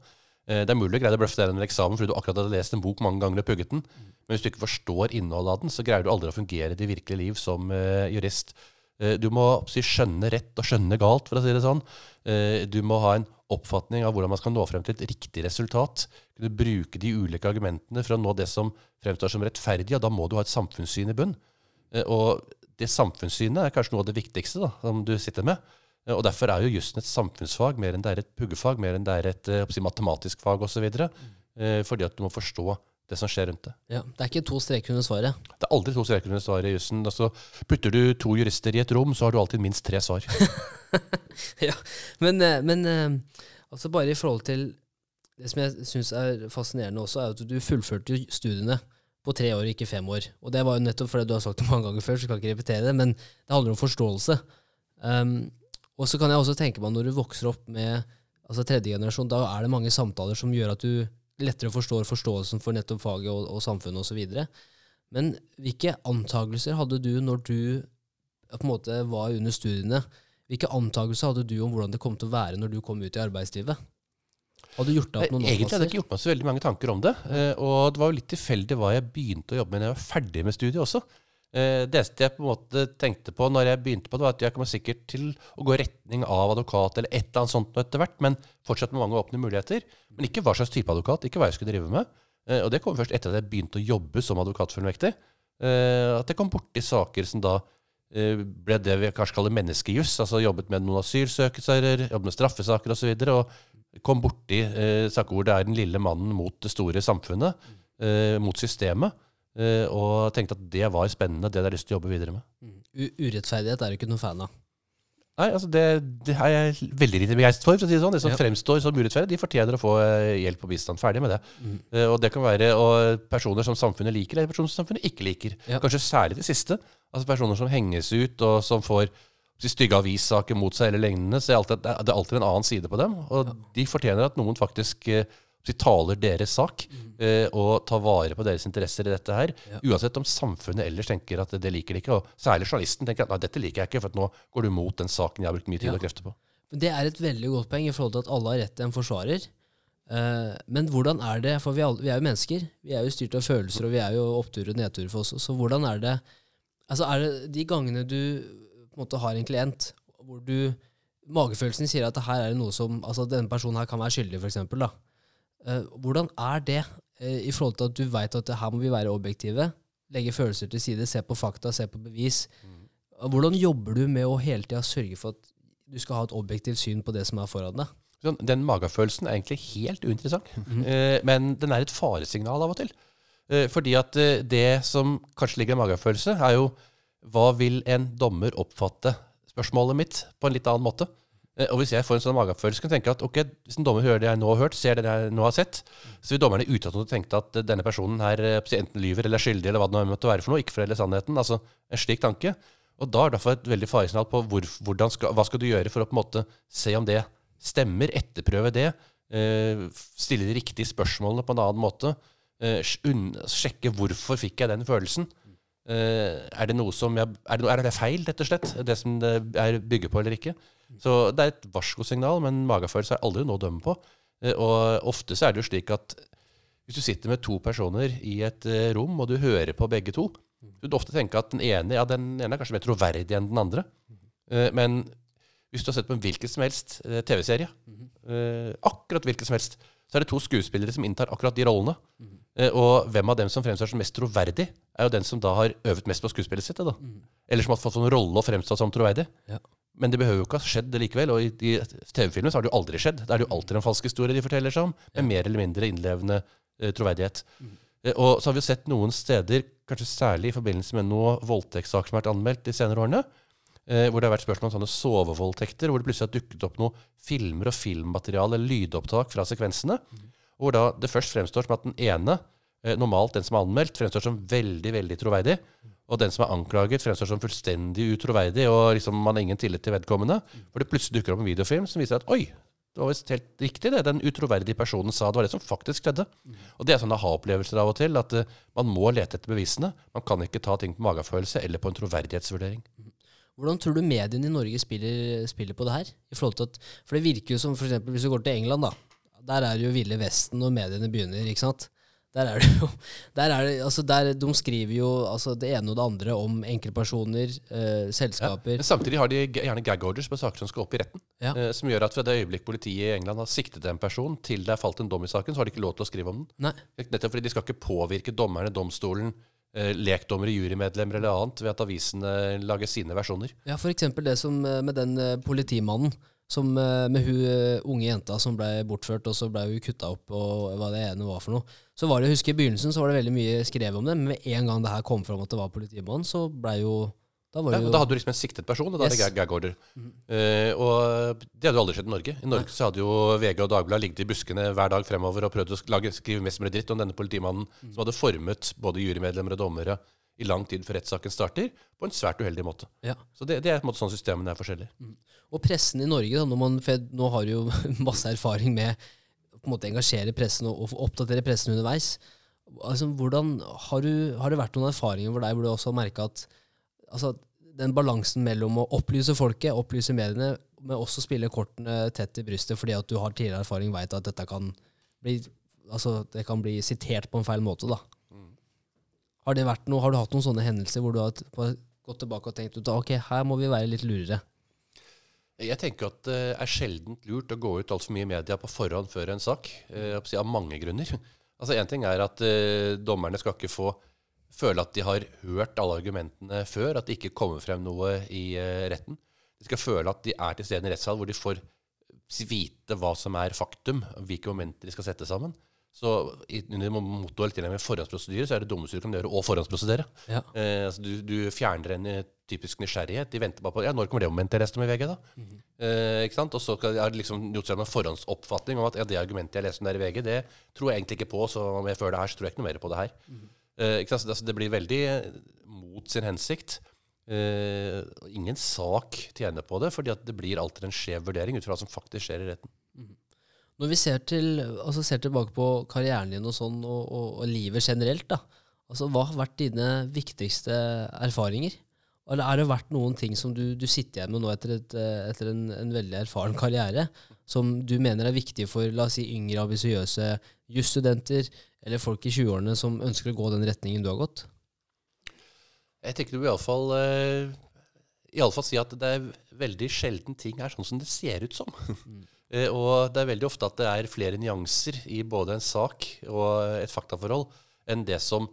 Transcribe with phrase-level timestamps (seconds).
[0.49, 2.41] Eh, det er mulig du greide å bløffe deg gjennom en eksamen fordi du akkurat
[2.41, 3.83] hadde lest en bok mange ganger og pugget den.
[3.85, 6.79] Men hvis du ikke forstår innholdet av den, så greier du aldri å fungere i
[6.79, 8.53] det virkelige liv som eh, jurist.
[8.99, 11.81] Eh, du må si, skjønne rett og skjønne galt, for å si det sånn.
[12.27, 15.43] Eh, du må ha en oppfatning av hvordan man skal nå frem til et riktig
[15.45, 16.05] resultat.
[16.37, 18.71] Kunne bruke de ulike argumentene for å nå det som
[19.03, 21.35] fremstår som rettferdig, og da må du ha et samfunnssyn i bunn.
[21.91, 22.43] Eh, Og
[22.79, 25.57] det samfunnssynet er kanskje noe av det viktigste da, som du sitter med.
[26.07, 28.95] Eh, Og derfor er jo jussen et samfunnsfag mer enn det er et puggefag, mer
[28.95, 30.85] enn det er et eh, si, matematisk fag osv.
[31.57, 32.77] Eh, fordi at du må forstå
[33.09, 33.73] det som skjer rundt det.
[33.89, 35.49] Ja, Det er ikke to streker under svaret.
[35.49, 37.01] Det er aldri to streker under svaret i jussen.
[37.05, 37.31] Altså,
[37.69, 40.25] putter du to jurister i et rom, så har du alltid minst tre svar.
[41.69, 41.75] ja,
[42.21, 43.41] men, eh, men eh,
[43.73, 44.71] altså bare i forhold til
[45.39, 48.75] Det som jeg syns er fascinerende også, er at du fullførte studiene
[49.23, 50.25] på tre år, ikke fem år.
[50.43, 52.31] Og det var jo nettopp fordi du har sagt det mange ganger før, så jeg
[52.31, 54.35] kan ikke repetere det, men det handler om forståelse.
[54.99, 55.31] Um,
[55.95, 58.03] og så kan jeg også tenke meg når du vokser opp med
[58.49, 61.07] altså tredje generasjon, da er det mange samtaler som gjør at du
[61.43, 64.19] lettere forstår forståelsen for nettopp faget og, og samfunnet osv.
[65.15, 67.59] Men hvilke antakelser hadde du når du
[68.49, 70.03] på en måte var under studiene?
[70.49, 73.15] Hvilke antakelser hadde du om hvordan det kom til å være når du kom ut
[73.17, 73.79] i arbeidslivet?
[74.75, 76.63] Hadde du gjort deg opp noen Egentlig hadde jeg ikke gjort meg så veldig mange
[76.63, 77.13] tanker om det.
[77.31, 79.95] eh, Og det var jo litt tilfeldig hva jeg begynte å jobbe med når jeg
[79.97, 81.01] var ferdig med studiet også.
[81.49, 84.35] Eh, Det eneste jeg på en måte tenkte på når jeg begynte på det, var
[84.35, 87.79] at jeg kommer sikkert til å gå retning av advokat eller et eller annet sånt
[87.81, 88.37] etter hvert, men
[88.67, 89.81] fortsatt med mange åpne muligheter.
[90.13, 92.05] Men ikke hva slags type advokat, ikke hva jeg skulle drive med.
[92.47, 95.13] Eh, Og det kom først etter at jeg begynte å jobbe som advokatfullmektig.
[95.61, 97.59] Eh, At jeg kom borti saker som da
[98.09, 100.15] ble det vi kanskje kaller menneskejuss.
[100.23, 103.11] Altså jobbet med noen asylsøkelser, jobbet med straffesaker osv.
[103.13, 104.63] Og, så og kom borti
[105.13, 107.53] saker hvor det er den lille mannen mot det store samfunnet,
[108.41, 109.13] mot systemet.
[109.57, 112.35] Eh, og tenkte at det var spennende, det hadde jeg lyst til å jobbe videre
[112.35, 112.43] med.
[112.61, 112.79] Mm.
[112.99, 114.51] U urettferdighet er du ikke noen fan av.
[115.39, 115.83] Nei, altså det,
[116.27, 117.77] det er jeg veldig lite begeistret for.
[117.79, 118.11] for å si Det sånn.
[118.11, 118.39] De som Ja.
[118.41, 120.99] fremstår som urettferdige, de fortjener å få eh, hjelp og bistand.
[120.99, 121.39] Ferdig med det.
[121.63, 121.77] Mm.
[121.95, 125.23] Uh, og det kan være og personer som samfunnet liker, eller personer som samfunnet ikke
[125.23, 125.55] liker.
[125.71, 125.79] Ja.
[125.79, 126.75] Kanskje særlig det siste.
[127.13, 129.07] Altså Personer som henges ut, og som får
[129.63, 131.39] stygge avissaker mot seg eller lignende.
[131.39, 133.15] Så er alltid, det er alltid en annen side på dem.
[133.31, 135.23] Og de fortjener at noen faktisk eh,
[135.65, 136.85] si, taler deres sak,
[137.19, 139.53] eh, og tar vare på deres interesser i dette her.
[139.71, 139.79] Ja.
[139.91, 142.15] Uansett om samfunnet ellers tenker at det liker de ikke.
[142.19, 144.69] Og særlig journalisten tenker at nei, dette liker jeg ikke, for at nå går du
[144.71, 145.93] mot den saken jeg har brukt mye tid Ja.
[145.97, 146.33] og krefter på.
[146.71, 148.85] Men Det er et veldig godt poeng i forhold til at alle har rett til
[148.85, 149.47] en forsvarer.
[150.09, 153.13] Eh, men hvordan er det, for vi, alle, vi er jo mennesker, vi er jo
[153.13, 155.33] styrt av følelser, og vi er jo oppturer og nedturer for oss.
[155.37, 156.19] Så hvordan er det
[156.89, 158.15] Altså er det de gangene du
[158.89, 159.91] på en måte har en klient
[160.25, 160.73] hvor du
[161.29, 164.15] Magefølelsen sier at det her er det noe som Altså denne personen her kan være
[164.15, 164.87] skyldig, for eksempel, da.
[165.67, 166.81] Eh, hvordan er det
[167.19, 169.71] eh, i forhold til at du veit at her må vi være objektive?
[170.09, 172.47] Legge følelser til side, se på fakta, se på bevis.
[173.19, 175.51] Hvordan jobber du med å hele tida sørge for at
[175.89, 177.91] du skal ha et objektivt syn på det som er foran deg?
[178.23, 180.49] Sånn, den magefølelsen er egentlig helt uinteressant,
[180.83, 182.89] eh, men den er et faresignal av og til.
[183.49, 186.67] Eh, fordi at eh, det som kanskje ligger i magefølelse, er jo
[187.31, 189.15] hva vil en dommer oppfatte
[189.49, 191.07] spørsmålet mitt på en litt annen måte?
[191.59, 193.87] Eh, og hvis jeg får en sånn magefølelse, kan jeg tenke at ok, hvis en
[193.87, 195.81] dommer hører det jeg nå har hørt, ser det jeg nå har sett,
[196.23, 199.39] så vil dommerne i utgangspunktet tenke at eh, denne personen her eh, enten lyver eller
[199.39, 201.39] er skyldig, eller hva det nå måtte være for noe, ikke foreldre sannheten.
[201.41, 202.55] Altså en slik tanke.
[202.99, 204.65] Og da er det derfor et veldig faresignal på hvor,
[205.11, 207.21] skal, hva skal du gjøre for å på en måte se om det
[207.59, 208.89] stemmer, etterprøve det,
[209.95, 212.11] stille de riktige spørsmålene på en annen måte,
[212.59, 215.29] sjekke hvorfor fikk jeg den følelsen.
[215.87, 219.15] Er det noe som jeg, er, det, er det feil, rett og slett, det som
[219.23, 219.33] det
[219.63, 220.55] er bygger på eller ikke?
[220.97, 223.93] Så det er et varskosignal, men magefølelse er aldri noe å dømme på.
[224.43, 226.15] Eh, og ofte så er det jo slik at
[226.87, 230.15] hvis du sitter med to personer i et eh, rom, og du hører på begge
[230.15, 230.29] to,
[230.59, 233.37] så vil du ofte tenke at den ene, ja, den ene er kanskje mer troverdig
[233.37, 233.85] enn den andre.
[234.51, 235.03] Eh, men
[235.69, 237.67] hvis du har sett på en hvilken som helst TV-serie,
[238.89, 239.75] akkurat hvilken som helst,
[240.09, 241.93] så er det to skuespillere som inntar akkurat de rollene.
[242.73, 245.75] Og hvem av dem som fremstår som mest troverdig, er jo den som da har
[245.91, 246.81] øvet mest på skuespillet sitt.
[246.81, 246.95] Da.
[247.45, 249.27] Eller som har fått en rolle og fremstått som troverdig.
[249.45, 249.61] Ja.
[249.99, 251.33] Men det behøver jo ikke ha skjedd likevel.
[251.35, 251.75] Og i, i
[252.15, 253.25] TV-filmer så har det jo aldri skjedd.
[253.25, 255.63] Da er det jo alltid en falsk historie de forteller seg om, med mer eller
[255.65, 257.43] mindre innlevende eh, troverdighet.
[258.05, 261.43] Eh, og så har vi jo sett noen steder, kanskje særlig i forbindelse med noen
[261.49, 263.23] voldtektssaker som har vært anmeldt de senere årene,
[263.89, 266.79] eh, hvor det har vært spørsmål om sånne sovevoldtekter, hvor det plutselig har dukket opp
[266.81, 269.99] noen filmer og filmmateriale, lydopptak fra sekvensene,
[270.59, 272.39] hvor da det først fremstår som at den ene,
[272.85, 275.59] eh, normalt den som er anmeldt, fremstår som veldig, veldig troverdig,
[276.09, 279.83] og den som er anklaget, fremstår som fullstendig utroverdig, og liksom man har ingen tillit
[279.85, 280.39] til vedkommende.
[280.73, 282.47] For det plutselig dukker opp en videofilm som viser at oi,
[282.89, 285.29] det var visst helt riktig det den utroverdige personen sa.
[285.29, 286.25] Det var det som faktisk skjedde.
[286.81, 289.91] Og det er sånne aha-opplevelser av og til, at eh, man må lete etter bevisene.
[290.17, 292.81] Man kan ikke ta ting på magefølelse eller på en troverdighetsvurdering.
[293.59, 296.11] Hvordan tror du mediene i Norge spiller, spiller på det her?
[296.33, 298.91] At, for det virker jo som eksempel hvis du går til England, da.
[299.49, 301.89] Der er det jo Ville Vesten når mediene begynner, ikke sant?
[302.37, 302.87] Der er det jo
[303.39, 306.59] der er det, altså der, De skriver jo altså det ene og det andre om
[306.63, 310.93] enkeltpersoner, eh, selskaper Men samtidig har de gjerne gag orders på saker som skal opp
[310.93, 311.23] i retten.
[311.41, 311.55] Ja.
[311.55, 314.65] Eh, som gjør at fra det øyeblikk politiet i England har siktet en person, til
[314.65, 316.33] det er falt en dom i saken, så har de ikke lov til å skrive
[316.33, 316.49] om den.
[316.69, 316.75] Nei.
[317.01, 319.33] Nettopp fordi de skal ikke påvirke dommerne, domstolen,
[319.73, 323.53] eh, lekdommere, jurymedlemmer eller annet, ved at avisene lager sine versjoner.
[323.65, 326.13] Ja, eksempel det som eh, med den eh, politimannen
[326.49, 330.09] som eh, med hun eh, unge jenta som ble bortført, og så ble hun kutta
[330.15, 331.77] opp, og hva det ene var for noe.
[331.97, 334.17] Så var det, jeg husker I begynnelsen så var det veldig mye skrevet om det,
[334.17, 336.99] men med en gang det her kom fram at det var politimannen, så ble jo
[337.49, 339.33] Da var Ja, da hadde du liksom en siktet person, og da er det Yes.
[339.33, 339.71] gag, order.
[339.97, 342.35] Uh, og det hadde jo aldri skjedd i Norge.
[342.37, 343.09] I Norge så hadde jo
[343.41, 346.61] VG og Dagbladet ligget i buskene hver dag fremover og prøvd å lage, skrive mest
[346.61, 349.97] mulig dritt om denne politimannen som hadde formet både jurymedlemmer og dommere
[350.39, 351.69] i lang tid før rettssaken starter,
[351.99, 352.87] på en svært uheldig måte.
[353.05, 353.15] ja.
[353.35, 354.89] Så det, det er på en måte sånn systemene er forskjellige.
[355.49, 356.77] Og pressen i Norge, da, når man,
[357.19, 357.63] nå har du jo
[358.07, 359.09] masse erfaring med
[359.59, 362.13] å engasjere pressen og, og oppdatere pressen underveis.
[362.85, 363.57] Altså, hvordan,
[363.89, 366.43] har, du, har det vært noen erfaringer for deg hvor du også har merka at
[367.09, 367.33] altså,
[367.79, 372.79] den balansen mellom å opplyse folket, opplyse mediene, men også spille kortene tett i brystet
[372.79, 374.69] fordi at du har tidligere erfaring, veit at dette kan
[375.23, 375.39] bli,
[375.89, 377.89] altså, det kan bli sitert på en feil måte?
[377.89, 377.99] da.
[379.49, 379.57] Har,
[379.89, 382.91] noe, har du hatt noen sånne hendelser hvor du har gått tilbake og tenkt ut,
[382.93, 384.37] ok, her må vi være litt lurere?
[385.59, 388.69] Jeg tenker at det er sjeldent lurt å gå ut altfor mye i media på
[388.69, 391.17] forhånd før en sak, eh, av mange grunner.
[391.59, 393.89] Altså Én ting er at eh, dommerne skal ikke få
[394.55, 398.53] føle at de har hørt alle argumentene før, at det ikke kommer frem noe i
[398.55, 399.17] eh, retten.
[399.59, 401.59] De skal føle at de er til stede i rettssal hvor de får
[402.47, 405.51] vite hva som er faktum, hvilke momenter de skal sette sammen.
[405.99, 410.05] Så under til med forhåndsprosedyre, så er det dummeste du kan gjøre å forhåndsprosedere.
[410.31, 410.39] Ja.
[410.55, 413.31] Eh, altså du, du fjerner en eh, typisk nysgjerrighet.
[413.33, 415.05] De venter bare på ja, når kommer det momentet jeg leste om i VG.
[415.11, 415.17] da?
[415.83, 416.55] eh, ikke sant?
[416.55, 419.67] Og så har de liksom gjort seg en forhåndsoppfatning om at ja, det argumentet jeg
[419.67, 420.39] leste om der i VG, det
[420.77, 422.63] tror jeg egentlig ikke på, så om jeg føler det her, så tror jeg ikke
[422.63, 423.15] noe mer på det her.
[423.79, 424.31] Eh, ikke sant?
[424.31, 425.29] Altså, det blir veldig eh,
[425.67, 426.79] mot sin hensikt.
[427.29, 427.99] Eh,
[428.33, 431.75] ingen sak tjener på det, fordi at det blir alltid en skjev vurdering ut fra
[431.75, 432.71] hva som faktisk skjer i retten.
[433.79, 437.47] Når vi ser, til, altså ser tilbake på karrieren din og sånn, og, og, og
[437.47, 438.41] livet generelt, da,
[438.91, 440.75] altså hva har vært dine viktigste
[441.21, 441.77] erfaringer?
[442.29, 444.95] Eller er det vært noen ting som du, du sitter igjen med nå etter, et,
[445.31, 447.07] etter en, en veldig erfaren karriere,
[447.49, 450.27] som du mener er viktig for la oss si, yngre, ambisiøse
[450.69, 451.49] jusstudenter
[451.87, 454.43] eller folk i 20-årene som ønsker å gå den retningen du har gått?
[456.05, 457.55] Jeg tenker du iallfall eh,
[458.35, 459.25] i alle fall si at det er
[459.59, 461.71] veldig sjelden ting er sånn som det ser ut som.
[461.79, 466.07] Eh, og det er veldig ofte at det er flere nyanser i både en sak
[466.25, 467.45] og et faktaforhold
[467.89, 468.47] enn det som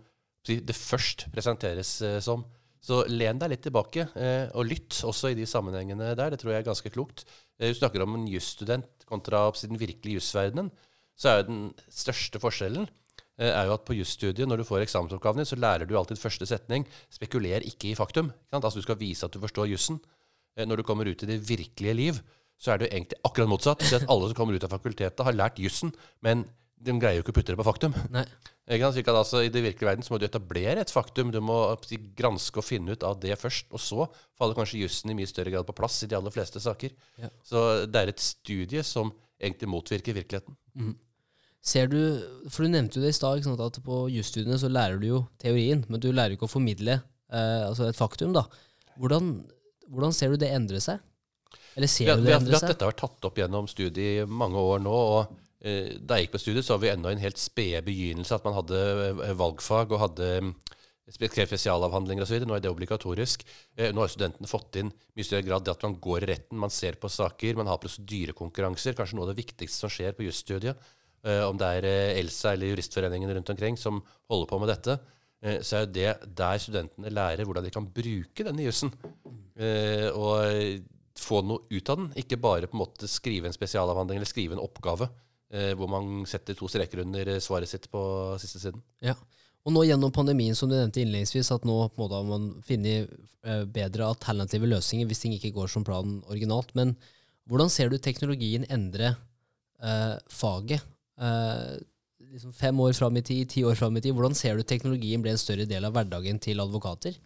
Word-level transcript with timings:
det 0.46 0.76
først 0.76 1.26
presenteres 1.32 1.96
eh, 2.06 2.20
som. 2.22 2.44
Så 2.86 3.00
len 3.10 3.40
deg 3.40 3.50
litt 3.50 3.64
tilbake, 3.66 4.06
eh, 4.14 4.46
og 4.54 4.68
lytt 4.68 5.00
også 5.06 5.32
i 5.32 5.38
de 5.38 5.46
sammenhengene 5.48 6.12
der. 6.14 6.30
Det 6.30 6.38
tror 6.38 6.52
jeg 6.52 6.62
er 6.62 6.68
ganske 6.68 6.92
klokt. 6.94 7.24
Eh, 7.58 7.72
du 7.72 7.78
snakker 7.78 8.04
om 8.04 8.14
en 8.14 8.28
jusstudent 8.30 9.06
kontra 9.08 9.48
den 9.58 9.80
virkelige 9.80 10.20
jusverdenen. 10.20 10.70
Så 11.18 11.30
er 11.30 11.40
jo 11.40 11.48
den 11.48 11.60
største 11.90 12.38
forskjellen 12.38 12.86
eh, 12.86 13.50
er 13.50 13.66
jo 13.66 13.74
at 13.74 13.86
på 13.88 13.96
jusstudiet, 13.96 14.46
når 14.46 14.62
du 14.62 14.68
får 14.68 14.84
eksamensoppgavene, 14.84 15.48
så 15.48 15.58
lærer 15.58 15.88
du 15.88 15.96
alltid 15.98 16.20
første 16.20 16.46
setning. 16.46 16.86
Spekuler 17.10 17.66
ikke 17.66 17.90
i 17.90 17.98
faktum. 17.98 18.30
Ikke? 18.30 18.62
Altså 18.62 18.78
Du 18.78 18.86
skal 18.86 19.00
vise 19.00 19.26
at 19.26 19.34
du 19.34 19.42
forstår 19.42 19.72
jussen. 19.72 19.98
Eh, 20.56 20.66
Når 20.68 20.82
du 20.82 20.86
kommer 20.86 21.10
ut 21.10 21.22
i 21.26 21.32
det 21.32 21.40
virkelige 21.48 21.96
liv, 21.96 22.22
så 22.56 22.72
er 22.72 22.80
det 22.80 22.88
jo 22.88 22.94
egentlig 22.94 23.18
akkurat 23.28 23.50
motsatt. 23.50 23.84
Så 23.84 24.00
at 24.00 24.06
alle 24.12 24.30
som 24.30 24.38
kommer 24.38 24.56
ut 24.56 24.66
av 24.66 24.72
fakultetet, 24.72 25.24
har 25.26 25.36
lært 25.36 25.60
jussen, 25.62 25.92
men 26.24 26.46
de 26.76 26.94
greier 27.00 27.18
jo 27.18 27.24
ikke 27.24 27.32
å 27.32 27.38
putte 27.38 27.54
det 27.54 27.60
på 27.60 27.66
faktum. 27.66 27.96
Nei. 28.12 28.26
Slik 28.66 29.06
at 29.06 29.14
altså, 29.14 29.44
I 29.46 29.50
det 29.52 29.62
virkelige 29.62 29.88
verden 29.88 30.04
så 30.04 30.12
må 30.12 30.18
du 30.18 30.26
etablere 30.26 30.82
et 30.82 30.92
faktum. 30.92 31.30
Du 31.32 31.38
må 31.44 31.56
granske 32.18 32.60
og 32.60 32.66
finne 32.66 32.96
ut 32.96 33.06
av 33.06 33.18
det 33.22 33.36
først. 33.38 33.68
Og 33.70 33.82
så 33.82 34.06
faller 34.38 34.58
kanskje 34.58 34.82
jussen 34.82 35.12
i 35.12 35.16
mye 35.18 35.30
større 35.30 35.52
grad 35.54 35.68
på 35.68 35.76
plass 35.78 36.00
i 36.02 36.10
de 36.10 36.18
aller 36.18 36.34
fleste 36.34 36.60
saker. 36.62 36.94
Ja. 37.22 37.30
Så 37.46 37.64
det 37.86 38.02
er 38.02 38.12
et 38.12 38.22
studie 38.22 38.82
som 38.86 39.14
egentlig 39.38 39.70
motvirker 39.70 40.16
virkeligheten. 40.16 40.56
Ser 41.66 41.88
du, 41.90 41.98
for 42.52 42.66
du 42.66 42.72
nevnte 42.74 42.98
jo 42.98 43.06
det 43.06 43.14
i 43.14 43.16
stad, 43.16 43.46
at 43.62 43.80
på 43.86 44.04
jusstudiene 44.12 44.58
så 44.60 44.70
lærer 44.70 45.00
du 45.02 45.08
jo 45.08 45.24
teorien, 45.42 45.84
men 45.88 46.02
du 46.02 46.12
lærer 46.12 46.34
jo 46.34 46.40
ikke 46.40 46.50
å 46.50 46.56
formidle 46.58 47.00
eh, 47.00 47.62
altså 47.66 47.88
et 47.88 47.98
faktum. 47.98 48.34
da. 48.36 48.44
Hvordan, 49.00 49.32
hvordan 49.90 50.14
ser 50.14 50.34
du 50.34 50.42
det 50.42 50.52
endre 50.54 50.82
seg? 50.82 51.02
Eller 51.76 51.90
ser 51.92 52.06
Vi, 52.06 52.12
du 52.14 52.22
det 52.24 52.30
vi, 52.30 52.36
endre 52.38 52.52
har- 52.56 52.60
seg? 52.64 52.68
dette 52.72 52.84
har 52.86 52.92
vært 52.92 53.02
tatt 53.04 53.24
opp 53.28 53.36
gjennom 53.42 53.66
studiet 53.68 54.22
i 54.22 54.30
mange 54.30 54.56
år 54.56 54.80
nå. 54.80 54.92
og 54.92 55.34
eh, 55.60 55.98
Da 56.00 56.16
jeg 56.16 56.26
gikk 56.26 56.32
på 56.38 56.40
studiet, 56.40 56.64
så 56.64 56.74
var 56.76 56.82
vi 56.86 56.92
ennå 56.94 57.10
i 57.10 57.16
en 57.18 57.24
helt 57.26 57.38
spede 57.38 57.82
begynnelse. 57.84 58.34
At 58.38 58.44
man 58.48 58.54
hadde 58.56 58.80
eh, 59.28 59.34
valgfag 59.36 59.92
og 59.92 60.00
hadde 60.00 60.30
spe- 61.12 61.28
spesialavhandlinger 61.46 62.24
osv. 62.24 62.46
Nå 62.48 62.56
er 62.56 62.60
det 62.64 62.70
obligatorisk. 62.72 63.44
Eh, 63.76 63.92
nå 63.92 64.00
har 64.00 64.08
studentene 64.08 64.48
fått 64.50 64.76
inn 64.80 64.88
mye 65.14 65.24
større 65.28 65.44
grad 65.46 65.64
det 65.68 65.74
at 65.76 65.82
man 65.84 65.98
går 66.00 66.24
i 66.24 66.30
retten, 66.32 66.58
man 66.58 66.70
ser 66.72 66.96
på 67.02 67.10
saker, 67.12 67.56
man 67.60 67.68
har 67.70 67.78
prosedyrekonkurranser. 67.82 68.96
Kanskje 68.96 69.18
noe 69.20 69.28
av 69.28 69.34
det 69.34 69.42
viktigste 69.44 69.84
som 69.84 69.92
skjer 69.92 70.16
på 70.16 70.24
jusstudiet. 70.26 70.80
Eh, 71.26 71.42
om 71.44 71.58
det 71.60 71.66
er 71.80 71.84
eh, 71.92 72.18
ELSA 72.22 72.54
eller 72.56 72.72
Juristforeningen 72.72 73.34
rundt 73.36 73.50
omkring 73.52 73.76
som 73.76 74.00
holder 74.30 74.48
på 74.50 74.58
med 74.62 74.68
dette, 74.72 74.96
eh, 75.42 75.60
så 75.60 75.82
er 75.82 75.86
det 75.92 76.10
der 76.38 76.58
studentene 76.62 77.10
lærer 77.12 77.44
hvordan 77.44 77.64
de 77.66 77.72
kan 77.74 77.86
bruke 77.92 78.46
denne 78.46 78.64
jussen. 78.64 78.92
Eh, 79.58 80.08
og 80.14 80.84
få 81.20 81.42
noe 81.46 81.64
ut 81.70 81.92
av 81.92 82.00
den. 82.00 82.10
Ikke 82.20 82.38
bare 82.40 82.68
på 82.68 82.76
en 82.76 82.84
måte 82.84 83.08
skrive 83.10 83.48
en 83.48 83.56
spesialavhandling 83.56 84.20
eller 84.20 84.28
skrive 84.28 84.56
en 84.56 84.62
oppgave 84.64 85.08
eh, 85.52 85.72
hvor 85.78 85.90
man 85.90 86.26
setter 86.28 86.56
to 86.58 86.68
streker 86.70 87.02
under 87.04 87.34
eh, 87.34 87.42
svaret 87.42 87.70
sitt 87.70 87.88
på 87.92 88.02
siste 88.42 88.62
siden. 88.62 88.82
Ja. 89.04 89.16
Og 89.66 89.74
nå 89.74 89.82
gjennom 89.82 90.12
pandemien, 90.14 90.54
som 90.54 90.70
du 90.70 90.76
nevnte 90.76 91.02
innledningsvis, 91.02 91.50
at 91.50 91.64
nå 91.66 91.80
på 91.88 91.98
en 91.98 92.04
måte 92.04 92.18
har 92.20 92.26
man 92.28 92.50
funnet 92.66 93.10
eh, 93.42 93.64
bedre 93.66 94.12
alternative 94.12 94.68
løsninger 94.70 95.08
hvis 95.10 95.24
ting 95.24 95.34
ikke 95.34 95.54
går 95.56 95.72
som 95.72 95.86
planen 95.86 96.20
originalt. 96.30 96.70
Men 96.78 96.94
hvordan 97.50 97.72
ser 97.72 97.90
du 97.90 97.98
teknologien 97.98 98.66
endre 98.70 99.16
eh, 99.82 100.14
faget? 100.30 100.86
Eh, 101.18 101.76
liksom 102.36 102.52
fem 102.52 102.80
år 102.84 102.92
fram 102.96 103.16
i 103.16 103.22
tid, 103.24 103.48
ti 103.50 103.64
år 103.64 103.76
fram 103.78 103.96
i 103.96 104.02
tid. 104.04 104.14
Hvordan 104.16 104.36
ser 104.36 104.58
du 104.58 104.64
teknologien 104.66 105.22
ble 105.24 105.32
en 105.32 105.40
større 105.40 105.64
del 105.68 105.86
av 105.88 105.94
hverdagen 105.96 106.40
til 106.42 106.60
advokater? 106.60 107.16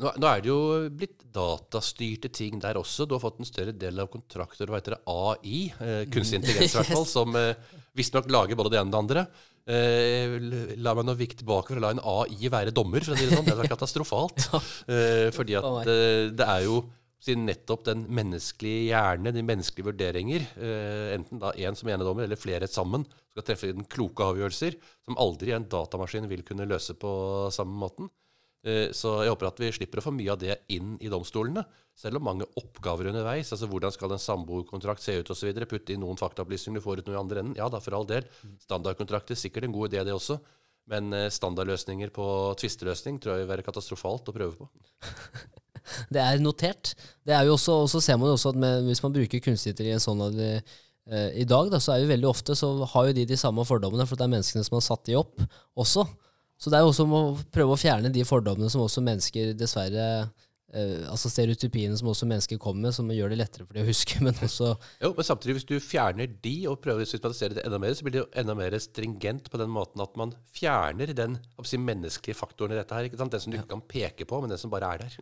Nå, 0.00 0.12
nå 0.16 0.28
er 0.30 0.44
det 0.44 0.50
jo 0.50 0.60
blitt 0.88 1.24
datastyrte 1.34 2.30
ting 2.32 2.60
der 2.62 2.80
også. 2.80 3.06
Du 3.06 3.16
har 3.16 3.22
fått 3.22 3.42
en 3.42 3.48
større 3.48 3.74
del 3.76 4.00
av 4.00 4.08
kontrakter, 4.12 4.70
hva 4.70 4.80
heter 4.80 4.96
det, 4.96 5.02
AI, 5.10 5.58
eh, 5.84 6.04
kunstig 6.12 6.40
intelligens 6.40 6.76
i 6.76 6.80
hvert 6.80 6.94
fall, 6.94 7.08
som 7.10 7.36
eh, 7.40 7.74
visstnok 7.98 8.30
lager 8.32 8.58
både 8.58 8.74
det 8.74 8.80
ene 8.80 8.88
og 8.88 8.96
det 8.96 9.02
andre. 9.02 9.26
Eh, 9.64 10.34
la 10.84 10.92
meg 10.96 11.06
nå 11.08 11.14
vike 11.16 11.38
tilbake 11.40 11.72
for 11.72 11.80
å 11.80 11.84
la 11.84 11.94
en 11.94 12.02
AI 12.04 12.50
være 12.52 12.74
dommer, 12.76 13.04
for 13.04 13.14
å 13.14 13.20
si 13.20 13.28
det 13.28 13.36
sånn. 13.36 13.48
Det 13.48 13.56
er 13.56 13.72
katastrofalt. 13.76 14.48
Eh, 14.94 15.30
fordi 15.32 15.54
at 15.56 15.88
eh, 15.88 16.30
det 16.36 16.44
er 16.44 16.66
jo 16.66 16.82
siden 17.24 17.46
nettopp 17.48 17.86
den 17.86 18.02
menneskelige 18.12 18.90
hjerne, 18.90 19.32
de 19.32 19.44
menneskelige 19.46 19.88
vurderinger, 19.88 20.44
eh, 20.60 21.14
enten 21.16 21.40
da 21.40 21.54
én 21.56 21.76
som 21.78 21.88
enedommer 21.88 22.26
eller 22.26 22.40
flere 22.40 22.68
sammen, 22.68 23.06
skal 23.32 23.46
treffe 23.48 23.72
den 23.72 23.86
kloke 23.88 24.26
avgjørelser 24.26 24.76
som 25.06 25.16
aldri 25.18 25.54
en 25.56 25.64
datamaskin 25.64 26.28
vil 26.28 26.44
kunne 26.46 26.68
løse 26.68 26.94
på 27.00 27.14
samme 27.54 27.74
måten. 27.80 28.10
Eh, 28.64 28.92
Så 28.92 29.22
jeg 29.22 29.32
håper 29.32 29.48
at 29.48 29.58
vi 29.60 29.72
slipper 29.72 30.00
å 30.00 30.04
få 30.04 30.12
mye 30.12 30.32
av 30.32 30.38
det 30.40 30.58
inn 30.68 30.98
i 31.00 31.08
domstolene. 31.08 31.64
Selv 31.94 32.16
om 32.16 32.24
mange 32.24 32.46
oppgaver 32.56 33.08
underveis, 33.10 33.52
altså 33.52 33.68
hvordan 33.68 33.92
skal 33.92 34.12
en 34.12 34.18
samboerkontrakt 34.18 35.00
se 35.04 35.18
ut 35.20 35.30
osv., 35.30 35.52
putte 35.68 35.92
inn 35.92 36.00
noen 36.00 36.20
faktaopplysninger, 36.20 36.80
du 36.80 36.84
får 36.84 37.00
ut 37.02 37.06
noe 37.08 37.16
i 37.16 37.20
andre 37.20 37.40
enden. 37.40 37.56
Ja 37.56 37.68
da, 37.68 37.80
for 37.80 37.96
all 37.96 38.06
del. 38.08 38.24
Standardkontrakter, 38.64 39.36
sikkert 39.36 39.64
en 39.64 39.76
god 39.76 39.92
idé 39.92 40.04
det 40.04 40.16
også. 40.16 40.40
Men 40.92 41.12
eh, 41.16 41.30
standardløsninger 41.32 42.12
på 42.12 42.26
tvisteløsning 42.60 43.20
tror 43.20 43.36
jeg 43.38 43.44
vil 43.44 43.52
være 43.54 43.64
katastrofalt 43.64 44.28
å 44.28 44.36
prøve 44.36 44.56
på. 44.60 44.68
Det 46.12 46.22
er 46.22 46.40
notert. 46.42 46.94
Det 47.26 47.36
er 47.36 47.44
jo 47.48 47.58
også, 47.58 47.78
og 47.84 47.92
så 47.92 48.00
ser 48.04 48.18
man 48.20 48.30
jo 48.30 48.38
også 48.38 48.54
at 48.54 48.60
med, 48.60 48.88
hvis 48.88 49.02
man 49.04 49.14
bruker 49.14 49.42
kunstigheter 49.44 49.88
i 49.90 49.94
en 49.96 50.02
sånn 50.02 50.22
eh, 50.32 50.60
i 51.36 51.44
dag, 51.44 51.68
da, 51.72 51.80
så 51.82 51.94
er 51.94 52.04
jo 52.04 52.12
veldig 52.12 52.30
ofte 52.30 52.56
så 52.56 52.70
har 52.94 53.10
jo 53.10 53.16
de 53.16 53.26
de 53.28 53.36
samme 53.36 53.64
fordommene, 53.68 54.06
for 54.08 54.16
det 54.16 54.24
er 54.24 54.36
menneskene 54.38 54.64
som 54.64 54.78
har 54.78 54.86
satt 54.86 55.04
de 55.08 55.18
opp 55.20 55.42
også. 55.76 56.06
Så 56.60 56.70
det 56.70 56.78
er 56.78 56.84
jo 56.84 56.92
også 56.92 57.04
om 57.04 57.14
å 57.18 57.22
prøve 57.52 57.74
å 57.74 57.80
fjerne 57.80 58.12
de 58.14 58.24
fordommene 58.26 58.70
som 58.72 58.84
også 58.84 59.02
mennesker 59.04 59.52
dessverre 59.58 60.04
eh, 60.72 61.02
Altså 61.10 61.30
stereotypiene 61.32 61.96
som 61.98 62.08
også 62.12 62.28
mennesker 62.30 62.60
kommer 62.62 62.86
med, 62.86 62.96
som 62.96 63.10
gjør 63.12 63.34
det 63.34 63.40
lettere 63.40 63.66
for 63.66 63.76
de 63.76 63.82
å 63.82 63.88
huske, 63.88 64.20
men 64.24 64.38
også 64.38 64.70
Jo, 65.02 65.10
men 65.16 65.28
samtidig, 65.28 65.58
hvis 65.58 65.68
du 65.68 65.74
fjerner 65.82 66.30
de 66.46 66.54
og 66.70 66.78
prøver 66.84 67.04
å 67.04 67.10
systematisere 67.10 67.58
det 67.58 67.66
enda 67.66 67.80
mer, 67.82 67.96
så 67.98 68.06
blir 68.06 68.16
det 68.16 68.22
jo 68.22 68.30
enda 68.44 68.56
mer 68.58 68.78
stringent 68.82 69.50
på 69.52 69.60
den 69.60 69.74
måten 69.74 70.04
at 70.04 70.16
man 70.20 70.32
fjerner 70.54 71.12
den 71.16 71.36
si, 71.66 71.80
menneskelige 71.80 72.38
faktoren 72.38 72.76
i 72.76 72.80
dette 72.80 72.96
her. 72.96 73.10
Den 73.12 73.34
som 73.34 73.52
du 73.52 73.58
ikke 73.58 73.74
kan 73.74 73.86
peke 73.90 74.28
på, 74.30 74.40
men 74.40 74.54
den 74.54 74.62
som 74.62 74.72
bare 74.72 74.94
er 74.94 75.04
der. 75.04 75.18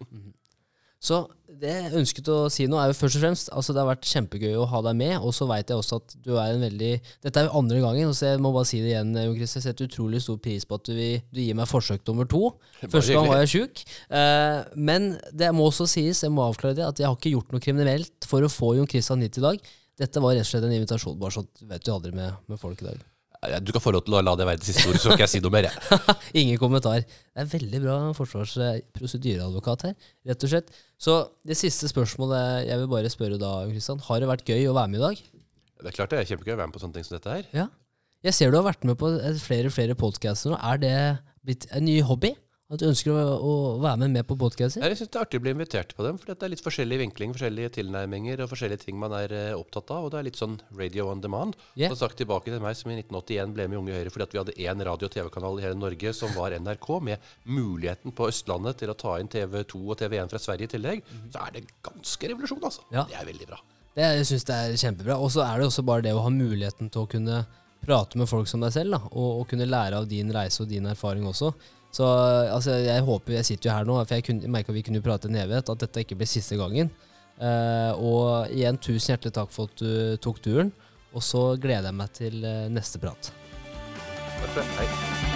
Så 1.03 1.25
det 1.63 1.73
jeg 1.73 1.95
ønsket 1.99 2.29
å 2.31 2.37
si 2.51 2.65
nå, 2.71 2.79
er 2.79 2.91
jo 2.91 2.97
først 2.97 3.19
og 3.19 3.23
fremst 3.25 3.51
altså 3.55 3.75
Det 3.75 3.81
har 3.83 3.89
vært 3.91 4.07
kjempegøy 4.09 4.55
å 4.59 4.67
ha 4.71 4.81
deg 4.87 4.97
med, 4.99 5.15
og 5.19 5.35
så 5.35 5.47
veit 5.51 5.71
jeg 5.71 5.79
også 5.79 5.99
at 6.01 6.15
du 6.25 6.33
er 6.37 6.55
en 6.55 6.63
veldig 6.63 6.93
Dette 7.25 7.43
er 7.43 7.49
jo 7.49 7.59
andre 7.59 7.81
gangen, 7.83 8.15
så 8.17 8.33
jeg 8.33 8.43
må 8.43 8.53
bare 8.55 8.69
si 8.71 8.81
det 8.83 8.93
igjen, 8.93 9.13
Jon 9.19 9.37
Christer. 9.37 9.61
Jeg 9.61 9.67
setter 9.67 9.91
utrolig 9.91 10.23
stor 10.25 10.39
pris 10.43 10.67
på 10.67 10.79
at 10.79 10.89
du, 10.89 11.03
du 11.35 11.43
gir 11.43 11.59
meg 11.59 11.71
forsøk 11.71 12.07
nummer 12.09 12.29
to. 12.31 12.55
Første 12.87 13.17
gang 13.17 13.31
var 13.31 13.43
jeg 13.43 13.53
sjuk. 13.57 13.85
Eh, 14.15 14.59
men 14.91 15.13
det 15.35 15.53
må 15.55 15.69
også 15.69 15.89
sies, 15.91 16.25
jeg 16.25 16.35
må 16.35 16.47
avklare 16.47 16.79
det, 16.79 16.89
at 16.89 17.03
jeg 17.03 17.11
har 17.11 17.19
ikke 17.19 17.35
gjort 17.35 17.55
noe 17.55 17.67
kriminelt 17.67 18.31
for 18.31 18.47
å 18.47 18.53
få 18.53 18.77
Jon 18.79 18.91
Christian 18.91 19.23
hit 19.27 19.43
i 19.43 19.47
dag. 19.47 19.73
Dette 20.03 20.23
var 20.25 20.39
rett 20.39 20.47
og 20.47 20.55
slett 20.55 20.67
en 20.67 20.77
invitasjon, 20.79 21.19
bare 21.21 21.37
sånn 21.37 21.51
du 21.59 21.67
vet 21.69 21.87
jo 21.87 21.99
aldri 21.99 22.15
med, 22.17 22.39
med 22.49 22.63
folk 22.63 22.81
i 22.83 22.93
dag. 22.93 23.09
Ja, 23.43 23.59
Du 23.59 23.73
kan 23.75 23.83
få 23.83 23.91
lov 23.91 24.05
til 24.07 24.15
å 24.15 24.21
la 24.23 24.37
det 24.39 24.47
være 24.47 24.61
det 24.61 24.69
siste 24.69 24.87
ordet, 24.87 25.01
så 25.03 25.11
skal 25.11 25.25
jeg 25.25 25.33
si 25.33 25.41
noe 25.43 25.51
mer. 25.55 25.67
Ingen 26.41 26.61
kommentar. 26.61 27.03
Det 27.03 27.43
er 27.43 27.49
veldig 27.51 27.81
bra 27.83 27.97
forsvarsprosedyreadvokat 28.15 29.87
her, 29.89 29.97
rett 30.31 30.47
og 30.47 30.53
slett. 30.53 30.71
Så 31.03 31.17
det 31.47 31.57
siste 31.59 31.91
spørsmålet 31.91 32.69
jeg 32.69 32.79
vil 32.83 32.91
bare 32.93 33.11
spørre 33.13 33.41
da, 33.43 33.53
Kristian. 33.71 34.03
Har 34.07 34.23
det 34.23 34.31
vært 34.31 34.47
gøy 34.47 34.69
å 34.71 34.77
være 34.79 34.93
med 34.93 35.01
i 35.01 35.05
dag? 35.09 35.23
Det 35.83 35.91
er 35.91 35.97
klart 35.97 36.15
det 36.15 36.21
er 36.21 36.29
kjempegøy 36.31 36.55
å 36.55 36.61
være 36.61 36.71
med 36.71 36.77
på 36.77 36.83
sånne 36.85 36.95
ting 36.99 37.09
som 37.09 37.17
dette 37.17 37.35
her. 37.35 37.49
Ja. 37.57 37.67
Jeg 38.23 38.37
ser 38.39 38.53
du 38.55 38.61
har 38.61 38.69
vært 38.69 38.85
med 38.87 38.95
på 39.01 39.11
flere 39.11 39.43
flere 39.43 39.71
flere 39.75 39.99
podkaster 39.99 40.53
nå. 40.55 40.59
Er 40.63 40.79
det 40.79 40.95
blitt 41.43 41.67
en 41.75 41.83
ny 41.89 41.99
hobby? 42.07 42.37
At 42.73 42.81
du 42.81 42.87
ønsker 42.89 43.13
å, 43.13 43.17
å 43.37 43.55
være 43.83 43.99
med 44.01 44.15
med 44.15 44.25
på 44.25 44.37
podkaster? 44.41 44.81
Jeg 44.81 44.97
synes 44.97 45.11
det 45.13 45.19
er 45.19 45.27
artig 45.27 45.41
å 45.43 45.45
bli 45.45 45.53
invitert 45.53 45.91
på 45.93 46.07
dem, 46.07 46.17
for 46.17 46.31
det 46.31 46.47
er 46.47 46.53
litt 46.55 46.63
forskjellig 46.65 46.99
vinkling, 47.03 47.35
forskjellige 47.37 47.75
tilnærminger 47.75 48.41
og 48.41 48.49
forskjellige 48.49 48.87
ting 48.87 48.97
man 49.01 49.13
er 49.19 49.35
eh, 49.37 49.51
opptatt 49.53 49.93
av. 49.93 50.07
Og 50.07 50.15
det 50.15 50.23
er 50.23 50.27
litt 50.31 50.41
sånn 50.41 50.55
radio 50.79 51.11
on 51.13 51.21
demand. 51.21 51.59
Yeah. 51.77 51.93
Som 51.93 52.01
sagt 52.07 52.17
tilbake 52.23 52.49
til 52.49 52.63
meg 52.65 52.79
som 52.79 52.89
i 52.89 52.97
1981 52.97 53.53
ble 53.59 53.67
med 53.69 53.81
Unge 53.83 53.99
Høyre 53.99 54.15
fordi 54.15 54.25
at 54.25 54.33
vi 54.33 54.41
hadde 54.41 54.57
én 54.65 54.85
radio- 54.89 55.11
og 55.11 55.13
TV-kanal 55.13 55.61
i 55.61 55.67
hele 55.67 55.81
Norge 55.83 56.15
som 56.17 56.33
var 56.33 56.57
NRK, 56.57 56.89
med 57.11 57.29
muligheten 57.45 58.17
på 58.17 58.31
Østlandet 58.33 58.81
til 58.81 58.95
å 58.95 58.97
ta 59.05 59.19
inn 59.21 59.29
TV2 59.37 59.83
og 59.83 60.01
TV1 60.01 60.33
fra 60.33 60.41
Sverige 60.41 60.71
i 60.71 60.73
tillegg. 60.73 61.05
Så 61.29 61.45
er 61.45 61.59
det 61.59 61.67
ganske 61.85 62.33
revolusjon, 62.33 62.65
altså. 62.71 62.87
Ja. 62.95 63.05
Det 63.11 63.21
er 63.21 63.29
veldig 63.29 63.51
bra. 63.53 63.61
Det, 63.93 64.09
jeg 64.17 64.31
syns 64.31 64.49
det 64.49 64.57
er 64.57 64.81
kjempebra. 64.87 65.19
Og 65.21 65.29
så 65.37 65.45
er 65.45 65.61
det 65.61 65.69
også 65.69 65.85
bare 65.85 66.07
det 66.09 66.17
å 66.17 66.25
ha 66.25 66.33
muligheten 66.33 66.89
til 66.89 67.05
å 67.05 67.13
kunne 67.19 67.45
prate 67.85 68.17
med 68.17 68.31
folk 68.31 68.49
som 68.49 68.65
deg 68.65 68.73
selv, 68.73 68.97
da, 68.97 69.13
og, 69.13 69.43
og 69.43 69.47
kunne 69.51 69.69
lære 69.69 70.01
av 70.01 70.09
din 70.09 70.33
reise 70.33 70.65
og 70.65 70.73
din 70.73 70.89
erfaring 70.89 71.29
også. 71.29 71.53
Så 71.93 72.07
altså, 72.09 72.79
jeg 72.81 73.05
håper 73.05 73.35
Jeg 73.37 73.45
sitter 73.45 73.69
jo 73.71 73.77
her 73.77 73.85
nå, 73.85 73.99
for 74.07 74.15
jeg 74.17 74.25
kunne- 74.25 74.49
merka 74.49 74.73
vi 74.73 74.83
kunne 74.83 75.03
prate 75.05 75.29
en 75.29 75.37
evighet, 75.37 75.69
at 75.69 75.79
dette 75.79 76.01
ikke 76.01 76.17
blir 76.17 76.31
siste 76.31 76.57
gangen. 76.57 76.91
Uh, 77.41 77.93
og 77.99 78.49
igjen, 78.55 78.79
tusen 78.79 79.13
hjertelig 79.17 79.33
takk 79.35 79.51
for 79.51 79.69
at 79.69 79.77
du 79.77 80.17
tok 80.17 80.41
turen. 80.43 80.73
Og 81.13 81.21
så 81.21 81.61
gleder 81.61 81.91
jeg 81.91 81.95
meg 81.95 82.13
til 82.17 82.45
eh, 82.45 82.69
neste 82.73 82.99
prat. 82.99 83.33
Hei. 84.79 85.32